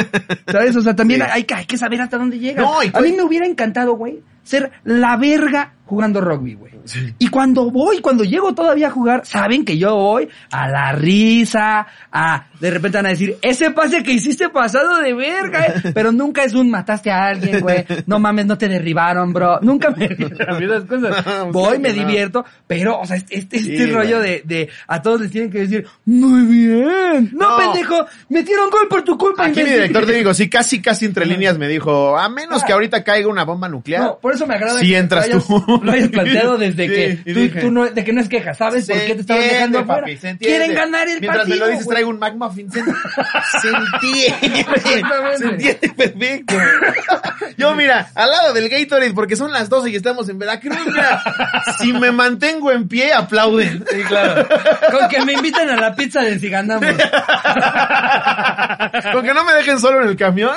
¿Sabes? 0.51 0.77
O 0.77 0.81
sea, 0.83 0.97
también 0.97 1.21
Sí. 1.21 1.27
hay, 1.33 1.45
que, 1.45 1.55
hay 1.55 1.67
que 1.67 1.77
saber 1.77 2.01
hasta 2.01 2.17
dónde 2.19 2.39
llegas. 2.39 2.65
No, 2.65 2.81
a 2.81 3.01
mí 3.01 3.13
me 3.13 3.23
hubiera 3.23 3.47
encantado, 3.47 3.95
güey, 3.97 4.21
ser 4.43 4.71
la 4.85 5.17
verga 5.17 5.73
jugando 5.87 6.21
rugby, 6.21 6.55
güey. 6.55 6.73
Y 7.19 7.29
cuando 7.29 7.71
voy, 7.71 8.01
cuando 8.01 8.25
llego 8.25 8.55
todavía 8.55 8.89
a 8.89 8.91
jugar, 8.91 9.27
saben 9.27 9.65
que 9.65 9.79
yo 9.79 9.95
voy 9.97 10.29
a 10.51 10.69
la 10.69 10.93
risa, 10.93 11.87
a 12.13 12.47
de 12.61 12.71
repente 12.71 12.99
van 12.99 13.07
a 13.07 13.11
decir, 13.11 13.37
ese 13.43 13.71
pase 13.71 14.03
que 14.03 14.13
hiciste 14.13 14.49
pasado 14.49 14.99
de 15.01 15.13
verga, 15.13 15.67
eh". 15.67 15.91
pero 15.95 16.13
nunca 16.13 16.45
es 16.45 16.55
un 16.55 16.71
mataste 16.71 17.11
a 17.11 17.27
alguien, 17.27 17.61
güey. 17.61 17.85
No 18.07 18.19
mames, 18.19 18.47
no 18.47 18.57
te 18.57 18.69
derribaron, 18.69 19.33
bro. 19.33 19.59
Nunca 19.61 19.91
me 19.91 20.09
cosas. 20.87 21.25
Voy, 21.53 21.79
me 21.79 21.93
divierto, 21.93 22.45
pero, 22.67 23.01
o 23.01 23.07
sea, 23.07 23.17
este, 23.17 23.39
este, 23.39 23.59
este 23.59 23.87
rollo 23.87 24.21
de, 24.21 24.43
de 24.45 24.69
a 24.87 25.03
todos 25.03 25.21
les 25.21 25.31
tienen 25.31 25.51
que 25.51 25.61
decir, 25.61 25.87
muy 26.05 26.43
bien. 26.47 27.31
No, 27.33 27.57
pendejo, 27.57 28.07
metieron 28.29 28.71
gol 28.71 28.89
por 28.89 29.03
tu 29.03 29.17
culpa. 29.19 29.47
Aquí 29.47 29.63
mi 29.63 29.71
director 29.71 30.07
te 30.07 30.13
digo, 30.13 30.35
sí, 30.35 30.49
casi, 30.49 30.81
casi 30.81 31.05
entre 31.05 31.27
líneas 31.27 31.59
me 31.59 31.69
dijo, 31.69 32.17
a 32.17 32.29
menos 32.29 32.65
que 32.65 32.73
ahorita 32.73 33.05
caiga 33.05 33.29
una 33.29 33.45
bomba 33.45 33.69
nuclear. 33.69 34.03
No, 34.03 34.19
por 34.19 34.35
eso 34.35 34.47
me 34.47 34.55
agrada 34.55 34.79
si 34.79 34.95
entras 34.95 35.29
tú. 35.29 35.43
lo 35.83 35.93
hayas 35.93 36.09
planteado 36.09 36.59
desde 36.59 36.87
que 36.87 37.51
tú, 37.61 37.71
no, 37.71 37.87
de 37.87 38.05
que 38.05 38.13
no 38.13 38.21
es 38.21 38.29
queja, 38.29 38.55
¿sabes 38.55 38.87
por 38.87 38.99
qué 38.99 39.15
te 39.15 39.21
estaban 39.21 39.43
dejando 39.43 39.79
afuera? 39.81 40.07
Quieren 40.39 40.75
ganar 40.75 41.09
el 41.09 41.21
Mientras 41.21 41.39
partido. 41.39 41.47
Mientras 41.47 41.49
me 41.49 41.57
lo 41.57 41.69
dices, 41.69 41.89
traigo 41.89 42.11
un 42.11 42.19
McMuffin. 42.19 42.71
Se, 42.71 42.83
se 43.61 43.69
entiende. 43.69 44.67
se 45.37 45.45
entiende 45.45 45.89
perfecto. 45.97 46.55
Yo, 47.57 47.75
mira, 47.75 48.11
al 48.15 48.31
lado 48.31 48.53
del 48.53 48.69
Gatorade, 48.69 49.15
porque 49.15 49.37
son 49.37 49.53
las 49.53 49.69
12 49.69 49.91
y 49.91 49.97
estamos 49.97 50.29
en 50.29 50.39
Veracruz, 50.39 50.79
mira, 50.87 51.23
si 51.79 51.93
me 51.93 52.11
mantengo 52.13 52.71
en 52.73 52.89
pie, 52.89 53.13
aplauden. 53.13 53.85
Sí, 53.91 54.03
claro. 54.03 54.47
Con 54.91 55.09
que 55.09 55.25
me 55.25 55.33
inviten 55.33 55.69
a 55.71 55.77
la 55.77 55.95
pizza 55.95 56.21
de 56.21 56.39
si 56.39 56.49
ganamos. 56.49 56.87
Con 59.13 59.25
que 59.25 59.35
no 59.35 59.45
me 59.45 59.55
dejen 59.55 59.79
solo 59.81 60.03
en 60.03 60.09
el 60.09 60.17
camión. 60.17 60.57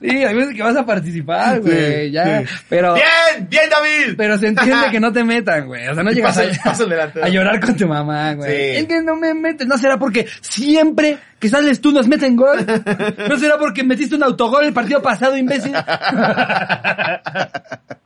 Sí, 0.00 0.24
hay 0.24 0.34
veces 0.34 0.54
que 0.54 0.62
vas 0.62 0.76
a 0.76 0.84
participar, 0.84 1.60
güey, 1.60 2.10
ya. 2.10 2.44
Pero. 2.68 2.94
¡Bien! 2.94 3.48
¡Bien, 3.48 3.70
David! 3.70 4.14
Pero 4.16 4.38
se 4.38 4.48
entiende 4.48 4.90
que 4.90 5.00
no 5.00 5.12
te 5.12 5.24
metan, 5.24 5.66
güey. 5.66 5.88
O 5.88 5.94
sea, 5.94 6.02
no 6.02 6.10
llegas 6.10 6.38
a, 6.38 7.22
a, 7.22 7.28
llorar 7.28 7.60
con 7.60 7.76
tu 7.76 7.86
mamá, 7.86 8.34
güey. 8.34 8.50
Sí. 8.50 8.76
Es 8.80 8.86
que 8.86 9.02
no 9.02 9.16
me 9.16 9.34
metes. 9.34 9.66
No 9.66 9.78
será 9.78 9.98
porque 9.98 10.26
siempre 10.40 11.18
que 11.46 11.50
sales 11.50 11.80
tú 11.80 11.92
nos 11.92 12.08
meten 12.08 12.34
gol. 12.34 12.66
No 13.28 13.38
será 13.38 13.58
porque 13.58 13.84
metiste 13.84 14.16
un 14.16 14.24
autogol 14.24 14.64
el 14.64 14.72
partido 14.72 15.00
pasado, 15.00 15.36
imbécil. 15.36 15.74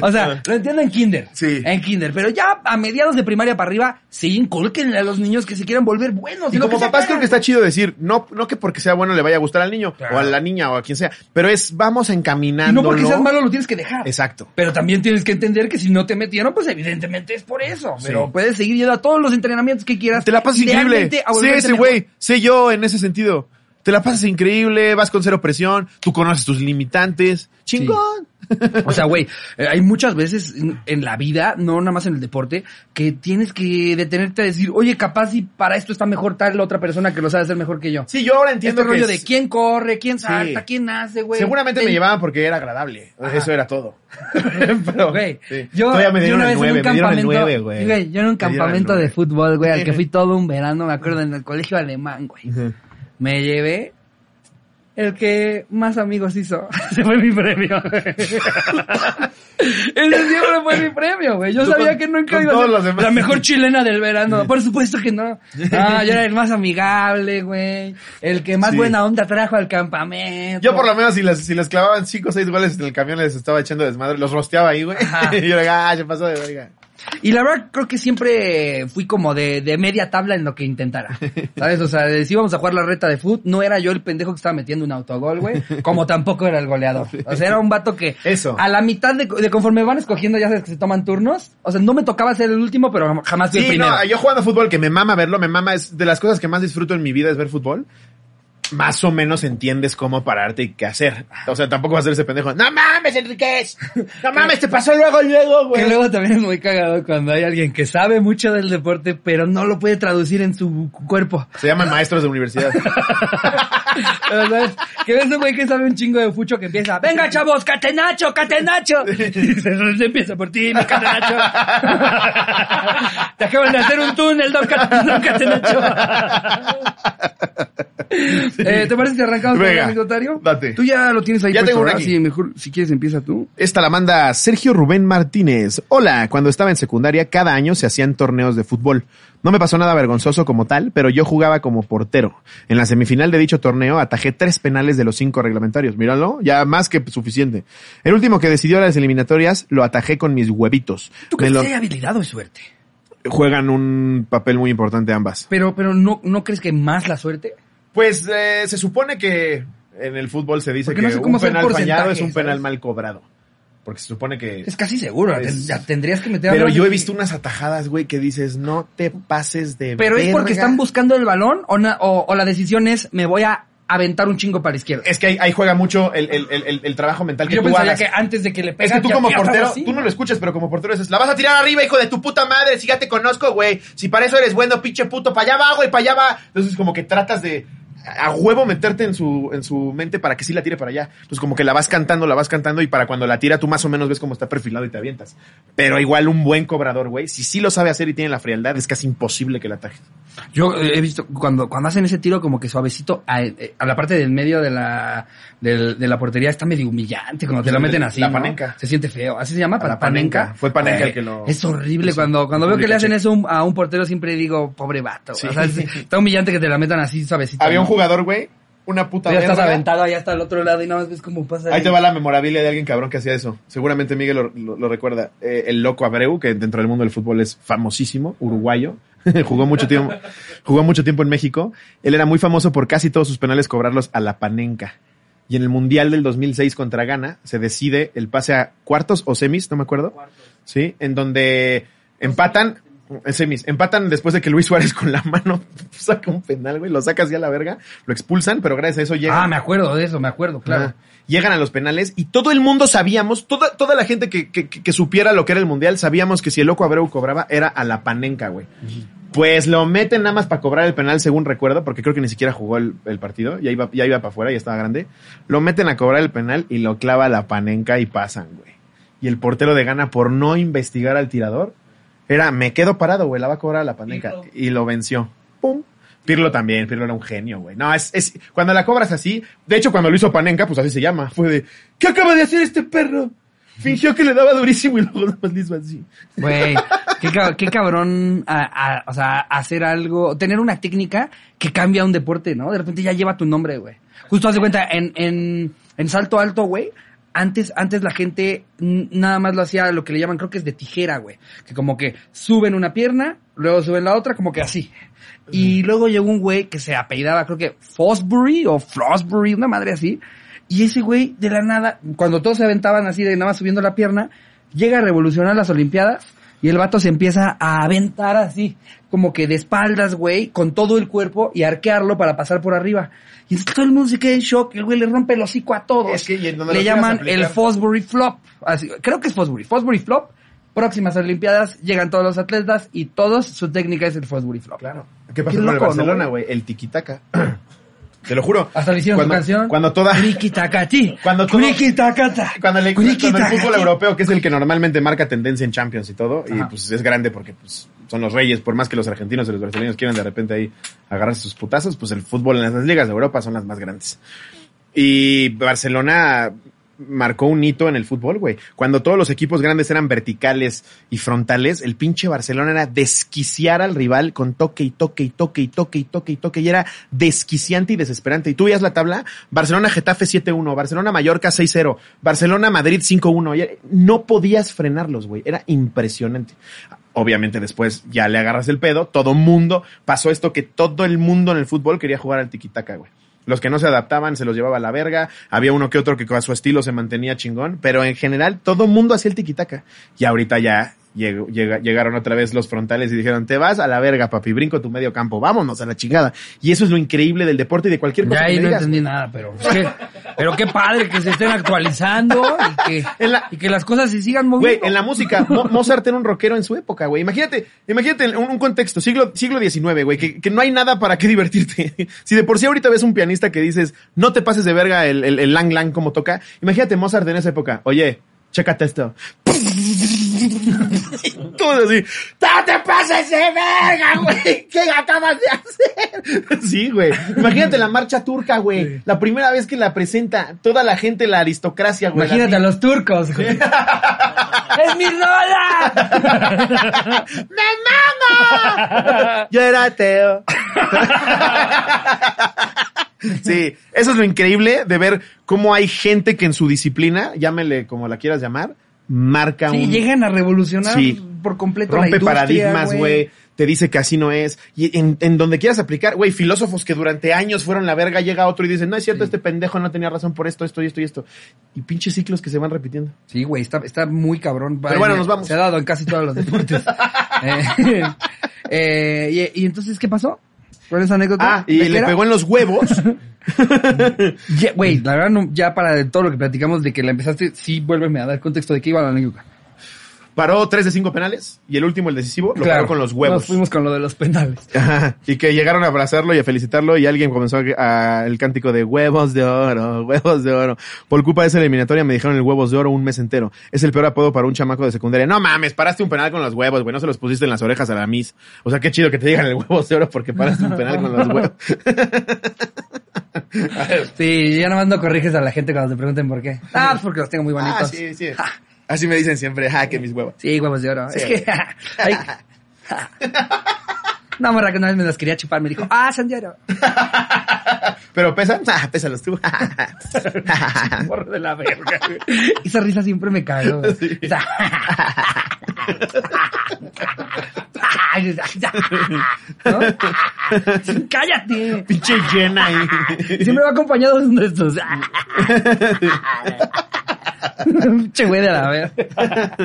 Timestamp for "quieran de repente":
349.96-350.54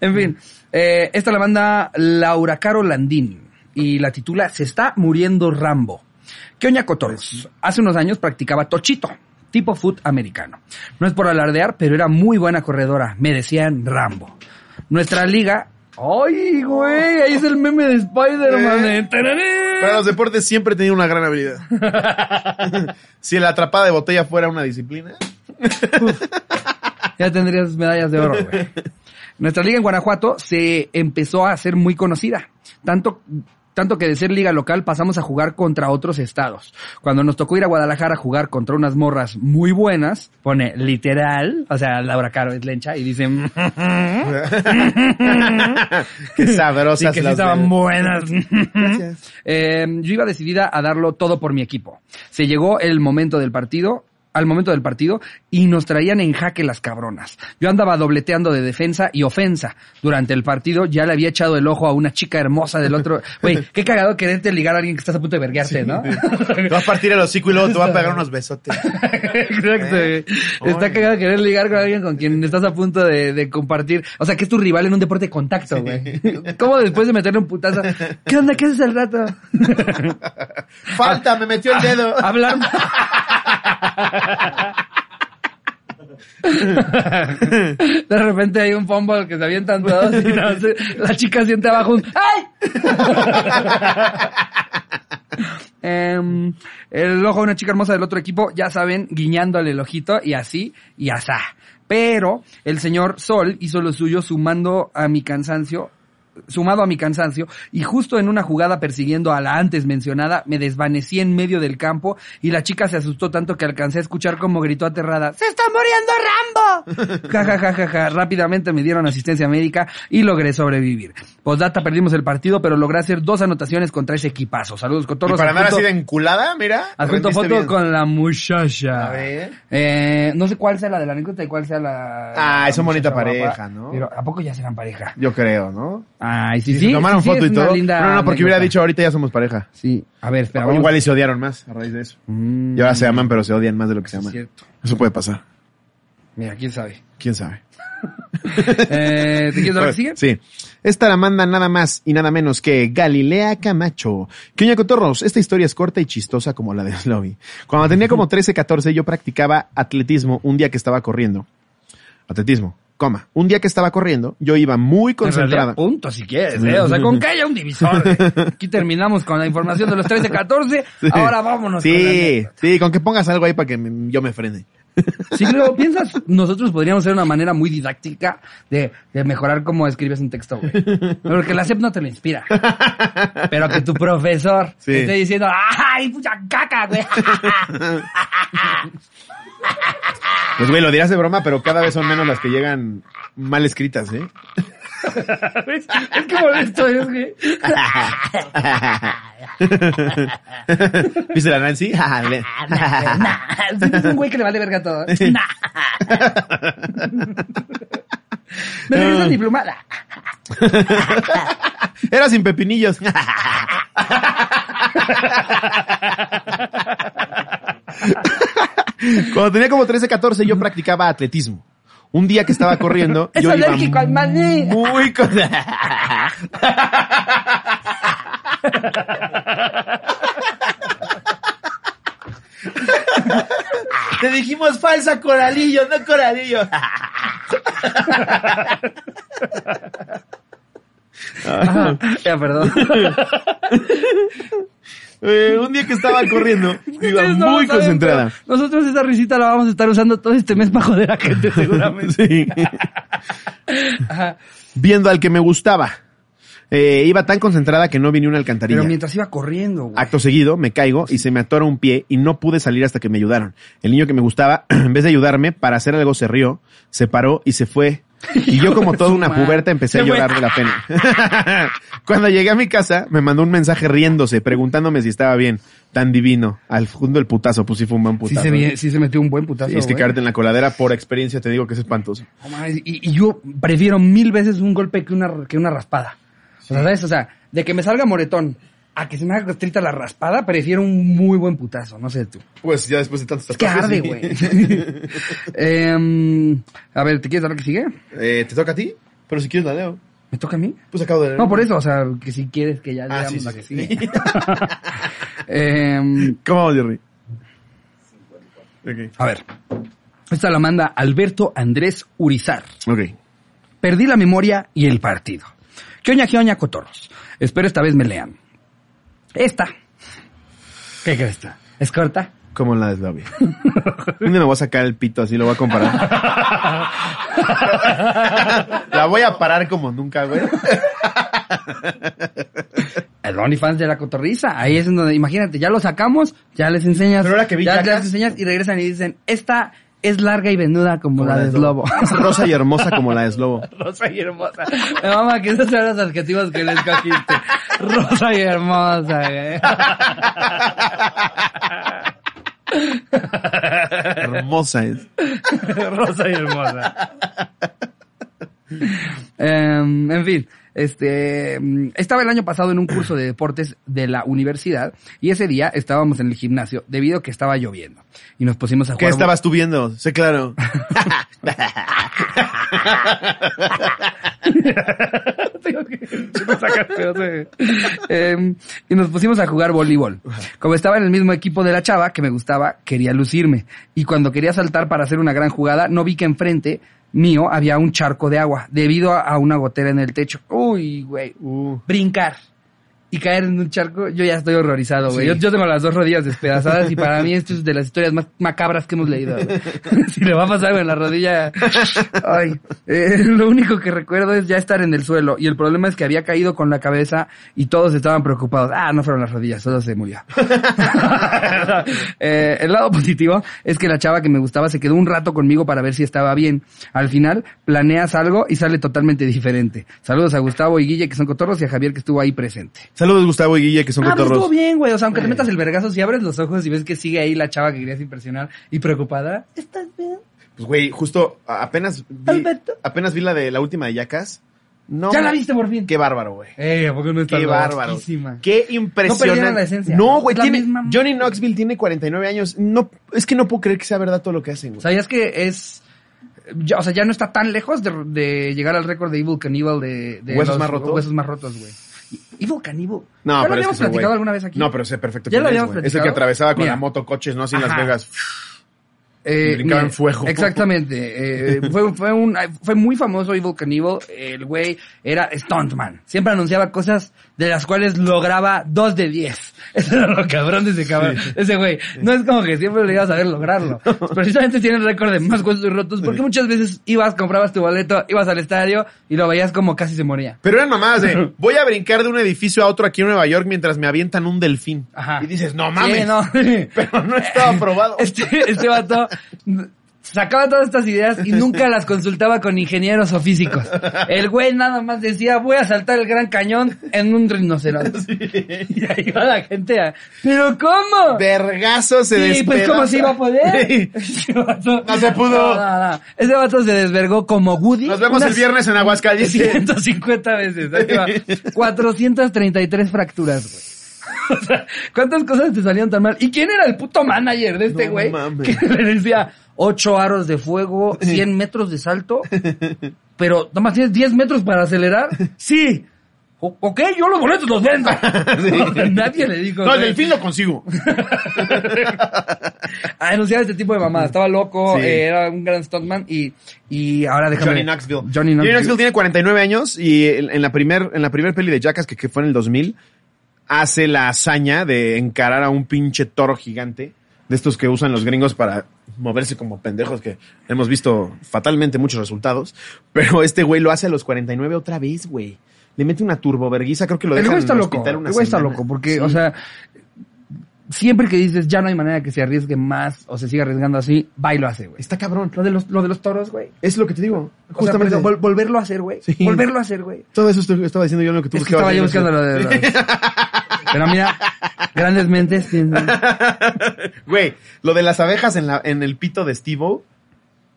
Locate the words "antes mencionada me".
109.56-110.58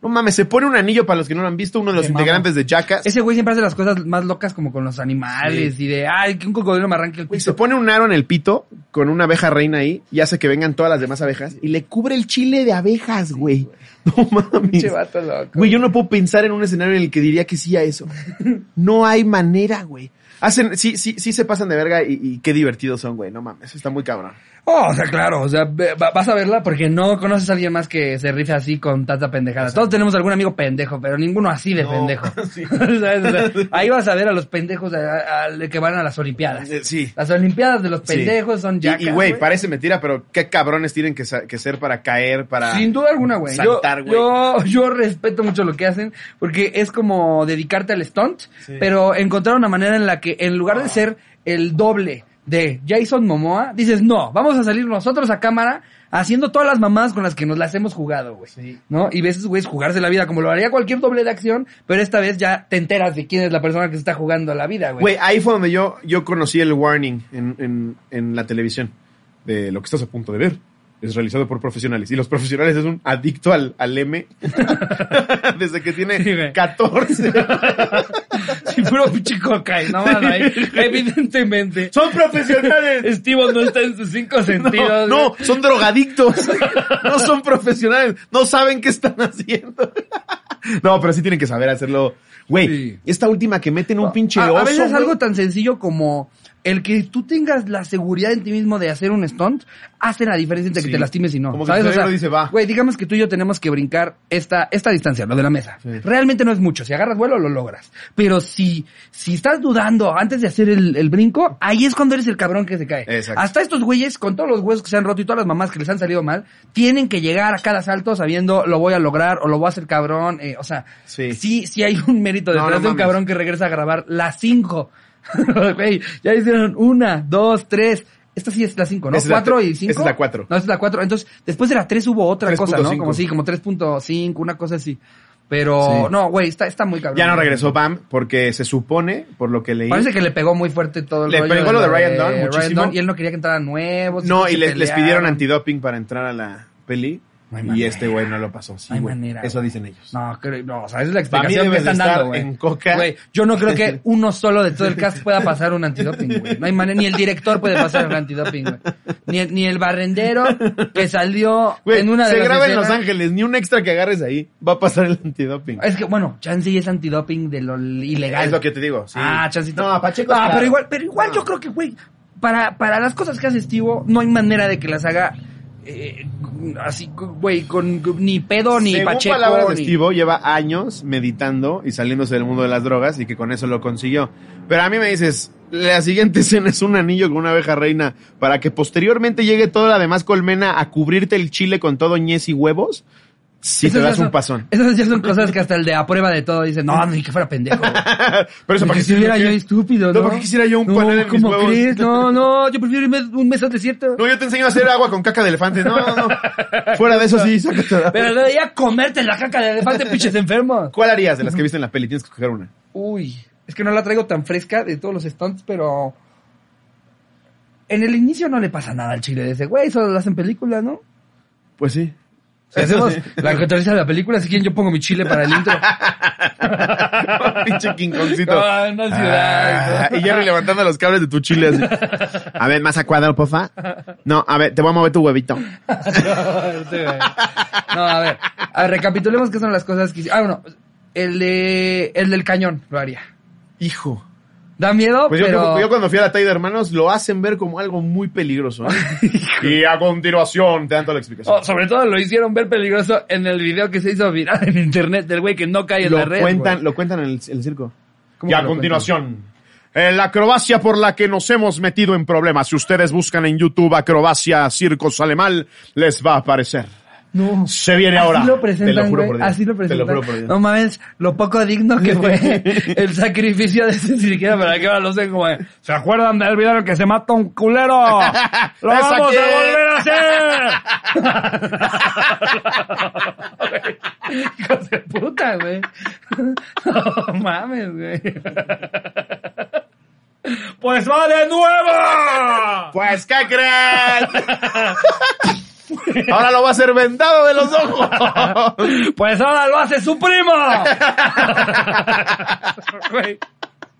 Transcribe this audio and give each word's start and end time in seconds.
No 0.01 0.07
mames, 0.07 0.33
se 0.33 0.45
pone 0.45 0.65
un 0.65 0.77
anillo 0.77 1.05
para 1.05 1.17
los 1.17 1.27
que 1.27 1.35
no 1.35 1.41
lo 1.41 1.47
han 1.49 1.57
visto, 1.57 1.79
uno 1.81 1.91
de 1.91 1.97
los 1.97 2.09
integrantes 2.09 2.55
de 2.55 2.63
Jackass. 2.65 3.05
Ese 3.05 3.19
güey 3.19 3.35
siempre 3.35 3.51
hace 3.51 3.61
las 3.61 3.75
cosas 3.75 4.05
más 4.05 4.23
locas 4.23 4.53
como 4.53 4.71
con 4.71 4.85
los 4.85 4.97
animales 4.97 5.77
y 5.77 5.87
de, 5.87 6.07
ay, 6.07 6.37
que 6.37 6.47
un 6.47 6.53
cocodrilo 6.53 6.87
me 6.87 6.95
arranque 6.95 7.19
el 7.21 7.27
Güey, 7.27 7.39
se 7.41 7.51
piso. 7.51 7.55
pone 7.57 7.75
un 7.75 7.89
aro 7.89 8.05
en 8.05 8.13
el 8.13 8.23
pito 8.25 8.65
con 8.91 9.09
una 9.09 9.25
abeja 9.25 9.49
reina 9.49 9.79
ahí 9.79 10.01
y 10.09 10.21
hace 10.21 10.39
que 10.39 10.47
vengan 10.47 10.73
todas 10.73 10.89
las 10.89 11.01
demás 11.01 11.21
abejas 11.21 11.57
y 11.61 11.67
le 11.67 11.83
cubre 11.83 12.15
el 12.15 12.27
chile 12.27 12.63
de 12.63 12.71
abejas, 12.73 13.33
güey. 13.33 13.67
No 14.15 14.27
mames. 14.31 14.69
Pinche 14.71 14.89
vato 14.89 15.19
loco. 15.19 15.51
Güey, 15.55 15.69
yo 15.69 15.77
no 15.77 15.91
puedo 15.91 16.07
pensar 16.07 16.45
en 16.45 16.53
un 16.53 16.63
escenario 16.63 16.95
en 16.95 17.01
el 17.03 17.11
que 17.11 17.19
diría 17.19 17.43
que 17.45 17.57
sí 17.57 17.75
a 17.75 17.81
eso. 17.83 18.07
No 18.77 19.05
hay 19.05 19.25
manera, 19.25 19.83
güey. 19.83 20.09
Hacen, 20.39 20.77
sí, 20.77 20.95
sí, 20.95 21.15
sí 21.17 21.33
se 21.33 21.43
pasan 21.43 21.67
de 21.67 21.75
verga 21.75 22.01
y, 22.03 22.13
y 22.23 22.39
qué 22.39 22.53
divertidos 22.53 23.01
son, 23.01 23.17
güey. 23.17 23.29
No 23.29 23.41
mames, 23.41 23.75
está 23.75 23.89
muy 23.89 24.03
cabrón. 24.03 24.31
Oh, 24.71 24.89
o 24.89 24.93
sea, 24.93 25.05
claro, 25.05 25.41
o 25.41 25.49
sea, 25.49 25.65
vas 26.13 26.27
a 26.27 26.35
verla 26.35 26.61
porque 26.61 26.89
no 26.89 27.17
conoces 27.17 27.49
a 27.49 27.53
alguien 27.53 27.73
más 27.73 27.87
que 27.87 28.19
se 28.19 28.31
rife 28.31 28.53
así 28.53 28.77
con 28.77 29.03
tanta 29.05 29.31
pendejada. 29.31 29.73
Todos 29.73 29.89
tenemos 29.89 30.13
algún 30.13 30.31
amigo 30.31 30.55
pendejo, 30.55 31.01
pero 31.01 31.17
ninguno 31.17 31.49
así 31.49 31.73
de 31.73 31.83
No, 31.83 31.89
pendejo. 31.91 32.27
sí. 32.51 32.63
¿Sabes? 32.65 32.99
O 32.99 33.31
sea, 33.31 33.51
ahí 33.71 33.89
vas 33.89 34.07
a 34.07 34.13
ver 34.15 34.27
a 34.27 34.31
los 34.31 34.45
pendejos 34.45 34.93
a- 34.93 35.45
a- 35.45 35.67
que 35.69 35.79
van 35.79 35.95
a 35.95 36.03
las 36.03 36.17
Olimpiadas. 36.19 36.69
Eh, 36.69 36.81
Sí. 36.83 37.11
Las 37.15 37.29
Olimpiadas 37.31 37.81
de 37.81 37.89
los 37.89 38.01
Sí. 38.01 38.15
pendejos 38.17 38.61
son 38.61 38.79
ya. 38.79 38.95
Y, 38.99 39.09
güey, 39.09 39.37
parece 39.39 39.67
mentira, 39.67 39.99
pero 39.99 40.25
qué 40.31 40.49
cabrones 40.49 40.93
tienen 40.93 41.15
que, 41.15 41.25
ser 41.25 41.79
para 41.79 42.01
caer, 42.03 42.45
para... 42.45 42.73
Sin 42.75 42.93
duda 42.93 43.07
alguna, 43.11 43.37
güey. 43.37 43.55
Saltar, 43.55 44.03
güey. 44.03 44.13
yo, 44.13 44.63
yo 44.65 44.89
respeto 44.91 45.43
mucho 45.43 45.63
lo 45.63 45.73
que 45.75 45.87
hacen 45.87 46.13
porque 46.37 46.73
es 46.75 46.91
como 46.91 47.45
dedicarte 47.45 47.93
al 47.93 48.05
stunt, 48.05 48.41
Sí. 48.65 48.73
pero 48.79 49.15
encontrar 49.15 49.55
una 49.55 49.67
manera 49.67 49.95
en 49.95 50.05
la 50.05 50.19
que 50.19 50.37
en 50.39 50.57
lugar 50.57 50.81
de 50.83 50.89
ser 50.89 51.17
el 51.45 51.75
doble 51.75 52.23
de 52.49 52.81
Jason 52.87 53.25
Momoa, 53.27 53.73
dices, 53.75 54.01
no, 54.01 54.31
vamos 54.31 54.57
a 54.57 54.63
salir 54.63 54.85
nosotros 54.85 55.29
a 55.29 55.39
cámara 55.39 55.83
haciendo 56.11 56.51
todas 56.51 56.67
las 56.67 56.79
mamadas 56.79 57.13
con 57.13 57.21
las 57.21 57.35
que 57.35 57.45
nos 57.45 57.57
las 57.57 57.75
hemos 57.75 57.93
jugado, 57.93 58.35
güey. 58.35 58.49
Sí. 58.49 58.79
¿No? 58.89 59.09
Y 59.11 59.21
ves 59.21 59.37
esos 59.37 59.47
güeyes 59.47 59.67
jugarse 59.67 60.01
la 60.01 60.09
vida 60.09 60.25
como 60.25 60.41
lo 60.41 60.49
haría 60.49 60.71
cualquier 60.71 60.99
doble 60.99 61.23
de 61.23 61.29
acción, 61.29 61.67
pero 61.85 62.01
esta 62.01 62.19
vez 62.19 62.37
ya 62.37 62.65
te 62.67 62.77
enteras 62.77 63.15
de 63.15 63.27
quién 63.27 63.43
es 63.43 63.51
la 63.51 63.61
persona 63.61 63.87
que 63.87 63.93
se 63.93 63.99
está 63.99 64.15
jugando 64.15 64.55
la 64.55 64.65
vida, 64.65 64.91
güey. 64.91 65.01
Güey, 65.01 65.17
ahí 65.21 65.39
fue 65.39 65.53
donde 65.53 65.69
yo, 65.69 65.97
yo 66.03 66.25
conocí 66.25 66.59
el 66.59 66.73
warning 66.73 67.21
en, 67.31 67.55
en, 67.59 67.95
en 68.09 68.35
la 68.35 68.45
televisión 68.47 68.91
de 69.45 69.71
lo 69.71 69.81
que 69.81 69.85
estás 69.85 70.01
a 70.01 70.07
punto 70.07 70.31
de 70.31 70.37
ver. 70.39 70.57
Es 71.01 71.15
realizado 71.15 71.47
por 71.47 71.59
profesionales. 71.61 72.11
Y 72.11 72.15
los 72.15 72.27
profesionales 72.27 72.75
es 72.75 72.83
un 72.83 72.99
adicto 73.05 73.53
al, 73.53 73.73
al 73.77 73.97
M 73.97 74.27
desde 75.59 75.81
que 75.81 75.93
tiene 75.93 76.19
güey. 76.19 76.53
14. 76.53 77.33
Sí, 78.73 78.81
puro 78.83 79.11
pinche 79.11 79.37
coca, 79.39 79.83
y 79.83 79.89
no 79.91 79.99
ahí. 80.05 80.51
Evidentemente. 80.75 81.89
¡Son 81.93 82.09
profesionales! 82.11 83.17
Steve 83.17 83.51
no 83.53 83.61
está 83.61 83.81
en 83.81 83.97
sus 83.97 84.09
cinco 84.09 84.41
sentidos. 84.43 85.09
no, 85.09 85.35
son 85.41 85.61
drogadictos. 85.61 86.35
No 87.03 87.19
son 87.19 87.41
profesionales. 87.41 88.15
No 88.31 88.45
saben 88.45 88.79
qué 88.81 88.89
están 88.89 89.15
haciendo. 89.19 89.91
No, 90.83 90.99
pero 91.01 91.13
sí 91.13 91.21
tienen 91.21 91.39
que 91.39 91.47
saber 91.47 91.69
hacerlo. 91.69 92.15
Güey, 92.47 92.67
Sí. 92.67 92.99
esta 93.05 93.27
última 93.27 93.59
que 93.61 93.69
meten 93.71 93.99
un 93.99 94.11
pinche 94.11 94.39
a, 94.39 94.51
oso. 94.51 94.57
a 94.61 94.63
veces 94.63 94.89
güey. 94.89 94.93
algo 94.95 95.17
tan 95.17 95.35
sencillo 95.35 95.77
como 95.77 96.31
el 96.63 96.83
que 96.83 97.03
tú 97.03 97.23
tengas 97.23 97.69
la 97.69 97.83
seguridad 97.85 98.31
en 98.33 98.43
ti 98.43 98.51
mismo 98.51 98.79
de 98.79 98.89
hacer 98.89 99.11
un 99.11 99.27
stunt 99.27 99.63
hace 99.99 100.25
la 100.25 100.35
diferencia 100.35 100.67
entre 100.67 100.81
Sí. 100.81 100.87
que 100.89 100.93
te 100.93 100.99
lastimes 100.99 101.33
y 101.35 101.39
no. 101.39 101.51
Como 101.51 101.63
que 101.63 101.67
¿sabes? 101.67 101.81
O 101.81 101.85
sea, 101.85 101.93
cerebro 101.93 102.11
dice, 102.11 102.27
va. 102.27 102.47
Güey, 102.49 102.65
digamos 102.65 102.95
que 102.97 103.05
tú 103.05 103.15
y 103.15 103.19
yo 103.19 103.27
tenemos 103.29 103.59
que 103.59 103.69
brincar 103.69 104.15
esta, 104.29 104.67
esta 104.71 104.91
distancia, 104.91 105.25
lo 105.25 105.35
de 105.35 105.43
la 105.43 105.49
mesa. 105.49 105.77
Sí. 105.81 105.89
Realmente 106.03 106.43
no 106.45 106.51
es 106.51 106.59
mucho. 106.59 106.83
Si 106.85 106.93
agarras 106.93 107.17
vuelo, 107.17 107.37
lo 107.39 107.49
logras. 107.49 107.91
Pero 108.15 108.39
si, 108.41 108.85
si 109.11 109.33
estás 109.35 109.61
dudando 109.61 110.17
antes 110.17 110.41
de 110.41 110.47
hacer 110.47 110.69
el, 110.69 110.95
el 110.95 111.09
brinco, 111.09 111.57
ahí 111.61 111.85
es 111.85 111.95
cuando 111.95 112.15
eres 112.15 112.27
el 112.27 112.37
cabrón 112.37 112.65
que 112.65 112.77
se 112.77 112.87
cae. 112.87 113.05
Exacto. 113.07 113.41
Hasta 113.41 113.61
estos 113.61 113.81
güeyes, 113.83 114.17
con 114.17 114.35
todos 114.35 114.49
los 114.49 114.59
huesos 114.61 114.83
que 114.83 114.89
se 114.89 114.97
han 114.97 115.03
roto 115.03 115.21
y 115.21 115.25
todas 115.25 115.37
las 115.39 115.47
mamás 115.47 115.71
que 115.71 115.79
les 115.79 115.89
han 115.89 115.99
salido 115.99 116.23
mal, 116.23 116.45
tienen 116.73 117.07
que 117.09 117.21
llegar 117.21 117.53
a 117.55 117.59
cada 117.59 117.81
salto 117.81 118.15
sabiendo 118.15 118.65
lo 118.65 118.79
voy 118.79 118.93
a 118.93 118.99
lograr 118.99 119.39
o 119.41 119.47
lo 119.47 119.57
voy 119.59 119.65
a 119.67 119.69
hacer 119.69 119.87
cabrón. 119.87 120.39
eh, 120.41 120.55
o 120.59 120.63
sea, 120.63 120.85
Sí. 121.05 121.33
sí, 121.33 121.67
sí 121.67 121.83
hay 121.83 121.97
un 122.07 122.21
mérito 122.21 122.51
No, 122.53 122.63
detrás 122.63 122.71
no 122.71 122.79
de 122.83 122.87
un 122.87 122.93
mames. 122.95 123.05
cabrón 123.05 123.25
que 123.25 123.33
regresa 123.33 123.65
a 123.65 123.69
grabar 123.69 124.05
las 124.07 124.39
cinco. 124.39 124.91
Güey, 125.75 126.01
ya 126.23 126.33
hicieron 126.33 126.73
una, 126.77 127.23
dos, 127.27 127.67
tres. 127.67 128.05
Esta 128.35 128.51
sí 128.51 128.63
es 128.63 128.77
la 128.77 128.85
cinco, 128.85 129.11
¿no? 129.11 129.17
Esa 129.17 129.25
es 129.25 129.29
la 129.29 129.35
¿Cuatro 129.37 129.59
tre- 129.59 129.65
y 129.69 129.75
cinco? 129.75 129.91
esa 129.91 129.99
es 130.01 130.05
la 130.05 130.15
cuatro. 130.15 130.45
No, 130.49 130.55
esa 130.55 130.63
es 130.63 130.67
la 130.69 130.77
cuatro. 130.77 131.01
Entonces, 131.01 131.27
después 131.45 131.69
de 131.69 131.75
la 131.75 131.87
tres 131.87 132.07
hubo 132.07 132.25
otra 132.27 132.55
cosa, 132.55 132.77
¿no? 132.77 132.91
3.5. 132.91 132.97
Como 132.97 133.13
sí, 133.13 133.27
como 133.27 133.43
3.5, 133.43 134.33
una 134.37 134.55
cosa 134.57 134.75
así. 134.75 134.97
Pero, 135.49 135.81
Sí. 136.05 136.11
no, 136.11 136.29
güey, 136.29 136.47
está, 136.47 136.67
está 136.67 136.85
muy 136.85 137.01
cabrón. 137.01 137.17
Ya 137.17 137.25
no 137.27 137.35
regresó 137.35 137.73
Bam 137.73 138.01
porque 138.07 138.53
se 138.53 138.63
supone, 138.63 139.25
por 139.37 139.49
lo 139.49 139.63
que 139.63 139.73
leí. 139.73 139.89
Parece 139.89 140.11
que 140.13 140.21
le 140.21 140.29
pegó 140.31 140.53
muy 140.53 140.69
fuerte 140.69 141.01
todo 141.01 141.25
el 141.25 141.31
Le 141.31 141.39
rollo 141.39 141.53
pegó 141.55 141.71
lo 141.73 141.81
de 141.81 141.87
Ryan 141.87 142.17
Dunn 142.17 142.39
muchísimo. 142.41 142.89
y 142.93 142.97
él 142.99 143.07
no 143.07 143.15
quería 143.15 143.31
que 143.31 143.35
entraran 143.35 143.65
nuevos. 143.65 144.25
No, 144.25 144.47
y 144.47 144.55
les, 144.57 144.77
les 144.77 144.91
pidieron 144.91 145.25
antidoping 145.25 145.81
para 145.81 145.97
entrar 145.97 146.25
a 146.25 146.33
la 146.33 146.67
peli. 146.85 147.19
No 147.51 147.59
y 147.59 147.63
manera. 147.63 147.87
este 147.87 148.07
güey 148.07 148.27
no 148.27 148.37
lo 148.37 148.51
pasó. 148.51 148.77
Sí, 148.77 148.87
No 148.89 148.95
hay 148.95 149.01
manera, 149.01 149.41
Eso 149.41 149.61
dicen 149.61 149.85
ellos. 149.85 150.13
No, 150.13 150.37
creo, 150.39 150.63
no, 150.63 150.83
o 150.83 150.87
sea, 150.87 151.01
esa 151.01 151.09
es 151.09 151.13
la 151.15 151.19
mí 151.19 151.21
explicación 151.21 151.71
que 151.71 151.77
están 151.77 151.93
estar 151.93 152.07
dando, 152.09 152.27
güey. 152.27 152.41
en 152.41 152.55
coca. 152.57 152.97
Yo 153.33 153.45
no 153.45 153.57
creo 153.57 153.73
que 153.75 153.99
uno 154.05 154.31
solo 154.31 154.63
de 154.63 154.71
todo 154.71 154.87
el 154.87 154.95
cast 154.95 155.23
pueda 155.23 155.41
pasar 155.41 155.73
un 155.73 155.83
antidoping, 155.83 156.39
güey. 156.39 156.57
No 156.59 156.65
hay 156.67 156.71
manera, 156.71 156.99
ni 156.99 157.05
el 157.07 157.13
director 157.13 157.59
puede 157.59 157.75
pasar 157.75 158.05
un 158.07 158.13
antidoping, 158.13 158.63
güey. 158.63 158.77
Ni 159.25 159.39
el, 159.39 159.53
ni 159.53 159.65
el 159.65 159.79
barrendero 159.79 160.45
que 160.93 161.07
salió 161.07 161.77
en 161.85 162.09
una 162.09 162.25
de 162.27 162.31
se 162.33 162.37
las 162.39 162.47
graba 162.47 162.67
en 162.67 162.75
Los 162.75 162.89
Ángeles, 162.89 163.31
ni 163.31 163.43
un 163.43 163.55
extra 163.55 163.81
que 163.81 163.91
agarres 163.91 164.21
ahí 164.21 164.47
va 164.65 164.73
a 164.73 164.79
pasar 164.79 165.05
el 165.05 165.19
antidoping. 165.23 165.79
Es 165.81 165.95
que, 165.95 166.05
bueno, 166.05 166.37
Chansey 166.41 166.77
es 166.77 166.87
antidoping 166.87 167.49
de 167.49 167.61
lo 167.61 167.79
ilegal. 167.79 168.45
Es 168.45 168.51
lo 168.51 168.59
que 168.59 168.71
te 168.71 168.79
digo, 168.79 169.07
sí. 169.07 169.19
Ah, 169.21 169.47
Chancito. 169.49 169.81
No, 169.81 169.99
Pacheco. 170.01 170.33
Ah, 170.33 170.37
claro. 170.37 170.53
pero 170.53 170.65
igual, 170.65 170.87
pero 170.89 171.03
igual 171.03 171.27
No. 171.29 171.35
yo 171.35 171.45
creo 171.45 171.59
que, 171.59 171.69
güey, 171.69 171.95
para, 172.39 172.77
para 172.77 172.99
las 172.99 173.13
cosas 173.15 173.39
que 173.39 173.47
hace 173.47 173.57
Estivo, 173.57 174.05
no 174.07 174.19
hay 174.21 174.27
manera 174.27 174.67
de 174.67 174.79
que 174.79 174.87
las 174.87 175.03
haga 175.05 175.33
eh, 175.89 176.27
así, 176.83 177.09
güey, 177.15 177.63
con 177.63 178.01
ni 178.19 178.39
pedo 178.39 178.79
ni 178.79 178.91
Según 178.93 179.05
Pacheco. 179.05 179.35
palabras 179.35 179.67
de 179.69 179.75
ni- 179.75 179.81
Estivo, 179.81 180.11
lleva 180.11 180.39
años 180.43 181.03
meditando 181.03 181.81
y 181.85 181.91
saliéndose 181.91 182.35
del 182.35 182.45
mundo 182.45 182.63
de 182.63 182.69
las 182.69 182.83
drogas 182.83 183.19
y 183.19 183.25
que 183.25 183.35
con 183.35 183.51
eso 183.51 183.67
lo 183.67 183.81
consiguió. 183.81 184.29
Pero 184.67 184.81
a 184.83 184.89
mí 184.89 184.97
me 184.99 185.09
dices, 185.09 185.51
la 185.71 186.01
siguiente 186.01 186.39
escena 186.41 186.69
es 186.69 186.81
un 186.81 186.95
anillo 186.95 187.27
con 187.29 187.37
una 187.37 187.51
abeja 187.51 187.75
reina 187.75 188.15
para 188.39 188.59
que 188.59 188.71
posteriormente 188.71 189.45
llegue 189.45 189.67
toda 189.67 189.89
la 189.89 189.99
demás 189.99 190.23
colmena 190.23 190.79
a 190.79 190.89
cubrirte 190.89 191.35
el 191.35 191.51
chile 191.51 191.79
con 191.79 191.97
todo 191.97 192.17
ñez 192.17 192.49
y 192.49 192.53
huevos. 192.53 193.03
Sí 193.61 193.87
Esas 193.87 193.99
te 193.99 194.07
das 194.07 194.15
son- 194.15 194.25
un 194.27 194.31
pasón. 194.31 194.67
Esas 194.71 194.95
ya 194.95 195.05
son 195.05 195.21
cosas 195.21 195.51
que 195.51 195.59
hasta 195.59 195.75
el 195.75 195.83
de 195.83 195.93
a 195.93 196.05
prueba 196.05 196.31
de 196.31 196.43
todo 196.43 196.63
dice, 196.63 196.81
no, 196.81 197.05
ni 197.07 197.21
que 197.21 197.31
fuera 197.33 197.49
pendejo. 197.49 197.81
Pero 198.65 198.77
eso 198.77 198.85
para 198.87 198.93
que 198.95 199.01
estuviera 199.01 199.37
yo 199.37 199.49
estúpido, 199.49 200.13
¿no? 200.13 200.19
No, 200.19 200.21
porque 200.23 200.39
quisiera 200.39 200.65
yo 200.65 200.79
un 200.79 200.87
no, 200.87 200.95
panel 200.95 201.19
en 201.19 201.29
mis 201.29 201.41
¿cómo 201.41 201.49
huevos. 201.49 201.65
crees? 201.67 201.97
No, 201.97 202.31
no, 202.31 202.69
yo 202.71 202.79
prefiero 202.79 203.03
irme 203.05 203.19
un 203.19 203.49
mes 203.49 203.61
al 203.61 203.69
desierto. 203.69 204.15
No, 204.17 204.27
yo 204.27 204.37
te 204.39 204.45
enseño 204.45 204.63
a 204.63 204.69
hacer 204.69 204.87
agua 204.87 205.09
con 205.09 205.21
caca 205.21 205.43
de 205.43 205.49
elefante. 205.49 205.83
No, 205.83 205.99
no, 205.99 206.15
no. 206.15 206.27
Fuera 206.95 207.17
de 207.17 207.25
eso 207.25 207.37
sí, 207.39 207.59
sácate. 207.59 208.11
Pero 208.13 208.33
no 208.33 208.47
ya 208.47 208.73
comerte 208.73 209.23
la 209.23 209.37
caca 209.37 209.59
de 209.59 209.71
elefante, 209.71 210.05
pinches 210.09 210.33
enfermos. 210.35 210.91
¿Cuál 210.93 211.09
harías 211.09 211.37
de 211.37 211.43
las 211.43 211.53
que 211.53 211.61
viste 211.61 211.75
en 211.77 211.81
la 211.81 211.91
peli? 211.91 212.07
Tienes 212.07 212.23
que 212.23 212.27
escoger 212.27 212.49
una. 212.51 212.69
Uy, 212.93 213.35
es 213.67 213.75
que 213.75 213.83
no 213.83 213.91
la 213.91 214.03
traigo 214.03 214.25
tan 214.25 214.45
fresca 214.45 214.85
de 214.85 214.95
todos 214.95 215.13
los 215.13 215.23
stunts, 215.25 215.63
pero... 215.67 216.13
En 217.89 218.03
el 218.03 218.15
inicio 218.15 218.47
no 218.47 218.59
le 218.59 218.69
pasa 218.69 218.93
nada 218.93 219.11
al 219.13 219.21
chile 219.21 219.43
de 219.43 219.51
ese 219.51 219.65
güey, 219.65 219.89
solo 219.89 220.09
lo 220.09 220.19
hacen 220.19 220.35
película, 220.35 220.81
¿no? 220.81 221.01
Pues 221.75 221.93
sí. 221.93 222.13
Si 222.69 222.79
hacemos 222.81 223.13
la 223.37 223.55
contabilidad 223.57 223.93
de 223.93 223.97
la 223.99 224.05
película, 224.05 224.39
si 224.39 224.47
quieren 224.47 224.63
yo 224.65 224.73
pongo 224.73 224.91
mi 224.91 224.99
chile 224.99 225.25
para 225.25 225.43
el 225.43 225.51
intro. 225.51 225.73
Pinche. 227.65 227.89
Ah, 228.49 228.85
en 228.87 228.93
una 228.93 229.15
ciudad. 229.15 230.03
Ah, 230.03 230.15
y 230.15 230.21
Jerry 230.21 230.45
levantando 230.45 230.83
los 230.83 230.97
cables 230.97 231.21
de 231.21 231.27
tu 231.27 231.39
chile 231.39 231.69
así. 231.69 231.83
A 232.53 232.67
ver, 232.67 232.81
más 232.81 232.97
a 232.97 233.05
cuadro, 233.05 233.35
porfa. 233.35 233.71
No, 234.25 234.45
a 234.47 234.57
ver, 234.57 234.75
te 234.75 234.81
voy 234.81 234.91
a 234.91 234.93
mover 234.93 235.11
tu 235.11 235.21
huevito. 235.21 235.57
No, 237.95 238.03
a 238.05 238.19
ver, 238.19 238.37
a 238.71 238.81
ver, 238.83 238.91
recapitulemos 238.91 239.49
qué 239.49 239.59
son 239.59 239.71
las 239.71 239.83
cosas 239.83 240.13
que 240.13 240.29
Ah, 240.31 240.41
bueno, 240.41 240.63
el 241.15 241.39
de, 241.39 242.11
el 242.13 242.29
del 242.29 242.43
cañón 242.43 242.83
lo 242.91 242.99
haría. 242.99 243.19
Hijo. 243.79 244.28
Da 244.79 244.93
miedo, 244.93 245.27
Pues 245.27 245.41
yo, 245.41 245.47
pero... 245.47 245.77
yo 245.77 245.89
cuando 245.89 246.09
fui 246.09 246.17
a 246.19 246.21
la 246.21 246.31
talla 246.31 246.45
de 246.45 246.51
hermanos 246.51 246.93
lo 246.93 247.11
hacen 247.11 247.41
ver 247.41 247.57
como 247.57 247.79
algo 247.79 248.01
muy 248.01 248.29
peligroso. 248.29 248.87
¿eh? 248.87 249.29
y 249.61 249.83
a 249.83 249.99
continuación 249.99 250.87
te 250.87 250.95
dan 250.95 251.03
toda 251.03 251.15
la 251.15 251.19
explicación. 251.19 251.53
Oh, 251.53 251.61
sobre 251.61 251.85
todo 251.85 252.05
lo 252.05 252.17
hicieron 252.17 252.53
ver 252.53 252.69
peligroso 252.69 253.25
en 253.27 253.45
el 253.45 253.61
video 253.61 253.91
que 253.91 253.99
se 253.99 254.11
hizo 254.11 254.31
viral 254.31 254.65
en 254.65 254.77
internet 254.77 255.27
del 255.27 255.41
güey 255.41 255.53
que 255.53 255.67
no 255.67 255.85
cae 255.85 256.05
en 256.05 256.11
lo 256.13 256.19
la 256.19 256.25
red. 256.25 256.39
cuentan, 256.39 256.81
lo 256.81 256.95
cuentan 256.95 257.19
en 257.19 257.25
el, 257.25 257.61
circo. 257.61 257.91
¿Cómo 258.37 258.49
Y 258.49 258.55
a 258.55 258.63
continuación, 258.63 259.43
eh, 259.93 260.13
la 260.13 260.23
acrobacia 260.23 260.79
por 260.79 260.97
la 260.97 261.13
que 261.13 261.27
nos 261.27 261.49
hemos 261.49 261.81
metido 261.81 262.15
en 262.15 262.25
problemas. 262.25 262.69
Si 262.69 262.77
ustedes 262.77 263.11
buscan 263.11 263.45
en 263.45 263.57
YouTube 263.57 263.93
acrobacia 263.93 264.69
circo 264.69 265.11
sale 265.11 265.35
mal, 265.35 265.67
les 265.95 266.25
va 266.25 266.35
a 266.35 266.37
aparecer. 266.37 266.85
No. 267.31 267.67
Se 267.67 267.95
viene 267.95 268.17
ahora. 268.17 268.39
Así 268.39 268.47
lo 268.47 268.59
Te 268.59 268.93
lo 268.93 269.05
juro 269.05 269.17
güey, 269.23 269.27
por 269.27 269.37
Dios. 269.37 269.49
Así 269.49 269.65
lo 269.65 269.73
Te 269.73 269.77
presentan. 269.77 269.97
lo 269.99 270.05
juro 270.07 270.21
por 270.25 270.35
Dios. 270.35 270.47
No 270.49 270.59
mames, 270.59 270.99
lo 271.19 271.37
poco 271.37 271.65
digno 271.65 271.99
que 272.01 272.15
fue 272.15 272.63
el 272.97 273.13
sacrificio 273.13 273.85
de 273.85 273.91
ese 273.91 274.17
siquiera 274.17 274.57
para 274.57 274.79
que 274.79 274.87
ahora 274.87 274.99
lo 274.99 275.13
sé 275.13 275.29
como 275.29 275.45
¿Se 275.81 275.93
acuerdan 275.93 276.39
del 276.39 276.55
video 276.55 276.71
en 276.71 276.77
el 276.77 276.83
que 276.83 276.95
se 276.95 277.05
mata 277.05 277.33
un 277.33 277.49
culero? 277.53 278.19
¡Lo 278.81 278.93
¿Esa 278.93 279.09
vamos 279.11 279.29
quién? 279.29 279.43
a 279.43 279.47
volver 279.57 279.87
a 279.87 279.97
hacer! 279.97 280.71
Hijos 284.59 284.89
de 284.89 284.99
puta, 284.99 285.55
güey. 285.57 285.81
No 286.85 287.33
mames, 287.35 287.93
güey. 287.93 288.21
Pues 290.79 291.07
va 291.09 291.27
de 291.27 291.47
nuevo. 291.47 292.91
Pues, 292.93 293.25
¿qué 293.25 293.35
creen? 293.47 294.27
Ahora 296.31 296.51
lo 296.51 296.61
va 296.61 296.69
a 296.69 296.71
hacer 296.71 296.93
vendado 296.93 297.45
de 297.47 297.53
los 297.53 297.71
ojos. 297.73 298.09
Pues 299.15 299.39
ahora 299.41 299.67
lo 299.67 299.77
hace 299.77 299.99
su 300.01 300.17
primo. 300.17 300.53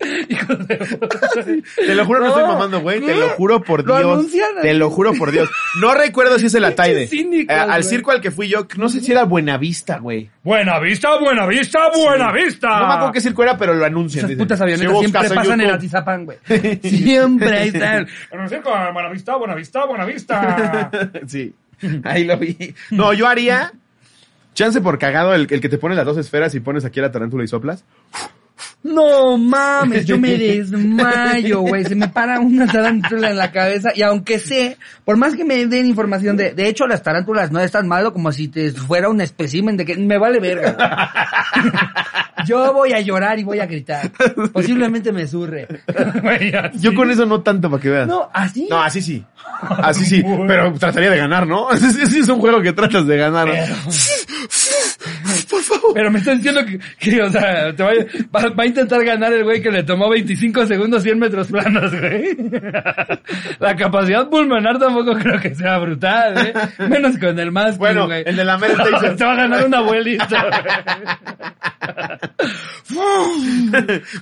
Te 0.00 1.94
lo 1.94 2.06
juro, 2.06 2.20
no, 2.20 2.26
estoy 2.28 2.42
No, 2.42 2.48
mamando, 2.48 2.80
güey. 2.80 3.00
Te 3.00 3.14
lo 3.14 3.28
juro 3.30 3.60
por 3.62 3.86
Lo 3.86 3.98
Dios. 3.98 4.12
anuncian 4.18 4.48
Te 4.62 4.72
lo 4.72 4.88
juro 4.90 5.12
por 5.12 5.30
Dios. 5.30 5.50
No 5.80 5.92
recuerdo 5.94 6.38
si 6.38 6.46
es 6.46 6.54
el 6.54 6.64
Ataide. 6.64 7.06
cínicos, 7.06 7.54
Eh, 7.54 7.58
al 7.58 7.84
circo 7.84 8.10
al 8.10 8.20
que 8.22 8.30
fui 8.30 8.48
yo, 8.48 8.66
no 8.76 8.88
sé 8.88 9.00
si 9.00 9.12
era 9.12 9.24
Buenavista, 9.24 9.98
güey. 9.98 10.30
Buena 10.42 10.78
vista, 10.78 11.18
buena 11.18 11.46
vista, 11.46 11.90
buena 11.94 12.32
vista. 12.32 12.68
No 12.80 12.86
me 12.86 12.92
acuerdo 12.94 13.12
qué 13.12 13.20
circo 13.20 13.42
era, 13.42 13.58
pero 13.58 13.74
lo 13.74 13.84
anuncian. 13.84 14.24
Esas 14.24 14.38
putas 14.38 14.58
Si 14.58 14.62
avionetas 14.62 14.92
buscas 14.92 15.10
siempre 15.10 15.28
en 15.28 15.34
pasan 15.34 15.60
en 15.60 15.66
YouTube. 15.66 15.76
Atizapán, 15.78 16.24
güey. 16.24 16.38
Siempre 16.82 17.58
ahí 17.58 17.68
están. 17.68 18.08
En 18.30 18.40
un 18.40 18.48
circo, 18.48 18.70
buena 18.94 19.08
vista, 19.10 19.36
buena 19.36 19.54
vista, 19.54 19.84
buena 19.84 20.04
vista. 20.06 20.90
sí. 21.26 21.54
Ahí 22.04 22.24
lo 22.24 22.36
vi. 22.38 22.74
No, 22.90 23.12
yo 23.12 23.26
haría. 23.26 23.72
Chance 24.54 24.80
por 24.80 24.98
cagado 24.98 25.34
el, 25.34 25.46
el 25.50 25.60
que 25.60 25.68
te 25.68 25.78
pone 25.78 25.94
las 25.94 26.04
dos 26.04 26.18
esferas 26.18 26.54
y 26.54 26.60
pones 26.60 26.84
aquí 26.84 27.00
la 27.00 27.12
tarántula 27.12 27.44
y 27.44 27.48
soplas. 27.48 27.84
No 28.82 29.36
mames, 29.36 30.06
yo 30.06 30.18
me 30.18 30.38
desmayo, 30.38 31.60
güey. 31.60 31.84
Se 31.84 31.94
me 31.94 32.08
para 32.08 32.40
una 32.40 32.66
tarántula 32.66 33.30
en 33.30 33.36
la 33.36 33.52
cabeza. 33.52 33.90
Y 33.94 34.02
aunque 34.02 34.38
sé, 34.38 34.78
por 35.04 35.18
más 35.18 35.36
que 35.36 35.44
me 35.44 35.66
den 35.66 35.86
información 35.86 36.36
de, 36.36 36.54
de 36.54 36.68
hecho 36.68 36.86
las 36.86 37.02
tarántulas 37.02 37.52
no 37.52 37.60
es 37.60 37.70
tan 37.70 37.86
malo 37.86 38.12
como 38.12 38.32
si 38.32 38.48
te 38.48 38.72
fuera 38.72 39.10
un 39.10 39.20
espécimen 39.20 39.76
de 39.76 39.84
que 39.84 39.96
me 39.96 40.18
vale 40.18 40.40
verga. 40.40 41.10
Yo 42.46 42.72
voy 42.72 42.94
a 42.94 43.00
llorar 43.00 43.38
y 43.38 43.44
voy 43.44 43.60
a 43.60 43.66
gritar. 43.66 44.10
Posiblemente 44.52 45.12
me 45.12 45.26
surre. 45.26 45.68
Yo 46.80 46.94
con 46.94 47.10
eso 47.10 47.26
no 47.26 47.42
tanto 47.42 47.70
para 47.70 47.82
que 47.82 47.90
veas. 47.90 48.08
No, 48.08 48.30
así. 48.32 48.66
No, 48.70 48.80
así 48.82 49.02
sí. 49.02 49.22
Así 49.60 50.04
sí. 50.06 50.24
Pero 50.46 50.72
trataría 50.74 51.10
de 51.10 51.18
ganar, 51.18 51.46
¿no? 51.46 51.68
Sí, 51.80 52.06
sí 52.06 52.18
es 52.20 52.28
un 52.28 52.40
juego 52.40 52.62
que 52.62 52.72
tratas 52.72 53.06
de 53.06 53.16
ganar. 53.16 53.48
¿no? 53.48 53.54
Por 55.50 55.62
favor. 55.62 55.92
Pero 55.94 56.10
me 56.12 56.18
estás 56.20 56.36
diciendo 56.36 56.64
que, 56.64 56.78
que, 56.98 57.20
o 57.22 57.30
sea, 57.30 57.74
te 57.74 57.82
va, 57.82 57.90
va, 58.34 58.48
va 58.50 58.62
a 58.62 58.66
intentar 58.66 59.04
ganar 59.04 59.32
el 59.32 59.42
güey 59.44 59.60
que 59.60 59.70
le 59.70 59.82
tomó 59.82 60.08
25 60.08 60.66
segundos 60.66 61.02
100 61.02 61.18
metros 61.18 61.48
planos, 61.48 61.90
güey. 61.98 62.36
La 63.58 63.74
capacidad 63.76 64.28
pulmonar 64.28 64.78
tampoco 64.78 65.12
creo 65.14 65.40
que 65.40 65.54
sea 65.54 65.78
brutal, 65.78 66.38
¿eh? 66.38 66.52
Menos 66.88 67.18
con 67.18 67.38
el 67.38 67.50
más 67.50 67.76
Bueno, 67.78 68.06
güey. 68.06 68.22
el 68.26 68.36
de 68.36 68.44
la 68.44 68.56
Mel. 68.58 68.72
Te 69.16 69.24
va 69.24 69.32
a 69.32 69.36
ganar 69.36 69.66
un 69.66 69.74
abuelito, 69.74 70.24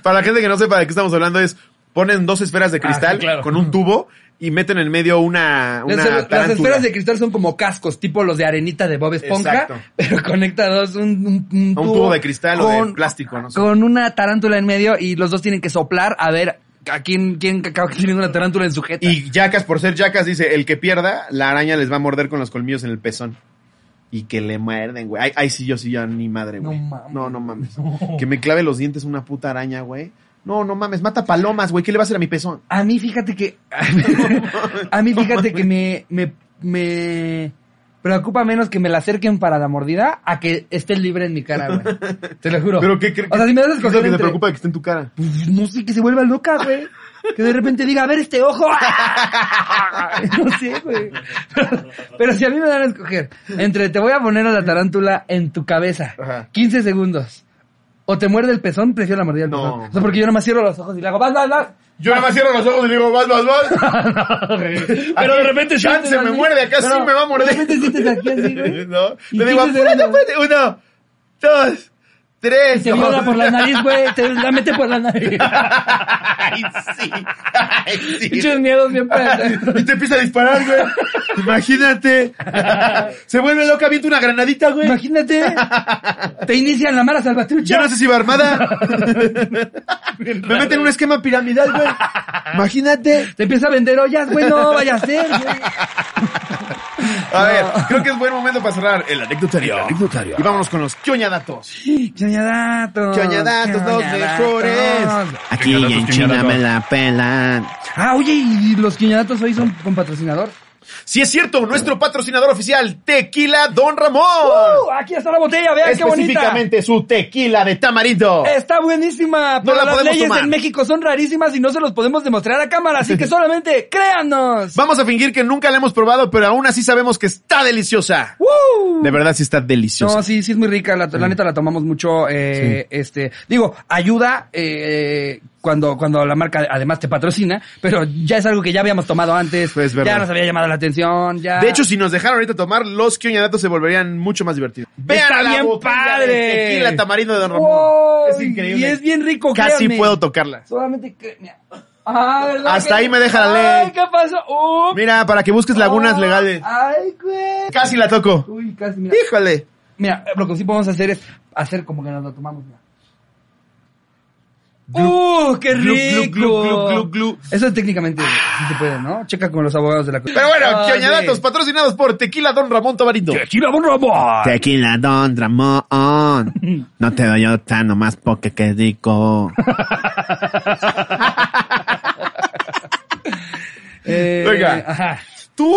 Para 0.03 0.19
la 0.19 0.23
gente 0.23 0.41
que 0.41 0.47
no 0.47 0.57
sepa 0.57 0.79
de 0.79 0.85
qué 0.85 0.89
estamos 0.91 1.13
hablando 1.13 1.39
es, 1.39 1.57
ponen 1.93 2.25
dos 2.25 2.41
esferas 2.41 2.71
de 2.71 2.79
cristal 2.79 3.09
Ah, 3.09 3.19
sí, 3.19 3.19
claro. 3.19 3.41
con 3.41 3.55
un 3.55 3.71
tubo 3.71 4.07
y 4.39 4.51
meten 4.51 4.77
en 4.77 4.83
el 4.83 4.89
medio 4.89 5.19
una, 5.19 5.83
una 5.85 5.95
Las, 5.97 6.31
las 6.31 6.49
esferas 6.49 6.81
de 6.81 6.91
cristal 6.91 7.17
son 7.17 7.29
como 7.29 7.57
cascos, 7.57 7.99
tipo 7.99 8.23
los 8.23 8.37
de 8.37 8.45
arenita 8.45 8.87
de 8.87 8.97
Bob 8.97 9.13
Esponja, 9.13 9.51
Exacto. 9.51 9.75
pero 9.95 10.23
conecta 10.23 10.67
dos, 10.69 10.95
un, 10.95 11.25
un, 11.27 11.47
un 11.51 11.73
A 11.77 11.81
un 11.81 11.87
tubo 11.87 12.11
de 12.11 12.21
cristal 12.21 12.61
o 12.61 12.85
de 12.85 12.93
plástico, 12.93 13.41
no 13.41 13.51
sé. 13.51 13.59
Con 13.59 13.83
una 13.83 14.15
tarántula 14.15 14.57
en 14.57 14.65
medio 14.65 14.97
y 14.97 15.15
los 15.15 15.29
dos 15.29 15.41
tienen 15.41 15.59
que 15.59 15.69
soplar 15.69 16.15
a 16.19 16.31
ver 16.31 16.59
a 16.89 17.01
quién, 17.01 17.35
quién 17.35 17.65
acaba 17.65 17.89
teniendo 17.89 18.17
una 18.23 18.31
tarántula 18.31 18.65
en 18.65 18.71
su 18.71 18.81
jeta. 18.81 19.05
Y 19.05 19.29
Jackas, 19.29 19.63
por 19.65 19.79
ser 19.79 19.95
Jackas, 19.95 20.25
dice, 20.25 20.55
el 20.55 20.65
que 20.65 20.77
pierda, 20.77 21.27
la 21.31 21.49
araña 21.49 21.75
les 21.75 21.91
va 21.91 21.97
a 21.97 21.99
morder 21.99 22.29
con 22.29 22.39
los 22.39 22.49
colmillos 22.49 22.83
en 22.83 22.91
el 22.91 22.99
pezón. 22.99 23.37
Y 24.11 24.23
que 24.23 24.41
le 24.41 24.57
muerden, 24.57 25.07
güey. 25.07 25.21
Ay, 25.21 25.31
ay, 25.35 25.49
sí, 25.51 25.67
yo 25.67 25.77
sí, 25.77 25.91
ya 25.91 26.07
ni 26.07 26.29
madre, 26.29 26.59
güey. 26.59 26.79
No 26.79 26.85
mames. 26.85 27.13
No, 27.13 27.29
no 27.29 27.39
mames. 27.39 27.77
Que 28.17 28.25
me 28.25 28.39
clave 28.39 28.63
los 28.63 28.79
dientes 28.79 29.03
una 29.03 29.23
puta 29.23 29.51
araña, 29.51 29.81
güey. 29.81 30.11
No, 30.49 30.63
no 30.63 30.75
mames, 30.75 31.01
mata 31.01 31.23
palomas, 31.25 31.71
güey. 31.71 31.83
¿Qué 31.83 31.91
le 31.91 31.99
va 31.99 32.01
a 32.01 32.05
hacer 32.05 32.15
a 32.15 32.19
mi 32.19 32.25
pezón? 32.27 32.61
A 32.67 32.83
mí 32.83 32.97
fíjate 32.97 33.35
que 33.35 33.59
a 34.91 35.01
mí 35.03 35.13
fíjate 35.13 35.53
que 35.53 35.63
me, 35.63 36.05
me 36.09 36.33
me 36.61 37.51
preocupa 38.01 38.43
menos 38.43 38.69
que 38.69 38.79
me 38.79 38.89
la 38.89 38.99
acerquen 38.99 39.39
para 39.39 39.59
la 39.59 39.67
mordida 39.67 40.21
a 40.25 40.39
que 40.39 40.67
esté 40.69 40.95
libre 40.95 41.25
en 41.25 41.33
mi 41.33 41.43
cara, 41.43 41.67
güey. 41.67 41.97
Te 42.41 42.49
lo 42.51 42.61
juro. 42.61 42.79
Pero 42.79 42.97
qué 42.97 43.13
crees 43.13 43.29
O 43.31 43.37
sea, 43.37 43.45
si 43.45 43.53
me 43.53 43.61
das 43.61 43.71
a 43.71 43.73
¿Qué 43.73 43.77
es 43.77 43.83
lo 43.83 43.89
escoger 43.89 44.11
te 44.11 44.17
preocupa 44.17 44.47
de 44.47 44.53
que 44.53 44.55
esté 44.55 44.67
en 44.67 44.73
tu 44.73 44.81
cara? 44.81 45.11
Pues, 45.15 45.47
no 45.49 45.67
sé, 45.67 45.85
que 45.85 45.93
se 45.93 46.01
vuelva 46.01 46.23
loca, 46.23 46.57
güey. 46.63 46.87
Que 47.35 47.43
de 47.43 47.53
repente 47.53 47.85
diga, 47.85 48.03
a 48.03 48.07
ver 48.07 48.19
este 48.19 48.41
ojo. 48.41 48.65
No 50.37 50.57
sé, 50.57 50.79
güey. 50.83 51.11
Pero 52.17 52.33
si 52.33 52.45
a 52.45 52.49
mí 52.49 52.59
me 52.59 52.67
dan 52.67 52.81
a 52.81 52.85
escoger 52.85 53.29
entre 53.57 53.89
te 53.89 53.99
voy 53.99 54.11
a 54.11 54.19
poner 54.19 54.45
a 54.47 54.51
la 54.51 54.63
tarántula 54.63 55.25
en 55.27 55.51
tu 55.51 55.65
cabeza, 55.65 56.15
Ajá. 56.17 56.49
15 56.51 56.83
segundos, 56.83 57.45
o 58.11 58.17
te 58.17 58.27
muerde 58.27 58.51
el 58.51 58.59
pezón, 58.59 58.95
prefiero 58.95 59.19
la 59.19 59.25
mordida 59.25 59.43
del 59.43 59.51
No. 59.51 59.57
pezón. 59.61 59.89
O 59.89 59.91
sea, 59.91 60.01
porque 60.01 60.17
yo 60.19 60.25
nomás 60.25 60.43
cierro 60.43 60.63
los 60.63 60.79
ojos 60.79 60.97
y 60.97 61.01
le 61.01 61.07
hago, 61.07 61.19
vas, 61.19 61.31
vas, 61.31 61.47
vas. 61.47 61.67
Yo 61.99 62.09
nada 62.11 62.23
más 62.23 62.33
cierro 62.33 62.53
los 62.53 62.65
ojos 62.65 62.85
y 62.85 62.87
le 62.87 62.95
digo, 62.95 63.11
vas, 63.11 63.27
vas, 63.27 63.45
vas. 63.45 63.67
Pero 65.15 65.35
de 65.35 65.43
repente 65.43 65.77
Chance 65.77 66.07
sientes 66.07 66.11
me 66.23 66.29
así. 66.29 66.37
muerde, 66.37 66.61
acá 66.63 66.81
sí 66.81 66.87
me 67.05 67.13
va 67.13 67.21
a 67.21 67.25
morder. 67.27 67.47
De 67.49 67.53
repente 67.53 67.77
sientes 67.91 68.07
aquí 68.17 68.29
así, 68.29 68.55
güey. 68.55 68.85
No. 68.87 69.15
Le 69.31 69.45
digo, 69.45 69.63
15 69.63 69.79
apúrate, 69.79 70.03
apúrate. 70.03 70.33
Uno, 70.39 70.79
dos, 71.41 71.91
tres. 72.39 72.83
Te 72.83 72.93
viola 72.93 73.23
por 73.23 73.35
la 73.35 73.51
nariz, 73.51 73.81
güey. 73.83 74.13
Te 74.13 74.29
la 74.29 74.51
mete 74.51 74.73
por 74.73 74.87
la 74.87 74.99
nariz. 74.99 75.39
Ay, 75.41 76.63
sí. 76.97 77.11
Ay, 77.53 78.17
sí. 78.19 78.29
Pinches 78.29 78.59
miedos 78.59 78.91
bien 78.91 79.07
pendejos. 79.07 79.79
Y 79.79 79.85
te 79.85 79.91
empieza 79.91 80.15
a 80.15 80.19
disparar, 80.19 80.65
güey. 80.65 80.79
Imagínate. 81.37 82.33
Se 83.25 83.39
vuelve 83.39 83.67
loca, 83.67 83.85
avienta 83.85 84.07
una 84.07 84.19
granadita, 84.19 84.71
güey. 84.71 84.87
Imagínate. 84.87 85.55
Te 86.47 86.55
inician 86.55 86.95
la 86.95 87.03
mala 87.03 87.21
salvatrucha. 87.21 87.75
Yo 87.75 87.81
no 87.81 87.89
sé 87.89 87.95
si 87.95 88.07
va 88.07 88.15
armada. 88.15 88.57
Me 90.17 90.33
meten 90.33 90.73
en 90.73 90.79
un 90.79 90.87
esquema 90.87 91.21
piramidal, 91.21 91.71
güey. 91.71 91.87
Imagínate. 92.53 93.33
Te 93.35 93.43
empieza 93.43 93.67
a 93.67 93.71
vender 93.71 93.99
ollas, 93.99 94.29
güey. 94.29 94.49
No 94.49 94.73
vaya 94.73 94.95
a 94.95 94.99
ser, 94.99 95.27
güey. 95.27 95.59
A 97.31 97.43
ver, 97.43 97.65
creo 97.87 98.03
que 98.03 98.09
es 98.09 98.17
buen 98.17 98.33
momento 98.33 98.61
para 98.61 98.73
cerrar 98.73 99.05
el 99.07 99.21
anecdotario. 99.21 99.77
Y 100.37 100.41
vámonos 100.41 100.69
con 100.69 100.81
los 100.81 100.95
kioñadatos. 100.95 101.67
Choñadatos. 102.29 103.17
Choñadatos, 103.17 103.81
los 103.81 104.03
mejores. 104.03 105.07
Aquí 105.49 105.73
en 105.73 106.07
China 106.07 106.43
me 106.43 106.57
la 106.59 106.85
pelan. 106.87 107.65
Ah, 107.95 108.13
oye, 108.15 108.33
y 108.33 108.75
los 108.75 108.95
quiñadatos 108.95 109.41
hoy 109.41 109.53
son 109.53 109.71
con 109.83 109.95
patrocinador. 109.95 110.49
Si 111.09 111.21
es 111.21 111.31
cierto, 111.31 111.65
nuestro 111.65 111.97
patrocinador 111.97 112.51
oficial, 112.51 112.99
Tequila 113.03 113.69
Don 113.69 113.97
Ramón. 113.97 114.21
¡Uh! 114.21 114.91
Aquí 114.91 115.15
está 115.15 115.31
la 115.31 115.39
botella, 115.39 115.73
vean 115.73 115.97
qué 115.97 116.03
bonita. 116.03 116.21
Específicamente 116.21 116.81
su 116.83 117.03
tequila 117.03 117.65
de 117.65 117.77
tamarindo. 117.77 118.45
Está 118.45 118.79
buenísima, 118.79 119.55
No 119.55 119.63
pero 119.63 119.77
la 119.77 119.85
las 119.85 120.03
leyes 120.03 120.27
tomar. 120.27 120.43
en 120.43 120.49
México 120.51 120.85
son 120.85 121.01
rarísimas 121.01 121.55
y 121.55 121.59
no 121.59 121.71
se 121.71 121.79
los 121.79 121.93
podemos 121.93 122.23
demostrar 122.23 122.61
a 122.61 122.69
cámara, 122.69 122.99
así 122.99 123.17
que 123.17 123.25
solamente 123.27 123.89
créannos. 123.89 124.75
Vamos 124.75 124.99
a 124.99 125.05
fingir 125.05 125.33
que 125.33 125.43
nunca 125.43 125.71
la 125.71 125.77
hemos 125.77 125.93
probado, 125.93 126.29
pero 126.29 126.45
aún 126.45 126.67
así 126.67 126.83
sabemos 126.83 127.17
que 127.17 127.25
está 127.25 127.63
deliciosa. 127.63 128.35
¡Woo! 128.37 129.01
De 129.01 129.09
verdad 129.09 129.33
sí 129.33 129.41
está 129.41 129.61
deliciosa. 129.61 130.17
No, 130.17 130.21
sí, 130.21 130.43
sí 130.43 130.51
es 130.51 130.59
muy 130.59 130.67
rica, 130.67 130.95
la, 130.95 131.07
la 131.07 131.27
neta 131.27 131.43
la 131.43 131.55
tomamos 131.55 131.81
mucho, 131.81 132.29
eh, 132.29 132.85
este, 132.91 133.31
digo, 133.47 133.75
ayuda, 133.87 134.49
eh, 134.53 135.41
cuando, 135.61 135.97
cuando 135.97 136.25
la 136.25 136.35
marca 136.35 136.67
además 136.69 136.99
te 136.99 137.07
patrocina, 137.07 137.61
pero 137.81 138.03
ya 138.03 138.37
es 138.37 138.45
algo 138.45 138.61
que 138.61 138.71
ya 138.71 138.81
habíamos 138.81 139.05
tomado 139.05 139.33
antes, 139.35 139.71
Pues, 139.73 139.93
verdad. 139.93 140.13
ya 140.13 140.19
nos 140.19 140.29
había 140.29 140.45
llamado 140.45 140.67
la 140.67 140.75
atención, 140.75 141.39
ya. 141.39 141.59
De 141.59 141.69
hecho, 141.69 141.83
si 141.83 141.97
nos 141.97 142.11
dejaran 142.11 142.35
ahorita 142.35 142.53
tomar, 142.55 142.85
los 142.85 143.17
quioñadatos 143.17 143.59
se 143.61 143.67
volverían 143.67 144.17
mucho 144.17 144.45
más 144.45 144.55
divertidos. 144.55 144.89
Vean 144.97 145.31
a 145.33 145.43
la 145.43 145.49
bien 145.49 145.79
padre. 145.81 146.67
Tequila 146.67 146.95
tamarindo 146.95 147.33
de 147.33 147.39
Don 147.39 147.51
Ramón. 147.51 147.69
¡Wow! 147.69 148.27
Es 148.29 148.41
increíble. 148.41 148.77
Y 148.79 148.83
es 148.85 149.01
bien 149.01 149.25
rico, 149.25 149.53
Casi 149.53 149.77
créanme. 149.77 149.97
puedo 149.97 150.17
tocarla. 150.19 150.65
Solamente 150.65 151.13
que. 151.15 151.37
Ah, 152.05 152.49
¿verdad 152.53 152.75
Hasta 152.75 152.95
que- 152.95 153.01
ahí 153.03 153.09
me 153.09 153.19
deja 153.19 153.39
la 153.45 153.79
Ay, 153.79 153.83
ley. 153.85 153.93
¿qué 153.93 154.01
pasó? 154.11 154.37
Uh, 154.49 154.95
Mira, 154.95 155.25
para 155.27 155.43
que 155.43 155.51
busques 155.51 155.77
lagunas 155.77 156.15
oh, 156.17 156.21
legales. 156.21 156.61
Ay, 156.65 157.13
güey. 157.21 157.69
Casi 157.71 157.95
la 157.97 158.07
toco. 158.07 158.45
Uy, 158.47 158.73
casi, 158.73 158.99
mira. 158.99 159.13
Híjole. 159.25 159.67
Mira, 159.97 160.23
lo 160.35 160.47
que 160.47 160.55
sí 160.55 160.63
podemos 160.63 160.87
hacer 160.87 161.11
es 161.11 161.21
hacer 161.53 161.85
como 161.85 162.03
que 162.03 162.09
nos 162.09 162.23
lo 162.23 162.33
tomamos. 162.33 162.63
Mira. 162.65 162.78
¡Uh, 164.91 165.55
qué 165.59 165.75
rico! 165.75 166.31
glu, 166.31 166.31
glu, 166.31 166.63
glu, 166.63 166.87
glu, 166.87 167.09
glu. 167.11 167.37
Eso 167.51 167.71
técnicamente 167.71 168.23
sí 168.23 168.63
se 168.69 168.73
puede, 168.75 168.99
¿no? 169.01 169.25
Checa 169.27 169.51
con 169.51 169.63
los 169.63 169.75
abogados 169.75 170.07
de 170.07 170.13
la 170.13 170.19
Pero 170.21 170.47
bueno, 170.47 170.65
Ah, 170.67 170.85
quioñadatos 170.87 171.35
sí. 171.35 171.41
patrocinados 171.41 171.93
por 171.93 172.17
Tequila 172.17 172.53
Don 172.53 172.69
Ramón 172.71 172.97
Tamarindo. 172.97 173.33
Tequila 173.33 173.69
Don 173.71 173.83
Ramón. 173.83 174.43
Tequila 174.43 174.97
Don 174.97 175.37
Ramón. 175.37 176.53
No 176.99 177.13
te 177.13 177.25
doy 177.25 177.45
otra 177.45 177.83
nomás 177.83 178.15
porque 178.17 178.51
que 178.51 178.73
rico. 178.73 179.51
Eh, 184.05 184.45
Venga. 184.49 184.83
Ajá. 184.87 185.19
¿Tú 185.55 185.71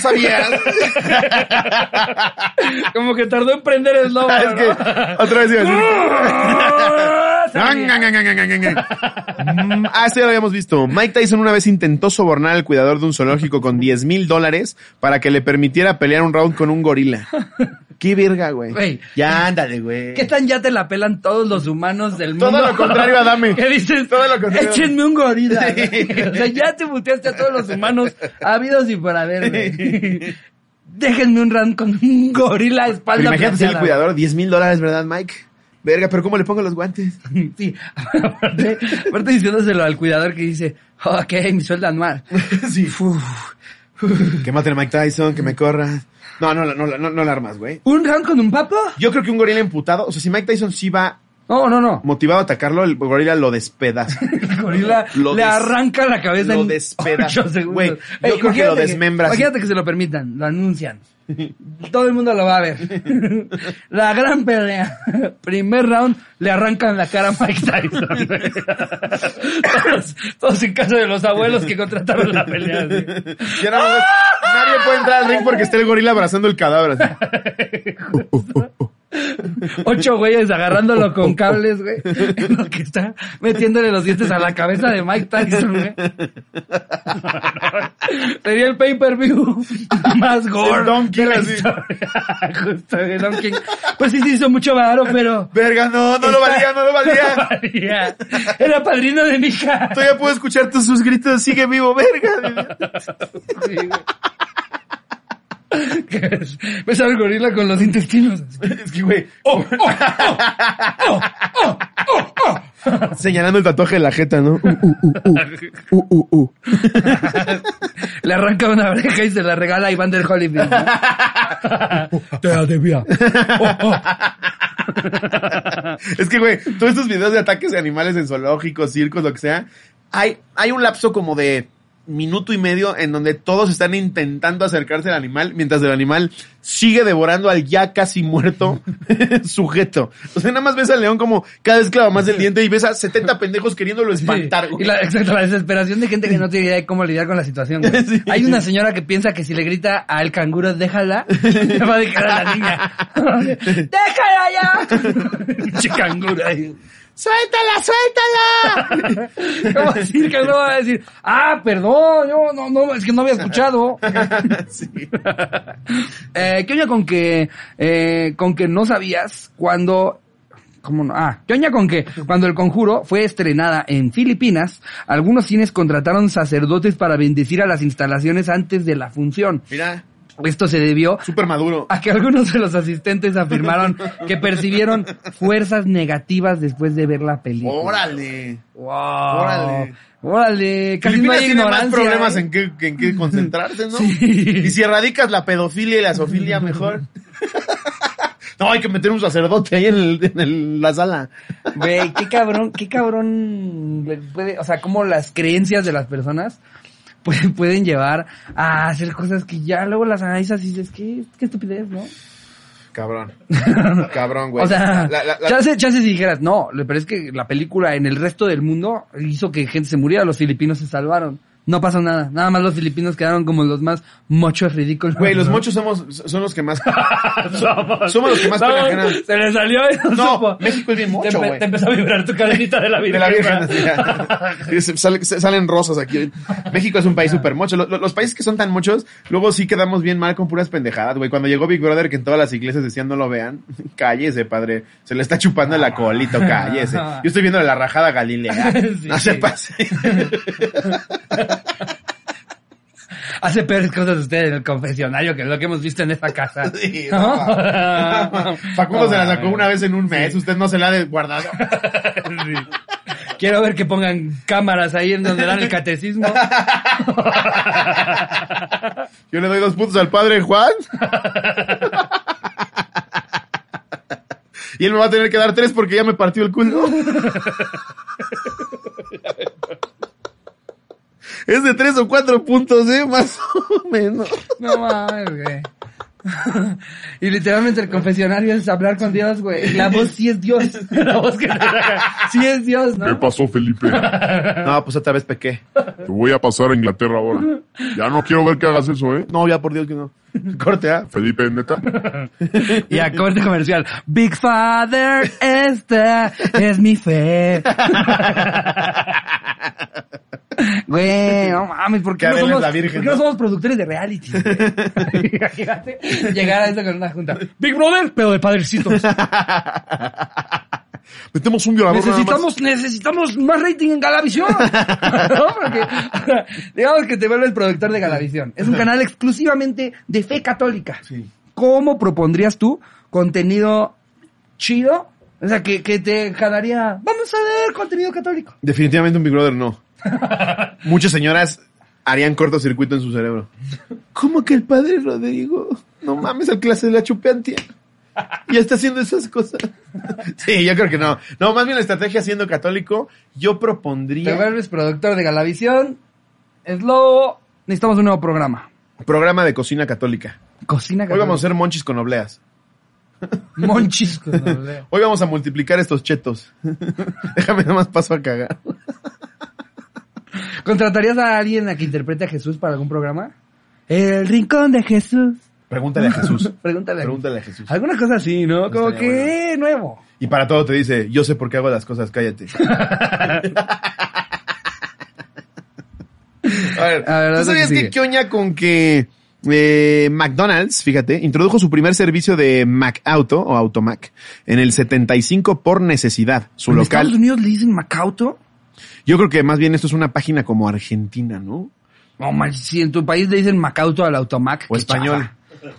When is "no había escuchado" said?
163.12-163.98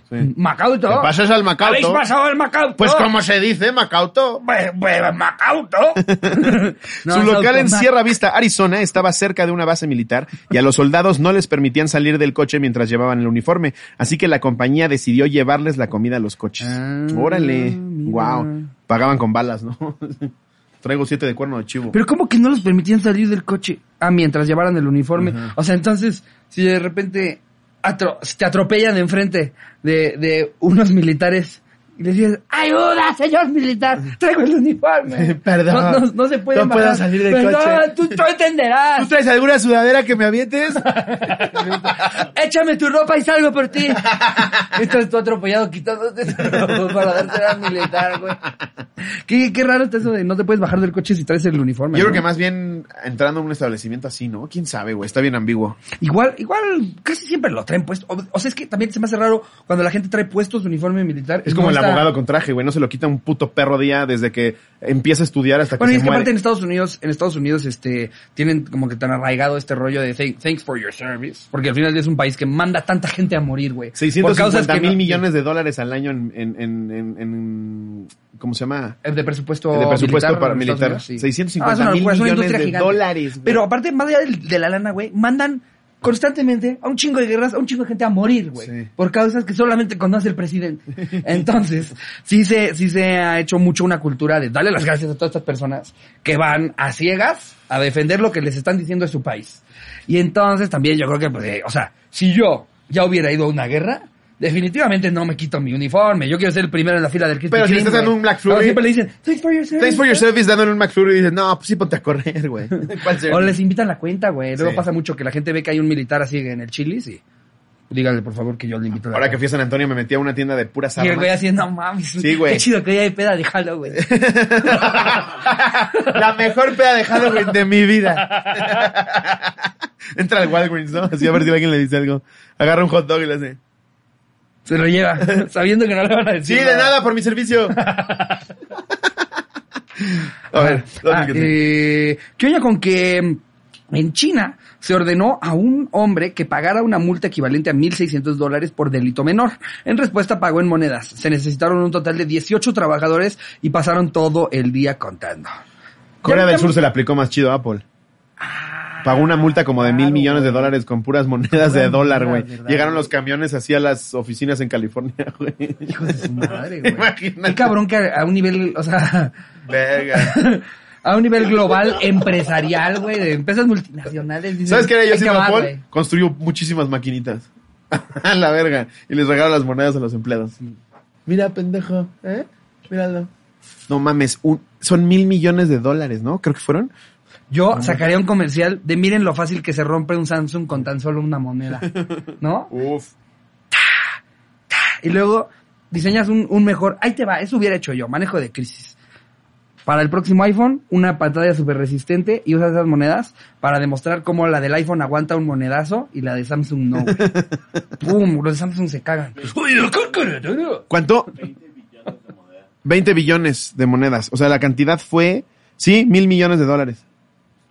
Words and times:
Sí. 0.10 0.34
Macauto. 0.38 0.88
¿Te 0.88 0.96
pasas 0.96 1.30
al 1.30 1.44
Macauto? 1.44 1.74
¿Habéis 1.74 1.88
pasado 1.88 2.30
el 2.30 2.38
Macauto? 2.38 2.78
Pues 2.78 2.94
como 2.96 3.22
se 3.22 3.40
dice, 3.40 3.72
Macauto. 3.72 4.42
Pues, 4.46 4.72
pues, 4.80 5.02
Macauto. 5.14 5.78
No, 7.06 7.16
Su 7.16 7.24
local 7.24 7.58
en. 7.58 7.70
Sierra 7.70 8.04
Vista, 8.04 8.30
Arizona, 8.30 8.82
estaba 8.82 9.12
cerca 9.12 9.46
de 9.46 9.52
una 9.52 9.66
base 9.66 9.88
militar 9.88 10.28
y 10.50 10.58
a 10.58 10.62
los 10.62 10.76
soldados 10.76 11.20
no 11.20 11.34
les 11.34 11.48
permitían 11.48 11.88
salir 11.88 12.18
del 12.18 12.34
coche 12.34 12.60
mientras 12.60 12.88
llevaban 12.90 13.20
el 13.20 13.28
uniforme, 13.28 13.74
así 13.98 14.18
que 14.18 14.28
la 14.28 14.40
compañía 14.40 14.88
decidió 14.88 15.26
llevarles 15.26 15.78
la 15.78 15.88
comida 15.88 16.18
a 16.18 16.20
los 16.20 16.36
coches. 16.36 16.68
Ah, 16.70 17.08
Órale, 17.18 17.72
mira. 17.72 18.12
wow, 18.12 18.68
pagaban 18.88 19.18
con 19.18 19.34
balas, 19.34 19.64
¿no? 19.64 19.78
Traigo 20.84 21.06
siete 21.06 21.26
de 21.26 21.34
cuerno 21.34 21.58
de 21.58 21.66
chivo. 21.66 21.92
Pero 21.94 22.06
¿cómo 22.06 22.28
que 22.30 22.38
no 22.38 22.50
los 22.50 22.60
permitían 22.60 23.00
salir 23.00 23.30
del 23.30 23.44
coche? 23.44 23.80
Ah, 24.00 24.12
mientras 24.12 24.46
llevaran 24.46 24.76
el 24.78 24.86
uniforme. 24.86 25.34
O 25.56 25.64
sea, 25.64 25.74
entonces, 25.76 26.24
si 26.50 26.62
de 26.64 26.78
repente 26.78 27.40
atro- 27.82 28.20
te 28.38 28.46
atropellan 28.46 28.98
enfrente 28.98 29.54
de, 29.82 30.16
de 30.20 30.54
unos 30.60 30.92
militares 30.92 31.63
y 31.96 32.04
les 32.04 32.16
dices, 32.16 32.40
¡ayuda, 32.50 33.14
señor 33.16 33.50
militar! 33.50 34.00
¡Traigo 34.18 34.42
el 34.42 34.56
uniforme! 34.56 35.36
Perdón. 35.44 35.76
No, 35.76 36.00
no, 36.00 36.12
no 36.14 36.28
se 36.28 36.40
puede 36.40 36.60
No 36.60 36.70
puedo 36.70 36.96
salir 36.96 37.22
del 37.22 37.46
coche. 37.46 37.70
Tú, 37.96 38.08
tú 38.08 38.24
entenderás. 38.28 39.02
¿Tú 39.02 39.08
traes 39.10 39.28
alguna 39.28 39.60
sudadera 39.60 40.02
que 40.02 40.16
me 40.16 40.26
avientes? 40.26 40.74
Échame 42.44 42.78
tu 42.78 42.90
ropa 42.90 43.16
y 43.18 43.22
salgo 43.22 43.52
por 43.52 43.68
ti. 43.68 43.88
Entonces 44.82 45.10
tú 45.10 45.18
atropellado 45.18 45.70
quitándote 45.70 46.26
tu 46.34 46.44
ropa 46.44 46.94
para 46.94 47.14
darte 47.24 47.46
al 47.46 47.60
militar, 47.60 48.20
güey. 48.20 48.34
Qué, 49.28 49.54
qué 49.54 49.64
raro 49.64 49.84
está 49.84 49.98
eso 49.98 50.12
de 50.12 50.24
no 50.24 50.36
te 50.36 50.44
puedes 50.44 50.60
bajar 50.60 50.80
del 50.80 50.92
coche 50.92 51.14
si 51.14 51.24
traes 51.26 51.46
el 51.46 51.60
uniforme. 51.60 52.00
Yo 52.00 52.06
¿no? 52.06 52.10
creo 52.12 52.22
que 52.22 52.26
más 52.26 52.38
bien 52.38 52.88
entrando 53.04 53.40
a 53.40 53.44
un 53.44 53.52
establecimiento 53.52 54.08
así, 54.08 54.30
¿no? 54.30 54.48
¿Quién 54.48 54.66
sabe, 54.66 54.94
güey? 54.94 55.06
Está 55.06 55.22
bien 55.22 55.36
ambiguo. 55.36 55.78
Igual, 56.00 56.34
igual, 56.38 56.96
casi 57.04 57.28
siempre 57.28 57.52
lo 57.52 57.64
traen 57.66 57.86
puesto. 57.86 58.08
O, 58.10 58.18
o 58.32 58.40
sea, 58.40 58.50
es 58.50 58.56
que 58.56 58.66
también 58.66 58.92
se 58.92 59.00
me 59.00 59.06
hace 59.06 59.18
raro 59.18 59.44
cuando 59.68 59.84
la 59.84 59.92
gente 59.92 60.10
trae 60.10 60.26
puestos 60.26 60.66
uniforme 60.66 61.04
militar. 61.04 61.44
Es 61.46 61.54
como 61.54 61.70
está- 61.70 61.83
abogado 61.86 62.14
con 62.14 62.26
traje, 62.26 62.54
güey. 62.54 62.66
No 62.66 62.72
se 62.72 62.80
lo 62.80 62.90
quita 62.90 63.08
un 63.08 63.20
puto 63.20 63.52
perro 63.52 63.78
día 63.78 64.06
desde 64.06 64.32
que 64.32 64.56
empieza 64.82 65.24
a 65.24 65.26
estudiar 65.26 65.62
hasta 65.62 65.78
que 65.78 65.80
Bueno, 65.80 65.92
y 65.92 65.96
se 65.96 65.98
es 66.00 66.04
que 66.04 66.10
aparte 66.10 66.30
en 66.32 66.36
Estados 66.38 66.62
Unidos, 66.62 67.00
en 67.02 67.10
Estados 67.10 67.36
Unidos, 67.36 67.66
este, 67.66 68.12
tienen 68.34 68.66
como 68.66 68.90
que 68.90 68.96
tan 68.96 69.12
arraigado 69.12 69.58
este 69.58 69.76
rollo 69.76 70.02
de 70.02 70.14
"Thank- 70.14 70.38
thanks 70.40 70.64
for 70.64 70.80
your 70.80 70.94
service. 70.94 71.48
Porque 71.52 71.70
al 71.70 71.76
final 71.76 71.96
es 71.96 72.08
un 72.08 72.16
país 72.18 72.36
que 72.38 72.46
manda 72.46 72.82
tanta 72.82 73.08
gente 73.08 73.36
a 73.36 73.42
morir, 73.42 73.74
güey. 73.74 73.92
Por 73.92 74.00
causas 74.36 74.66
650 74.66 74.74
que 74.74 74.80
mil 74.82 74.92
no- 74.92 74.98
millones 74.98 75.34
de 75.34 75.42
dólares 75.42 75.80
al 75.80 75.94
año 75.94 76.12
en, 76.12 76.32
en, 76.36 76.56
en, 76.62 76.92
en- 76.92 77.18
en- 77.20 78.08
¿cómo 78.38 78.54
se 78.54 78.62
llama? 78.62 78.98
El 79.04 79.16
de 79.16 79.24
presupuesto, 79.24 79.74
El 79.74 79.80
de 79.82 79.88
presupuesto 79.88 80.28
militar, 80.28 80.40
para 80.40 80.56
militar. 80.56 80.88
Unidos, 80.90 81.06
sí. 81.06 81.20
650 81.20 81.84
Ah, 81.88 81.92
mil 81.94 82.04
millones 82.04 82.52
de 82.52 82.60
gigante. 82.60 82.78
dólares, 82.86 83.34
güey. 83.36 83.44
Pero 83.46 83.64
aparte, 83.64 83.92
más 83.92 84.08
allá 84.08 84.20
de, 84.20 84.60
la 84.60 84.70
lana, 84.70 84.92
güey, 84.92 85.12
mandan 85.12 85.62
constantemente 86.04 86.78
a 86.82 86.90
un 86.90 86.98
chingo 86.98 87.20
de 87.20 87.28
guerras, 87.28 87.54
a 87.54 87.58
un 87.58 87.66
chingo 87.66 87.84
de 87.84 87.88
gente 87.88 88.04
a 88.04 88.10
morir, 88.10 88.52
güey. 88.52 88.68
Sí. 88.68 88.88
Por 88.94 89.10
causas 89.10 89.46
que 89.46 89.54
solamente 89.54 89.98
conoce 89.98 90.28
el 90.28 90.36
presidente. 90.36 90.84
Entonces, 91.26 91.96
sí 92.24 92.44
se, 92.44 92.76
sí 92.76 92.90
se 92.90 93.18
ha 93.18 93.40
hecho 93.40 93.58
mucho 93.58 93.86
una 93.86 94.00
cultura 94.00 94.40
de 94.40 94.50
darle 94.50 94.72
las 94.72 94.84
gracias 94.84 95.10
a 95.10 95.16
todas 95.16 95.30
estas 95.30 95.44
personas 95.44 95.96
que 96.22 96.36
van 96.36 96.74
a 96.78 96.92
ciegas 96.92 97.56
a 97.70 97.80
defender 97.80 98.20
lo 98.20 98.32
que 98.32 98.42
les 98.42 98.58
están 98.58 98.78
diciendo 98.78 99.06
de 99.06 99.12
su 99.12 99.24
país. 99.24 99.64
Y 100.06 100.18
entonces 100.18 100.70
también 100.70 100.98
yo 100.98 101.08
creo 101.08 101.20
que, 101.20 101.30
pues, 101.30 101.46
eh, 101.46 101.62
o 101.66 101.72
sea, 101.72 101.94
si 102.10 102.34
yo 102.34 102.68
ya 102.90 103.06
hubiera 103.06 103.32
ido 103.32 103.46
a 103.46 103.48
una 103.48 103.66
guerra, 103.66 104.02
definitivamente 104.44 105.10
no 105.10 105.26
me 105.26 105.36
quito 105.36 105.60
mi 105.60 105.74
uniforme. 105.74 106.28
Yo 106.28 106.38
quiero 106.38 106.52
ser 106.52 106.66
el 106.66 106.70
primero 106.70 106.98
en 106.98 107.04
la 107.04 107.10
fila 107.10 107.28
del 107.28 107.40
Krispy 107.40 107.52
Pero 107.56 107.68
si 107.68 107.78
estás 107.78 107.94
dando 107.94 108.14
un 108.14 108.22
Black 108.22 108.40
Pero 108.44 108.62
siempre 108.62 108.84
le 108.84 108.90
dicen, 108.90 109.12
thanks 109.24 109.42
for 109.42 109.52
your 109.54 109.66
service. 109.66 109.80
Thanks 109.86 109.98
for 109.98 110.06
your 110.06 110.16
service, 110.16 110.48
dándole 110.48 110.72
un 110.72 110.78
McFlurry 110.78 111.14
y 111.14 111.16
dices, 111.18 111.34
no, 111.34 111.56
pues 111.58 111.68
sí 111.68 111.76
ponte 111.76 111.96
a 111.96 112.04
correr, 112.04 112.50
güey. 112.50 112.68
¿Cuál 113.04 113.18
O 113.34 113.42
les 113.42 113.60
invitan 113.60 113.88
la 113.88 113.98
cuenta, 113.98 114.30
güey. 114.30 114.56
Luego 114.56 114.72
Sí. 114.72 114.76
pasa 114.76 114.92
mucho 114.92 115.16
que 115.16 115.24
la 115.24 115.32
gente 115.32 115.52
ve 115.54 115.64
que 115.64 115.72
hay 115.72 115.80
un 115.80 115.88
militar 115.88 116.22
así 116.22 116.38
en 116.40 116.62
el 116.62 116.70
Chilis 116.70 117.08
y 117.08 117.22
díganle 117.90 118.22
por 118.24 118.34
favor 118.34 118.58
que 118.58 118.68
yo 118.68 118.80
le 118.80 118.88
invito 118.88 119.10
a 119.10 119.12
la 119.12 119.18
Ahora 119.18 119.30
que 119.30 119.38
fui 119.38 119.46
a 119.46 119.50
San 119.50 119.62
Antonio 119.62 119.88
me 119.88 119.94
metí 119.94 120.16
a 120.16 120.20
una 120.20 120.34
tienda 120.34 120.56
de 120.56 120.66
puras 120.66 120.98
Y 120.98 121.08
el 121.08 121.16
güey 121.16 121.30
armas. 121.30 121.54
no 121.54 121.72
mames. 121.72 122.08
Sí, 122.10 122.36
güey. 122.36 122.54
Qué 122.54 122.60
chido 122.60 122.84
que 122.84 122.92
hoy 122.92 122.98
hay 122.98 123.10
peda 123.12 123.36
de 123.36 123.44
Halloween. 123.44 123.94
La 126.16 126.36
mejor 126.38 126.76
peda 126.76 126.96
de 126.96 127.04
Halloween 127.04 127.52
de 127.54 127.66
mi 127.66 127.86
vida. 127.86 129.76
Entra 130.16 130.42
al 130.42 130.48
Walgreens, 130.48 130.92
¿no? 130.92 131.04
Así 131.04 131.28
a 131.28 131.32
ver 131.32 131.44
si 131.44 131.50
alguien 131.52 131.72
le 131.72 131.80
dice 131.80 131.98
algo. 131.98 132.24
Agarra 132.58 132.84
un 132.84 132.90
hot 132.90 133.08
dog 133.08 133.22
y 133.22 133.26
le 133.26 133.34
hace. 133.36 133.58
Se 134.64 134.78
lo 134.78 134.88
lleva, 134.88 135.18
sabiendo 135.50 135.86
que 135.88 135.96
no 135.96 136.04
le 136.04 136.16
van 136.16 136.28
a 136.28 136.32
Sí, 136.44 136.54
decir. 136.56 136.58
de 136.68 136.76
nada 136.78 137.02
por 137.04 137.14
mi 137.14 137.22
servicio. 137.22 137.68
A 140.54 140.62
ver, 140.62 140.84
Ah, 141.12 141.26
que- 141.26 142.12
eh, 142.12 142.18
¿Qué 142.38 142.48
oña 142.48 142.60
con 142.60 142.80
que 142.80 143.18
en 143.92 144.14
China 144.14 144.58
se 144.80 144.96
ordenó 144.96 145.38
a 145.42 145.54
un 145.54 145.88
hombre 145.92 146.34
que 146.34 146.46
pagara 146.46 146.82
una 146.82 146.98
multa 147.00 147.28
equivalente 147.28 147.70
a 147.70 147.74
1.600 147.74 148.36
dólares 148.36 148.72
por 148.72 148.90
delito 148.90 149.24
menor? 149.24 149.52
En 149.86 149.98
respuesta 149.98 150.40
pagó 150.40 150.62
en 150.62 150.68
monedas. 150.68 151.08
Se 151.08 151.30
necesitaron 151.30 151.78
un 151.84 151.92
total 151.92 152.18
de 152.18 152.26
18 152.26 152.74
trabajadores 152.74 153.38
y 153.62 153.70
pasaron 153.70 154.12
todo 154.12 154.50
el 154.52 154.72
día 154.72 154.98
contando. 154.98 155.50
Corea 156.22 156.46
del 156.46 156.58
Sur 156.60 156.74
se 156.74 156.82
le 156.82 156.88
aplicó 156.88 157.16
más 157.16 157.30
chido 157.30 157.52
a 157.52 157.56
Apple. 157.56 157.86
Pagó 159.04 159.22
una 159.22 159.36
multa 159.36 159.64
como 159.64 159.84
de 159.84 159.94
mil 159.94 160.12
millones 160.12 160.44
de 160.44 160.52
dólares 160.52 160.86
con 160.86 161.04
puras 161.04 161.28
monedas 161.28 161.74
de 161.74 161.90
dólar, 161.90 162.26
güey. 162.26 162.42
monedas, 162.42 162.58
¿verdad, 162.60 162.70
Llegaron 162.72 162.96
los 162.96 163.08
camiones 163.10 163.54
así 163.54 163.74
a 163.74 163.80
las 163.80 164.14
oficinas 164.14 164.60
en 164.62 164.70
California, 164.70 165.14
güey. 165.40 165.54
Hijo 165.88 166.06
de 166.06 166.14
su 166.14 166.32
madre, 166.32 166.82
güey. 166.82 166.94
Imagínate. 166.94 167.42
Qué 167.50 167.56
cabrón 167.56 167.88
que 167.88 167.98
a 168.16 168.24
un 168.26 168.34
nivel, 168.34 168.74
o 168.78 168.84
sea, 168.84 169.32
Verga. 169.68 170.34
a 171.04 171.18
un 171.18 171.24
nivel 171.24 171.48
global 171.50 171.96
empresarial, 172.02 173.00
güey, 173.00 173.20
de 173.20 173.34
empresas 173.34 173.66
multinacionales. 173.68 174.54
dicen, 174.54 174.68
¿Sabes 174.68 174.88
qué 174.88 174.94
era 174.96 175.04
yo 175.06 175.14
"Ahí 175.14 175.20
te 175.20 175.30
haciendo 175.30 175.52
güey". 175.60 175.80
Construyó 175.90 176.30
muchísimas 176.32 176.88
maquinitas. 176.90 177.50
A 178.24 178.34
la 178.36 178.52
verga. 178.52 178.88
Y 179.10 179.16
les 179.16 179.28
regalo 179.28 179.52
las 179.52 179.64
monedas 179.66 179.96
a 179.96 180.00
los 180.00 180.14
empleados. 180.14 180.54
Mira, 181.26 181.50
pendejo, 181.50 182.08
¿eh? 182.24 182.44
Míralo. 182.90 183.28
No 183.90 184.00
mames, 184.00 184.40
un- 184.42 184.62
son 184.80 185.08
mil 185.08 185.26
millones 185.28 185.70
de 185.70 185.80
dólares, 185.80 186.22
¿no? 186.24 186.40
Creo 186.42 186.54
que 186.56 186.60
fueron. 186.60 186.92
Yo 187.54 187.80
sacaría 187.82 188.18
un 188.18 188.26
comercial 188.26 188.82
de 188.84 188.98
miren 188.98 189.24
lo 189.24 189.36
fácil 189.36 189.62
que 189.62 189.74
se 189.74 189.84
rompe 189.84 190.16
un 190.16 190.26
Samsung 190.26 190.66
con 190.66 190.84
tan 190.84 191.00
solo 191.00 191.22
una 191.22 191.38
moneda. 191.38 191.80
¿No? 192.42 192.68
Uf. 192.72 193.14
Y 195.04 195.10
luego 195.10 195.50
diseñas 195.92 196.30
un, 196.30 196.48
un 196.50 196.66
mejor. 196.66 196.98
Ahí 197.00 197.14
te 197.14 197.26
va, 197.26 197.42
eso 197.42 197.58
hubiera 197.58 197.76
hecho 197.76 197.94
yo, 197.94 198.08
manejo 198.08 198.40
de 198.40 198.52
crisis. 198.52 198.98
Para 199.86 200.02
el 200.02 200.10
próximo 200.10 200.42
iPhone, 200.44 200.82
una 200.90 201.20
pantalla 201.20 201.54
súper 201.54 201.78
resistente 201.78 202.42
y 202.44 202.56
usas 202.56 202.72
esas 202.72 202.88
monedas 202.88 203.36
para 203.60 203.80
demostrar 203.80 204.24
cómo 204.24 204.48
la 204.48 204.60
del 204.60 204.74
iPhone 204.74 205.04
aguanta 205.04 205.36
un 205.36 205.46
monedazo 205.46 206.10
y 206.12 206.22
la 206.22 206.34
de 206.34 206.46
Samsung 206.46 206.80
no. 206.80 207.06
¡Pum! 208.00 208.42
Los 208.42 208.54
de 208.54 208.60
Samsung 208.60 208.90
se 208.90 209.02
cagan. 209.02 209.36
¿Cuánto? 210.88 211.32
20 212.84 213.14
billones 213.14 213.74
de 213.76 213.86
monedas. 213.86 214.30
O 214.32 214.38
sea, 214.38 214.50
la 214.50 214.60
cantidad 214.60 215.00
fue, 215.00 215.46
sí, 215.78 216.08
mil 216.10 216.28
millones 216.28 216.58
de 216.58 216.66
dólares. 216.66 217.06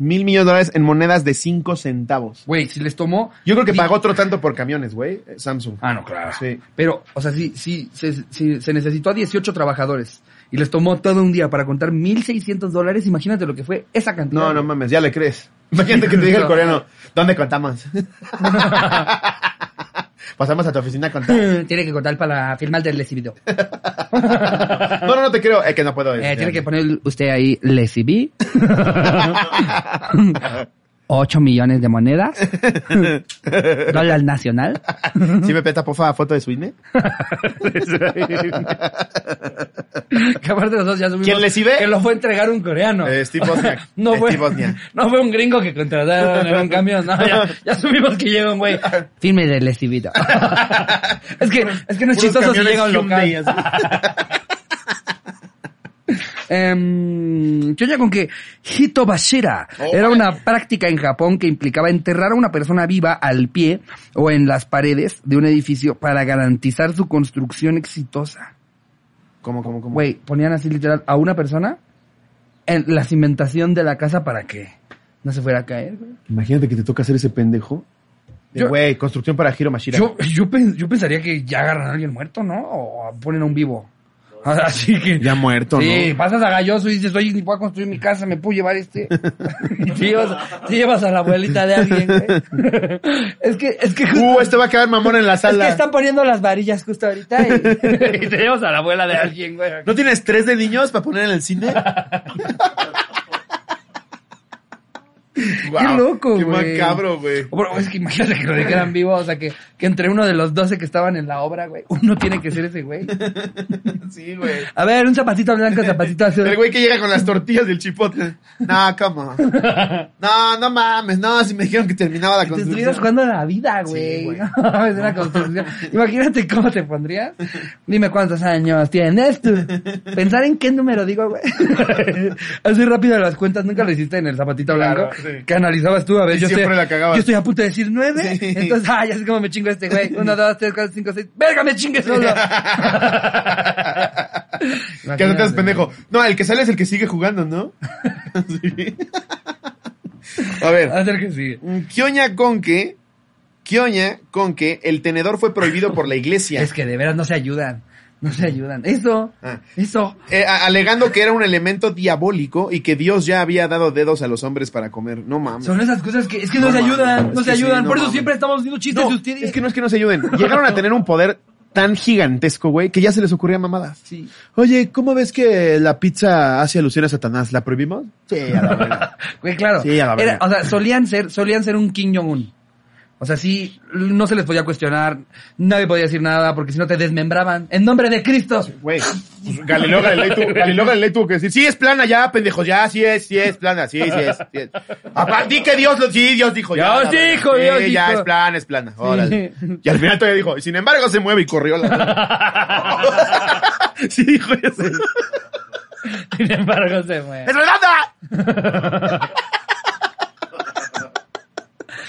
Mil 0.03 0.25
millones 0.25 0.47
de 0.47 0.51
dólares 0.51 0.71
en 0.75 0.83
monedas 0.83 1.25
de 1.25 1.33
5 1.35 1.77
centavos. 1.77 2.43
Güey, 2.47 2.67
si 2.69 2.81
les 2.81 2.97
tomó. 2.97 3.31
Yo 3.47 3.55
creo 3.55 3.65
que 3.65 3.75
pagó 3.75 3.95
otro 3.95 4.15
tanto 4.15 4.41
por 4.41 4.55
camiones, 4.55 4.95
güey. 4.95 5.23
eh, 5.27 5.35
Samsung. 5.37 5.77
Ah, 5.81 5.95
no, 5.95 6.05
claro. 6.05 6.33
Sí. 6.39 6.59
Pero, 6.75 7.05
o 7.15 7.21
sea, 7.21 7.33
sí, 7.33 7.53
sí, 7.57 7.89
se, 7.93 8.25
sí, 8.31 8.61
se 8.61 8.73
necesitó 8.73 9.11
a 9.11 9.15
18 9.15 9.53
trabajadores 9.53 10.23
y 10.51 10.57
les 10.57 10.71
tomó 10.71 11.01
todo 11.01 11.23
un 11.23 11.33
día 11.33 11.49
para 11.49 11.65
contar 11.65 11.91
1.600 11.93 12.69
dólares. 12.71 13.07
Imagínate 13.07 13.47
lo 13.47 13.55
que 13.55 13.65
fue 13.65 13.87
esa 13.93 14.15
cantidad. 14.15 14.43
No, 14.43 14.53
no 14.53 14.63
mames, 14.63 14.91
ya 14.91 15.01
le 15.01 15.11
crees. 15.11 15.51
Imagínate 15.73 16.09
que 16.09 16.19
te 16.19 16.27
diga 16.27 16.41
el 16.41 16.47
coreano, 16.47 16.85
¿dónde 17.15 17.35
contamos? 17.35 17.87
Pasamos 20.37 20.67
a 20.67 20.73
tu 20.73 20.79
oficina 20.79 21.09
a 21.09 21.13
contar. 21.13 21.37
Tiene 21.67 21.85
que 21.85 21.93
contar 21.93 22.17
para 22.17 22.57
filmar 22.57 22.83
del 22.83 22.99
recibido. 22.99 23.35
No, 24.13 25.17
no, 25.17 25.23
no 25.23 25.31
te 25.31 25.41
creo. 25.41 25.63
Es 25.63 25.75
que 25.75 25.83
no 25.83 25.95
puedo. 25.95 26.15
Eh, 26.15 26.37
tiene 26.37 26.53
que 26.53 26.63
poner 26.63 27.01
usted 27.03 27.31
ahí 27.31 27.59
recibí. 27.63 28.31
8 31.15 31.41
millones 31.41 31.83
de 31.83 31.89
monedas. 31.89 32.39
Dólar 33.93 34.25
nacional. 34.25 34.81
¿Sí 35.45 35.53
me 35.53 35.63
peta, 35.63 35.85
porfa, 35.85 36.15
foto 36.15 36.33
de 36.33 36.41
su 36.41 36.51
INE? 36.53 36.73
que 40.41 40.51
aparte 40.51 40.77
nosotros 40.77 40.99
ya 40.99 41.09
subimos 41.09 41.27
¿Quién 41.27 41.41
recibe? 41.41 41.73
que 41.79 41.87
lo 41.87 42.01
fue 42.01 42.13
a 42.13 42.15
entregar 42.15 42.49
un 42.49 42.63
coreano. 42.63 43.07
Eh, 43.07 43.27
Steve 43.27 43.47
Wozniak. 43.47 43.89
No 43.97 44.15
fue, 44.15 44.31
Steve 44.31 44.43
Wozniak. 44.43 44.77
no 44.95 45.11
fue 45.11 45.21
un 45.21 45.31
gringo 45.31 45.61
que 45.61 45.75
contrataron 45.75 46.47
en 46.47 46.55
un 46.55 46.69
camión, 46.69 47.05
no, 47.05 47.27
ya, 47.27 47.47
ya 47.63 47.75
subimos 47.75 48.17
que 48.17 48.31
llega 48.31 48.51
un 48.53 48.59
güey. 48.59 48.81
Firme 49.21 49.47
del 49.47 49.67
recibido. 49.67 50.13
es 51.41 51.51
que, 51.51 51.67
es 51.89 51.99
que 51.99 52.07
no 52.07 52.13
es 52.13 52.19
Puros 52.19 52.33
chistoso 52.33 52.55
si 52.55 52.61
llega 52.63 52.85
un 52.85 52.93
local. 52.95 53.45
Em, 56.49 57.75
¿Qué 57.77 57.85
onda 57.85 57.99
con 57.99 58.11
que 58.11 58.29
Hito 58.79 59.07
Bashira 59.07 59.69
Oh, 59.79 59.91
era 59.95 60.09
una 60.09 60.33
práctica 60.45 60.89
en 60.89 60.97
Japón 60.97 61.39
que 61.39 61.47
implicaba 61.47 61.91
enterrar 61.91 62.33
a 62.33 62.35
una 62.35 62.51
persona 62.51 62.87
viva 62.87 63.13
al 63.13 63.49
pie 63.49 63.81
o 64.15 64.31
en 64.31 64.47
las 64.47 64.67
paredes 64.67 65.21
de 65.25 65.37
un 65.37 65.45
edificio 65.47 65.95
para 65.95 66.25
garantizar 66.25 66.93
su 66.95 67.09
construcción 67.09 67.77
exitosa? 67.77 68.55
¿Cómo, 69.41 69.63
cómo, 69.63 69.81
cómo? 69.81 69.95
Güey, 69.95 70.15
ponían 70.15 70.53
así 70.53 70.69
literal 70.71 71.03
a 71.07 71.17
una 71.17 71.35
persona 71.35 71.79
en 72.67 72.85
la 72.87 73.05
cimentación 73.05 73.75
de 73.75 73.83
la 73.85 73.97
casa 73.97 74.23
para 74.25 74.45
que 74.45 74.69
no 75.25 75.33
se 75.33 75.43
fuera 75.43 75.61
a 75.61 75.67
caer, 75.67 75.97
güey. 75.97 76.11
Imagínate 76.29 76.69
que 76.69 76.77
te 76.77 76.85
toca 76.85 77.03
hacer 77.03 77.17
ese 77.17 77.31
pendejo. 77.31 77.85
De, 78.53 78.61
Yo- 78.61 78.69
Güey, 78.69 78.97
construcción 78.97 79.35
para 79.37 79.55
Hiro 79.59 79.71
Mashira. 79.71 79.99
Yo, 79.99 80.17
yo, 80.19 80.47
yo 80.77 80.89
pensaría 80.89 81.21
que 81.23 81.43
ya 81.43 81.61
agarran 81.61 81.89
a 81.89 81.93
alguien 81.93 82.13
muerto, 82.13 82.43
¿no? 82.43 82.61
O 82.63 83.13
ponen 83.21 83.43
a 83.43 83.45
un 83.47 83.55
vivo. 83.55 83.89
Así 84.65 84.99
que... 85.01 85.21
Ya 85.21 85.35
muerto, 85.35 85.81
Sí, 85.81 86.09
¿no? 86.11 86.17
pasas 86.17 86.43
a 86.43 86.51
Galloso 86.51 86.89
y 86.89 86.95
dices, 86.95 87.15
oye, 87.15 87.33
ni 87.33 87.43
puedo 87.43 87.59
construir 87.61 87.89
mi 87.89 87.99
casa, 87.99 88.27
me 88.27 88.37
puedo 88.37 88.55
llevar 88.57 88.77
este. 88.77 89.09
y 89.79 89.91
te 89.93 90.07
llevas, 90.07 90.37
te 90.67 90.77
llevas 90.77 91.03
a 91.05 91.11
la 91.11 91.21
abuelita 91.21 91.67
de 91.67 91.75
alguien, 91.77 92.07
güey. 92.07 93.01
es 93.41 93.57
que, 93.57 93.79
es 93.81 93.95
que 93.95 94.07
justo- 94.07 94.23
Uh, 94.23 94.41
este 94.41 94.57
va 94.57 94.65
a 94.67 94.69
quedar 94.69 94.89
mamón 94.89 95.17
en 95.17 95.27
la 95.27 95.35
es 95.35 95.41
que 95.43 95.47
sala. 95.49 95.69
están 95.69 95.91
poniendo 95.91 96.25
las 96.25 96.41
varillas 96.41 96.85
justo 96.85 97.07
ahorita 97.07 97.47
y, 97.49 97.53
y 97.53 98.29
te 98.29 98.37
llevas 98.37 98.63
a 98.63 98.71
la 98.71 98.79
abuela 98.79 99.07
de 99.07 99.15
alguien, 99.17 99.57
güey. 99.57 99.71
¿No 99.85 99.95
tienes 99.95 100.23
tres 100.25 100.47
de 100.47 100.57
niños 100.57 100.91
para 100.91 101.03
poner 101.05 101.25
en 101.25 101.31
el 101.31 101.43
cine? 101.43 101.73
Guau, 105.71 105.97
loco, 105.97 106.39
Qué 106.39 106.45
güey. 106.45 106.73
macabro, 106.79 107.19
güey. 107.21 107.45
Bro, 107.45 107.79
es 107.79 107.89
que 107.89 107.99
imagínate 107.99 108.35
que 108.35 108.45
lo 108.47 108.55
dijeran 108.57 108.93
vivo, 108.93 109.13
o 109.15 109.25
sea, 109.25 109.39
que, 109.39 109.53
que 109.79 109.87
entre 109.87 110.09
uno 110.09 110.27
de 110.27 110.35
los 110.35 110.55
12 110.55 110.79
que 110.79 110.85
estaban 110.85 111.17
en 111.17 111.27
la 111.27 111.41
obra, 111.43 111.67
güey, 111.67 111.85
uno 111.89 112.17
tiene 112.17 112.41
que 112.41 112.51
ser 112.51 112.65
ese 112.67 112.83
güey. 112.83 113.07
Sí, 114.11 114.37
güey. 114.37 114.53
A 114.75 114.85
ver, 114.85 115.07
un 115.07 115.15
zapatito 115.15 115.57
blanco, 115.57 115.83
zapatito 115.83 116.27
azul. 116.27 116.47
El 116.47 116.57
güey 116.57 116.71
que 116.71 116.81
llega 116.83 116.99
con 117.01 117.09
las 117.09 117.25
tortillas 117.25 117.67
del 117.67 117.79
chipotle. 117.79 118.35
No, 118.59 118.95
¿cómo? 118.99 119.35
No, 120.21 120.59
no 120.61 120.71
mames, 120.71 121.19
no, 121.19 121.43
si 121.45 121.55
me 121.55 121.65
dijeron 121.65 121.87
que 121.89 121.95
terminaba 121.95 122.37
la 122.37 122.45
Te 122.45 122.61
estuvieras 122.61 122.99
construcción. 122.99 123.17
jugando 123.17 123.25
la 123.25 123.45
vida, 123.47 123.83
güey. 123.87 124.19
Sí, 124.19 124.25
güey. 124.27 124.39
No, 124.39 124.87
es 124.87 124.95
una 124.97 125.15
construcción. 125.15 125.65
Imagínate 125.93 126.47
cómo 126.47 126.71
te 126.71 126.83
pondrías. 126.83 127.33
Dime 127.87 128.11
cuántos 128.11 128.43
años 128.43 128.91
tienes 128.91 129.41
tú. 129.41 129.55
Pensar 130.15 130.45
en 130.45 130.59
qué 130.59 130.71
número 130.71 131.07
digo, 131.07 131.31
güey. 131.31 131.43
Así 132.65 132.85
rápido 132.85 133.19
las 133.19 133.35
cuentas, 133.35 133.65
nunca 133.65 133.83
lo 133.85 133.93
hiciste 133.93 134.19
en 134.19 134.27
el 134.27 134.37
zapatito 134.37 134.75
Claro, 134.75 135.09
blanco. 135.09 135.17
Sí. 135.39 135.45
Que 135.45 135.55
analizabas 135.55 136.05
tú, 136.05 136.19
a 136.19 136.27
ver, 136.27 136.37
Y 136.37 136.41
yo 136.41 136.49
siempre 136.49 136.65
estoy, 136.65 136.77
la 136.77 136.89
cagabas. 136.89 137.17
yo 137.17 137.21
estoy 137.21 137.35
a 137.35 137.43
punto 137.43 137.63
de 137.63 137.69
decir 137.69 137.89
nueve. 137.91 138.37
Sí. 138.39 138.55
Entonces, 138.57 138.89
ah, 138.91 139.05
ya 139.07 139.19
sé 139.19 139.25
cómo 139.25 139.41
me 139.41 139.51
chingo 139.51 139.71
este 139.71 139.89
güey. 139.89 140.13
Uno, 140.17 140.37
dos, 140.37 140.59
tres, 140.59 140.73
cuatro, 140.73 140.93
cinco, 140.95 141.13
seis. 141.13 141.27
¡Verga, 141.37 141.65
me 141.65 141.75
chingue 141.75 142.03
solo! 142.03 142.29
Que 145.17 145.27
no 145.27 145.35
te 145.35 145.43
haces 145.43 145.55
pendejo. 145.55 145.93
No, 146.11 146.25
el 146.25 146.37
que 146.37 146.45
sale 146.45 146.63
es 146.63 146.69
el 146.69 146.77
que 146.77 146.87
sigue 146.87 147.07
jugando, 147.07 147.45
¿no? 147.45 147.73
Sí. 148.49 148.97
A 150.63 150.71
ver. 150.71 150.91
A 150.93 151.03
ver 151.03 151.19
que 151.19 151.31
sigue. 151.33 151.59
Mm, 151.61 151.81
Kioña 151.89 152.37
con 152.37 152.61
que, 152.61 152.97
Kioña 153.65 154.21
con 154.31 154.55
que 154.55 154.79
el 154.85 155.03
tenedor 155.03 155.39
fue 155.39 155.53
prohibido 155.53 155.93
por 155.95 156.07
la 156.07 156.15
iglesia. 156.15 156.63
Es 156.63 156.73
que 156.73 156.87
de 156.87 156.97
veras 156.97 157.17
no 157.17 157.25
se 157.25 157.35
ayudan. 157.35 157.83
No 158.27 158.33
se 158.33 158.47
ayudan. 158.47 158.83
Eso. 158.85 159.33
Ah. 159.43 159.59
Eso. 159.77 160.17
Eh, 160.31 160.45
alegando 160.47 161.11
que 161.11 161.23
era 161.23 161.33
un 161.33 161.43
elemento 161.43 161.91
diabólico 161.91 162.71
y 162.71 162.81
que 162.81 162.95
Dios 162.95 163.27
ya 163.27 163.41
había 163.41 163.67
dado 163.67 163.91
dedos 163.91 164.23
a 164.23 164.29
los 164.29 164.45
hombres 164.45 164.71
para 164.71 164.91
comer. 164.93 165.19
No 165.27 165.41
mames. 165.41 165.67
Son 165.67 165.81
esas 165.81 166.01
cosas 166.03 166.29
que 166.29 166.39
es 166.39 166.51
que 166.51 166.61
no, 166.61 166.67
No 166.67 166.73
se 166.73 166.81
mames, 166.83 166.95
ayudan, 166.95 167.35
no 167.35 167.41
se 167.43 167.45
sí, 167.57 167.63
ayudan. 167.63 167.83
no 167.83 167.89
Por 167.89 167.97
eso 167.97 168.05
mames. 168.05 168.13
siempre 168.13 168.35
estamos 168.35 168.59
haciendo 168.61 168.79
chistes 168.79 169.03
No, 169.03 169.11
de 169.11 169.17
ustedes. 169.17 169.43
es 169.43 169.53
que 169.53 169.61
no 169.61 169.67
es 169.67 169.75
que 169.75 169.81
no 169.81 169.89
se 169.89 169.97
ayuden. 169.97 170.23
Llegaron 170.39 170.65
a 170.65 170.73
tener 170.75 170.93
un 170.93 171.05
poder 171.05 171.41
tan 171.73 171.97
gigantesco, 171.97 172.69
güey, 172.69 172.91
que 172.91 173.01
ya 173.01 173.11
se 173.13 173.21
les 173.23 173.33
ocurría 173.33 173.59
mamadas. 173.59 173.99
Sí. 174.05 174.29
Oye, 174.55 174.91
¿cómo 174.93 175.15
ves 175.15 175.33
que 175.33 175.81
la 175.81 175.99
pizza 175.99 176.61
hace 176.63 176.79
alusión 176.79 177.05
a 177.07 177.09
Satanás? 177.09 177.51
¿La 177.53 177.65
prohibimos? 177.65 178.05
Sí, 178.27 178.39
a 178.39 178.63
la. 178.63 179.17
Güey, 179.43 179.57
claro. 179.57 179.83
Sí, 179.83 179.99
a 179.99 180.07
la 180.07 180.13
Era- 180.13 180.33
verga. 180.33 180.39
o 180.47 180.49
sea, 180.49 180.65
solían 180.65 181.07
ser, 181.09 181.31
solían 181.31 181.65
ser 181.65 181.75
un 181.77 181.93
Jong-un. 181.93 182.53
O 183.23 183.25
sea, 183.25 183.37
sí, 183.37 183.81
no 183.95 184.27
se 184.27 184.35
les 184.35 184.45
podía 184.45 184.65
cuestionar, 184.65 185.17
nadie 185.57 185.87
podía 185.87 186.03
decir 186.07 186.21
nada, 186.21 186.57
porque 186.57 186.73
si 186.73 186.79
no 186.81 186.89
te 186.89 186.97
desmembraban. 186.97 187.69
En 187.71 187.85
nombre 187.85 188.11
de 188.11 188.21
Cristo. 188.21 188.67
Güey, 188.81 188.99
pues 188.99 189.65
Galileo 189.65 190.03
Galilei 190.03 190.35
tuvo, 190.35 190.53
Galileo 190.53 190.85
Galilei 190.85 191.11
tuvo 191.13 191.29
que 191.29 191.35
decir, 191.35 191.53
sí 191.53 191.65
es 191.65 191.77
plana 191.77 192.05
ya, 192.05 192.33
pendejo, 192.33 192.65
ya, 192.65 192.89
sí 192.91 193.05
es, 193.05 193.25
sí 193.29 193.39
es 193.39 193.59
plana, 193.59 193.87
sí, 193.87 194.03
sí 194.03 194.11
es, 194.11 194.37
sí 194.39 194.45
es. 194.59 194.71
Apá, 195.15 195.45
di 195.45 195.63
que 195.63 195.77
Dios 195.77 196.01
lo, 196.01 196.11
sí, 196.11 196.35
Dios 196.35 196.53
dijo, 196.53 196.75
ya. 196.75 196.99
Dios 196.99 197.13
verga. 197.13 197.31
dijo, 197.31 197.55
Sí, 197.55 197.61
Dios 197.63 197.79
ya 197.93 198.09
dijo. 198.09 198.19
es 198.19 198.25
plana, 198.25 198.59
es 198.59 198.67
plana, 198.67 198.95
órale. 198.97 199.53
Y 199.85 199.89
al 199.89 200.01
final 200.01 200.19
todavía 200.19 200.37
dijo, 200.39 200.61
sin 200.61 200.75
embargo 200.75 201.09
se 201.09 201.21
mueve 201.21 201.43
y 201.43 201.47
corrió 201.47 201.79
la. 201.79 203.03
Sí 204.11 204.25
dijo 204.25 204.53
eso. 204.61 204.83
Sin 206.37 206.51
embargo, 206.51 207.05
se 207.05 207.23
mueve. 207.23 207.45
¡Es 207.49 207.55
redonda! 207.55 209.31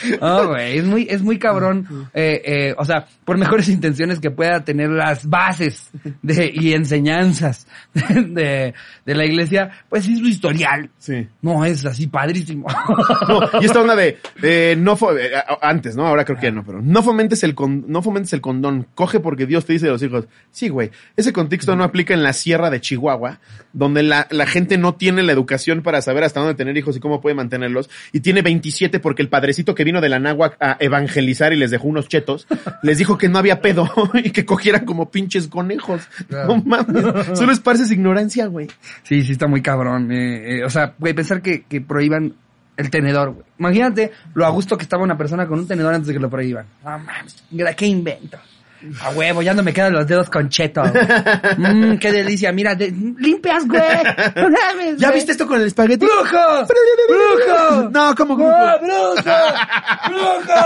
No, 0.22 0.48
güey, 0.50 0.78
es 0.78 0.86
muy, 0.86 1.08
es 1.10 1.22
muy 1.22 1.38
cabrón. 1.38 2.10
Eh, 2.14 2.42
eh, 2.46 2.76
o 2.78 2.86
sea, 2.86 3.06
por 3.26 3.38
mejores 3.38 3.70
intenciones 3.70 4.20
que 4.20 4.32
pueda 4.32 4.64
tener 4.64 4.90
las 4.90 5.28
bases 5.30 5.92
de, 6.22 6.52
y 6.54 6.74
enseñanzas 6.74 7.68
de, 7.94 8.74
de 9.06 9.16
la 9.16 9.26
iglesia, 9.26 9.72
pues 9.90 10.06
sí, 10.06 10.18
su 10.18 10.28
historial. 10.28 10.90
Sí. 10.98 11.28
No, 11.42 11.66
es 11.66 11.86
así 11.86 12.08
padrísimo. 12.08 12.68
No, 13.28 13.62
y 13.62 13.66
esta 13.66 13.82
onda 13.82 13.96
de, 13.96 14.18
eh, 14.42 14.76
no 14.78 14.98
eh, 15.18 15.32
antes, 15.62 15.96
¿no? 15.96 16.08
Ahora 16.08 16.26
creo 16.26 16.38
que 16.38 16.48
ya 16.48 16.52
no, 16.52 16.64
pero 16.64 16.82
no 16.82 17.04
fomentes 17.04 17.44
el 17.44 17.56
con, 17.56 17.86
no 17.88 18.02
fomentes 18.02 18.34
el 18.34 18.42
condón, 18.42 18.88
coge 18.96 19.20
porque 19.20 19.46
Dios 19.46 19.66
te 19.66 19.74
dice 19.74 19.88
de 19.88 19.92
los 19.92 20.04
hijos. 20.04 20.28
Sí, 20.52 20.70
güey, 20.70 20.92
ese 21.16 21.34
contexto 21.34 21.76
no 21.76 21.84
aplica 21.84 22.14
en 22.14 22.24
la 22.24 22.34
sierra 22.34 22.70
de 22.70 22.82
Chihuahua, 22.82 23.40
donde 23.74 24.04
la, 24.04 24.28
la 24.30 24.46
gente 24.46 24.78
no 24.78 24.96
tiene 24.96 25.24
la 25.24 25.32
educación 25.32 25.82
para 25.82 26.02
saber 26.02 26.24
hasta 26.24 26.40
dónde 26.40 26.56
tener 26.56 26.78
hijos 26.78 26.96
y 26.96 27.00
cómo 27.00 27.20
puede 27.22 27.36
mantenerlos, 27.36 27.90
y 28.12 28.22
tiene 28.22 28.42
27 28.42 29.00
porque 29.00 29.22
el 29.22 29.30
padrecito 29.30 29.76
que 29.76 29.84
vino 29.84 30.00
de 30.00 30.10
la 30.10 30.20
náhuac 30.20 30.56
a 30.60 30.78
evangelizar 30.80 31.52
y 31.54 31.58
les 31.58 31.72
dejó 31.72 31.88
unos 31.88 32.08
chetos, 32.08 32.48
les 32.84 32.98
dijo 32.98 33.18
que 33.18 33.30
no 33.30 33.40
había 33.40 33.62
pedo 33.62 33.90
y 34.14 34.30
que 34.32 34.46
cogieran 34.46 34.86
como 34.86 35.10
pinches 35.12 35.48
conejos. 35.48 36.08
Claro. 36.28 36.56
No 36.56 36.64
mames, 36.64 37.04
solo 37.38 37.52
esparces 37.52 37.92
ignorancia, 37.92 38.46
güey. 38.46 38.68
Sí, 39.04 39.24
sí 39.24 39.34
está 39.34 39.48
muy 39.48 39.62
cabrón. 39.62 40.12
eh, 40.12 40.60
eh, 40.60 40.64
o 40.64 40.70
sea, 40.70 40.94
güey, 40.98 41.14
pensar 41.14 41.42
que, 41.42 41.64
que 41.64 41.82
prohíban 41.82 42.36
El 42.76 42.90
tenedor, 42.90 43.32
güey. 43.32 43.46
Imagínate 43.60 44.12
lo 44.34 44.46
a 44.46 44.50
gusto 44.50 44.78
que 44.78 44.84
estaba 44.84 45.04
una 45.04 45.18
persona 45.18 45.48
con 45.48 45.60
un 45.60 45.68
tenedor 45.68 45.94
antes 45.94 46.08
de 46.08 46.14
que 46.14 46.20
lo 46.20 46.30
prohíban. 46.30 46.66
No 46.84 46.98
mames, 47.00 47.44
mira, 47.52 47.74
qué 47.76 47.86
invento. 47.86 48.38
A 49.02 49.10
huevo, 49.12 49.42
ya 49.42 49.54
no 49.54 49.64
me 49.64 49.72
quedan 49.74 49.94
los 49.94 50.08
dedos 50.08 50.30
con 50.30 50.50
cheto. 50.50 50.84
Mmm, 51.58 51.96
qué 51.98 52.12
delicia. 52.12 52.52
Mira, 52.52 52.76
de- 52.76 52.92
limpias, 52.92 53.68
güey. 53.68 53.82
No 54.36 54.50
mames, 54.50 54.98
¿Ya 54.98 55.08
güey. 55.08 55.20
viste 55.20 55.32
esto 55.32 55.48
con 55.48 55.60
el 55.62 55.68
espagueti? 55.68 56.06
¡Brujo! 56.06 56.68
¡Brujo! 57.10 57.90
No, 57.92 58.16
¿cómo 58.16 58.38
que 58.38 58.44
¡Ah, 58.46 58.78
brujo! 58.82 59.24
¡Brujo! 60.10 60.62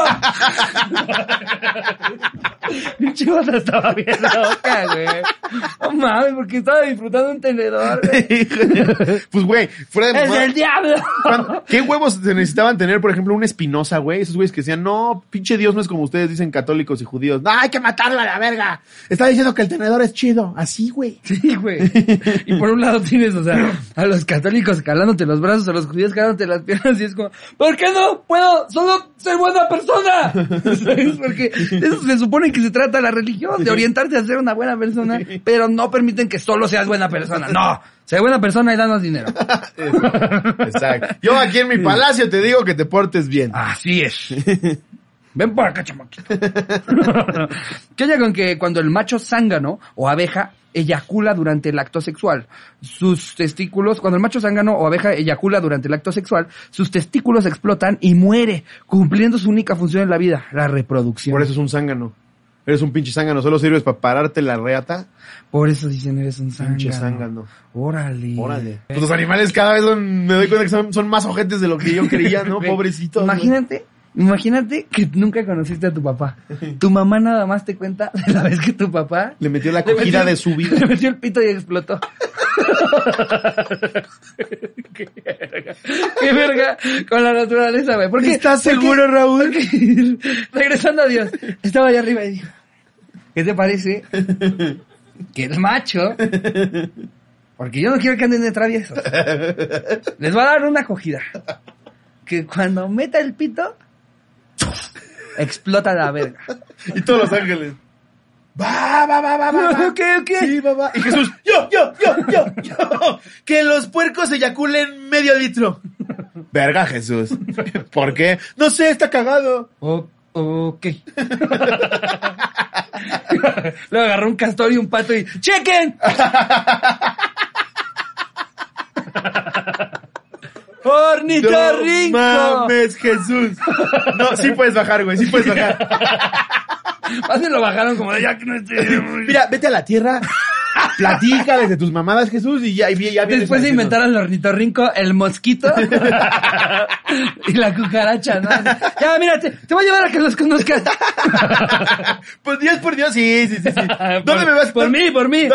Mi 3.00 3.14
chivota 3.14 3.58
estaba 3.58 3.94
bien 3.94 4.18
loca, 4.22 4.86
güey. 4.94 5.08
No 5.82 5.92
mames, 5.92 6.34
porque 6.34 6.58
estaba 6.58 6.82
disfrutando 6.82 7.32
un 7.32 7.40
tenedor, 7.42 8.02
güey. 8.06 8.46
pues, 9.32 9.44
güey, 9.46 9.68
fuera 9.90 10.08
de 10.12 10.20
¡Es 10.20 10.26
mamada, 10.30 10.44
el 10.46 10.54
diablo! 10.54 10.96
¿cuándo- 11.24 11.64
¿Qué 11.66 11.82
huevos 11.82 12.16
se 12.16 12.34
necesitaban 12.34 12.78
tener, 12.78 13.00
por 13.00 13.12
ejemplo, 13.12 13.34
un 13.34 13.44
Espinosa, 13.44 14.00
güey? 14.00 14.22
Esos 14.22 14.36
güeyes 14.36 14.52
que 14.52 14.62
decían, 14.62 14.84
no, 14.84 15.24
pinche 15.30 15.58
Dios 15.58 15.74
no 15.76 15.82
es 15.82 15.88
como 15.88 16.04
ustedes 16.04 16.30
dicen 16.30 16.52
católicos 16.52 17.02
y 17.02 17.06
judíos. 17.06 17.42
No, 17.42 17.52
hay 17.52 17.70
que 17.70 17.80
matarlo 18.08 18.20
a 18.20 18.26
la 18.26 18.40
verga. 18.40 18.82
Está 19.10 19.28
diciendo 19.28 19.54
que 19.54 19.64
el 19.64 19.70
tenedor 19.70 20.02
es 20.02 20.14
chido. 20.14 20.54
Así, 20.58 20.90
güey. 20.90 21.20
Sí, 21.24 21.56
güey. 21.56 21.80
Y 22.46 22.58
por 22.58 22.72
un 22.72 22.82
lado 22.82 23.02
tienes, 23.02 23.36
o 23.36 23.44
sea, 23.44 23.80
a 23.96 24.06
los 24.06 24.26
católicos 24.26 24.82
calándote 24.82 25.26
los 25.26 25.40
brazos, 25.40 25.68
a 25.68 25.74
los 25.74 25.86
judíos 25.86 26.14
calándote 26.14 26.48
las 26.48 26.62
piernas, 26.62 27.00
y 27.00 27.06
es 27.06 27.16
como, 27.16 27.32
¿por 27.58 27.76
qué 27.76 27.92
no 27.94 28.24
puedo 28.24 28.70
solo 28.70 29.12
ser 29.18 29.38
buena 29.38 29.68
persona? 29.68 30.32
¿Sabes? 30.84 31.18
Porque 31.18 31.52
eso 31.54 32.02
se 32.04 32.18
supone 32.18 32.52
que 32.52 32.62
se 32.62 32.72
trata 32.72 33.02
la 33.02 33.12
religión, 33.12 33.64
de 33.64 33.72
orientarte 33.72 34.18
a 34.18 34.24
ser 34.24 34.38
una 34.38 34.54
buena 34.54 34.78
persona, 34.78 35.20
pero 35.44 35.68
no 35.68 35.92
permiten 35.92 36.30
que 36.30 36.40
solo 36.40 36.68
seas 36.68 36.88
buena 36.88 37.10
persona. 37.10 37.48
No, 37.50 37.82
sé 38.06 38.20
buena 38.20 38.40
persona 38.40 38.74
y 38.74 38.78
danos 38.78 39.02
dinero. 39.02 39.28
Exacto. 40.60 41.16
Yo 41.22 41.38
aquí 41.38 41.60
en 41.60 41.68
mi 41.68 41.78
palacio 41.78 42.30
te 42.30 42.42
digo 42.42 42.64
que 42.64 42.74
te 42.74 42.86
portes 42.86 43.28
bien. 43.28 43.52
Así 43.54 44.02
es. 44.02 44.34
Ven 45.38 45.54
por 45.54 45.68
acá, 45.68 45.84
chamaquito. 45.84 46.24
¿Qué 47.96 48.04
haya 48.06 48.18
con 48.18 48.34
que 48.34 48.58
cuando 48.58 48.80
el 48.80 48.90
macho 48.90 49.20
zángano 49.20 49.80
o 49.94 50.10
abeja 50.10 50.54
eyacula 50.74 51.36
durante 51.36 51.70
el 51.70 51.78
acto 51.78 52.02
sexual, 52.02 52.48
sus 52.82 53.36
testículos, 53.36 54.02
cuando 54.02 54.18
el 54.18 54.22
macho 54.22 54.42
zángano 54.42 54.74
o 54.74 54.88
abeja 54.88 55.14
eyacula 55.14 55.62
durante 55.62 55.90
el 55.90 55.94
acto 55.94 56.12
sexual, 56.12 56.48
sus 56.72 56.90
testículos 56.90 57.46
explotan 57.46 58.00
y 58.02 58.16
muere, 58.16 58.64
cumpliendo 58.88 59.38
su 59.38 59.52
única 59.52 59.76
función 59.76 60.02
en 60.02 60.10
la 60.10 60.18
vida, 60.18 60.46
la 60.54 60.68
reproducción. 60.68 61.34
Por 61.34 61.44
eso 61.44 61.52
es 61.52 61.60
un 61.60 61.70
zángano. 61.70 62.14
Eres 62.66 62.82
un 62.82 62.92
pinche 62.92 63.12
zángano. 63.12 63.44
Solo 63.44 63.60
sirves 63.60 63.84
para 63.84 64.00
pararte 64.00 64.42
la 64.42 64.58
reata. 64.58 65.08
Por 65.52 65.70
eso 65.70 65.88
dicen 65.88 66.18
eres 66.18 66.40
un 66.40 66.52
zángano. 66.52 66.78
Pinche 66.78 66.92
zángano. 66.92 67.46
Órale. 67.76 68.36
Órale. 68.38 68.80
Pues 68.88 69.00
los 69.00 69.12
animales 69.12 69.54
cada 69.54 69.74
vez 69.74 69.84
son, 69.84 70.26
me 70.26 70.34
doy 70.34 70.48
cuenta 70.48 70.64
que 70.64 70.70
son, 70.70 70.92
son 70.92 71.08
más 71.08 71.26
ojetes 71.26 71.62
de 71.62 71.68
lo 71.68 71.78
que 71.78 71.94
yo 71.94 72.08
creía, 72.10 72.44
¿no? 72.44 72.60
Pobrecitos. 72.68 73.24
Imagínate, 73.24 73.86
imagínate 74.18 74.88
que 74.92 75.08
nunca 75.14 75.46
conociste 75.46 75.88
a 75.88 75.94
tu 75.94 76.02
papá. 76.04 76.36
Tu 76.80 76.90
mamá 76.90 77.20
nada 77.20 77.46
más 77.46 77.64
te 77.64 77.76
cuenta 77.76 78.12
de 78.26 78.34
la 78.34 78.44
vez 78.44 78.60
que 78.60 78.74
tu 78.74 78.92
papá 78.92 79.34
Le 79.40 79.50
metió 79.50 79.72
la 79.72 79.84
cogida 79.84 80.24
metió- 80.24 80.26
de 80.26 80.36
su 80.36 80.56
vida. 80.56 80.76
Le 80.80 80.88
metió 80.88 81.10
el 81.10 81.16
pito 81.18 81.42
y 81.42 81.48
explotó. 81.48 82.00
qué, 84.94 85.10
verga, 85.24 85.76
qué 86.20 86.34
verga 86.34 86.78
con 87.10 87.24
la 87.24 87.34
naturaleza, 87.34 87.96
güey. 87.96 88.10
¿Por 88.10 88.22
qué? 88.22 88.32
¿Estás 88.34 88.64
¿Por 88.64 88.74
qué? 88.74 88.80
seguro, 88.80 89.08
Raúl? 89.08 89.52
Porque, 89.54 90.18
regresando 90.52 91.04
a 91.04 91.08
Dios, 91.08 91.30
estaba 91.62 91.88
allá 91.88 92.00
arriba 92.00 92.24
y 92.26 92.32
dijo, 92.32 92.48
¿qué 93.36 93.44
te 93.44 93.54
parece 93.54 94.04
que 95.34 95.44
el 95.46 95.60
macho, 95.60 96.16
porque 97.58 97.82
yo 97.82 97.92
no 97.92 97.98
quiero 97.98 98.18
que 98.18 98.26
anden 98.26 98.42
de 98.42 98.52
traviesos, 98.52 98.98
les 100.20 100.36
va 100.36 100.44
a 100.44 100.46
dar 100.46 100.66
una 100.66 100.82
acogida, 100.82 101.22
que 102.26 102.46
cuando 102.46 102.88
meta 102.90 103.20
el 103.20 103.34
pito, 103.34 103.76
explota 105.38 105.94
la 105.94 106.10
verga. 106.12 106.40
Y 106.96 107.02
todos 107.02 107.30
los 107.30 107.34
ángeles. 107.40 107.74
Va, 108.60 109.06
va, 109.06 109.22
va, 109.22 109.38
va, 109.38 109.52
va. 109.52 109.70
Ok, 109.88 110.00
ok. 110.22 110.32
Sí, 110.40 110.60
va, 110.62 110.74
va. 110.74 110.92
Y 110.96 111.02
Jesús, 111.02 111.32
yo, 111.46 111.70
yo, 111.70 111.94
yo, 112.04 112.16
yo, 112.28 112.46
yo. 112.64 113.20
Que 113.46 113.62
los 113.64 113.86
puercos 113.88 114.32
eyaculen 114.32 115.10
medio 115.10 115.38
litro. 115.38 115.80
Verga, 116.52 116.88
Jesús. 116.88 117.30
¿Por 117.92 118.16
qué? 118.16 118.40
No 118.56 118.72
sé, 118.72 118.90
está 118.90 119.12
cagado. 119.12 119.70
O- 119.80 120.08
ok. 120.34 120.88
Luego 123.92 124.06
agarró 124.06 124.28
un 124.28 124.36
castor 124.36 124.72
y 124.72 124.78
un 124.78 124.90
pato 124.90 125.14
y 125.14 125.24
¡Chequen! 125.40 126.00
No 130.86 130.92
¡Ornitorrinco! 130.92 132.18
mames, 132.18 132.96
Jesús. 132.98 133.52
No, 134.18 134.36
sí 134.38 134.52
puedes 134.52 134.74
bajar, 134.74 135.04
güey, 135.04 135.18
sí 135.18 135.26
puedes 135.28 135.48
bajar. 135.48 135.88
Más 137.28 137.40
me 137.42 137.50
lo 137.50 137.62
bajaron 137.62 137.96
como 137.96 138.12
de 138.14 138.22
ya 138.22 138.38
que 138.38 138.46
no 138.46 138.56
estoy... 138.56 138.78
Mira, 139.28 139.48
vete 139.50 139.68
a 139.68 139.70
la 139.70 139.86
tierra, 139.86 140.20
platica 140.98 141.58
desde 141.58 141.78
tus 141.78 141.90
mamadas, 141.92 142.30
Jesús, 142.30 142.62
y 142.64 142.76
ya, 142.76 142.92
y 142.92 142.96
ya 142.96 143.24
vienes 143.24 143.42
Después 143.42 143.62
de 143.62 143.70
inventar 143.70 144.02
al 144.02 144.16
ornitorrinco, 144.16 144.92
el 144.94 145.14
mosquito 145.14 145.74
y 147.48 147.54
la 147.54 147.74
cucaracha, 147.74 148.42
¿no? 148.42 148.50
Ya, 149.00 149.18
mira, 149.20 149.40
te, 149.40 149.52
te 149.52 149.74
voy 149.74 149.84
a 149.86 149.88
llevar 149.88 150.06
a 150.06 150.12
que 150.12 150.20
los 150.20 150.36
conozcas. 150.36 150.84
Pues 152.44 152.60
Dios 152.60 152.78
por 152.80 152.96
Dios, 152.96 153.14
sí, 153.14 153.48
sí, 153.48 153.56
sí, 153.56 153.62
sí. 153.72 153.72
¿Dónde 153.74 154.24
Por- 154.26 154.46
me 154.46 154.52
vas? 154.52 154.72
Por 154.72 154.90
mí, 154.90 155.10
por 155.12 155.30
mí. 155.30 155.48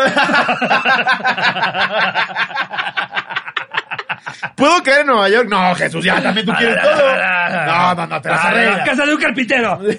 ¿Puedo 4.55 4.81
caer 4.83 5.01
en 5.01 5.07
Nueva 5.07 5.29
York? 5.29 5.47
No, 5.49 5.75
Jesús, 5.75 6.03
ya 6.03 6.21
también 6.21 6.45
tú 6.45 6.53
quieres 6.57 6.81
todo. 6.81 7.15
No, 7.65 7.95
no, 7.95 8.07
no, 8.07 8.21
te 8.21 8.29
las 8.29 8.45
arreglas. 8.45 8.87
casa 8.87 9.05
de 9.05 9.13
un 9.13 9.21
carpintero. 9.21 9.79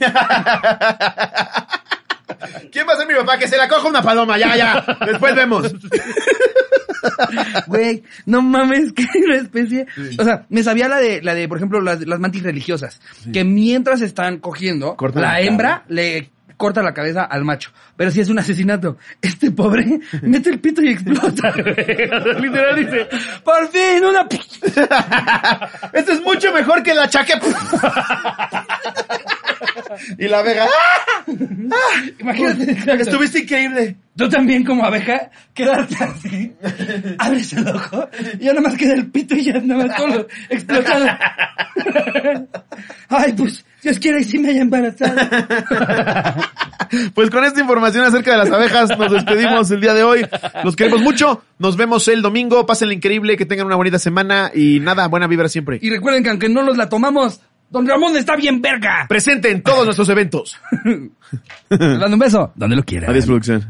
¿Quién 2.72 2.86
va 2.88 2.92
a 2.94 2.96
ser 2.96 3.06
mi 3.06 3.14
papá? 3.14 3.38
Que 3.38 3.48
se 3.48 3.56
la 3.56 3.68
coja 3.68 3.88
una 3.88 4.02
paloma, 4.02 4.36
ya, 4.38 4.56
ya. 4.56 4.84
Después 5.06 5.34
vemos. 5.34 5.72
Güey, 7.66 8.02
no 8.26 8.42
mames, 8.42 8.92
que 8.96 9.04
una 9.24 9.36
especie. 9.36 9.86
O 10.18 10.24
sea, 10.24 10.46
me 10.48 10.62
sabía 10.62 10.88
la 10.88 10.98
de, 10.98 11.22
la 11.22 11.34
de, 11.34 11.48
por 11.48 11.58
ejemplo, 11.58 11.80
las, 11.80 12.00
las 12.06 12.18
mantis 12.18 12.42
religiosas. 12.42 13.00
Que 13.32 13.44
mientras 13.44 14.00
están 14.00 14.38
cogiendo, 14.38 14.96
Cortan 14.96 15.22
la 15.22 15.32
la 15.32 15.40
hembra 15.40 15.84
le 15.88 16.30
corta 16.56 16.82
la 16.82 16.94
cabeza 16.94 17.24
al 17.24 17.44
macho. 17.44 17.72
Pero 17.96 18.10
si 18.10 18.20
es 18.20 18.28
un 18.28 18.38
asesinato, 18.38 18.98
este 19.20 19.50
pobre 19.50 20.00
mete 20.22 20.50
el 20.50 20.60
pito 20.60 20.82
y 20.82 20.90
explota, 20.90 21.52
literal 21.52 22.76
dice, 22.76 23.08
por 23.44 23.68
fin, 23.68 24.04
una... 24.04 24.26
Esto 25.92 26.12
es 26.12 26.22
mucho 26.22 26.52
mejor 26.52 26.82
que 26.82 26.94
la 26.94 27.08
chaque. 27.08 27.34
y 30.18 30.28
la 30.28 30.38
abeja. 30.38 30.66
¡ah! 30.66 31.24
Imagínate. 32.20 33.02
Estuviste 33.02 33.40
increíble. 33.40 33.96
Tú 34.16 34.28
también 34.28 34.64
como 34.64 34.84
abeja, 34.84 35.28
quedarte 35.52 35.96
así, 36.04 36.52
abres 37.18 37.52
el 37.52 37.66
ojo, 37.66 38.08
y 38.38 38.44
ya 38.44 38.52
nada 38.52 38.68
más 38.68 38.76
queda 38.76 38.94
el 38.94 39.10
pito 39.10 39.34
y 39.34 39.42
ya 39.42 39.54
nada 39.54 39.86
más 39.86 39.96
todo 39.96 40.28
explotado. 40.50 41.06
Ay, 43.08 43.32
pues, 43.32 43.64
Dios 43.82 43.98
quiera 43.98 44.20
y 44.20 44.24
sí 44.24 44.38
me 44.38 44.50
haya 44.50 44.62
embarazado. 44.62 45.20
Pues 47.12 47.30
con 47.30 47.42
esta 47.42 47.60
información 47.60 48.04
acerca 48.04 48.32
de 48.32 48.38
las 48.38 48.50
abejas 48.52 48.96
nos 48.96 49.10
despedimos 49.10 49.68
el 49.72 49.80
día 49.80 49.94
de 49.94 50.04
hoy. 50.04 50.24
Los 50.62 50.76
queremos 50.76 51.00
mucho. 51.00 51.42
Nos 51.58 51.76
vemos 51.76 52.06
el 52.06 52.22
domingo. 52.22 52.66
Pásenla 52.66 52.94
increíble, 52.94 53.36
que 53.36 53.46
tengan 53.46 53.66
una 53.66 53.74
bonita 53.74 53.98
semana 53.98 54.52
y 54.54 54.78
nada, 54.78 55.08
buena 55.08 55.26
vibra 55.26 55.48
siempre. 55.48 55.78
Y 55.82 55.90
recuerden 55.90 56.22
que 56.22 56.30
aunque 56.30 56.48
no 56.48 56.62
nos 56.62 56.76
la 56.76 56.88
tomamos, 56.88 57.40
Don 57.74 57.84
Ramón 57.88 58.16
está 58.16 58.36
bien 58.36 58.62
verga. 58.62 59.04
Presente 59.08 59.50
en 59.50 59.60
todos 59.60 59.84
nuestros 59.84 60.08
eventos. 60.08 60.56
Dando 61.68 62.06
un 62.06 62.18
beso. 62.20 62.52
Donde 62.54 62.76
lo 62.76 62.84
quiera. 62.84 63.10
Adiós, 63.10 63.26
producción. 63.26 63.66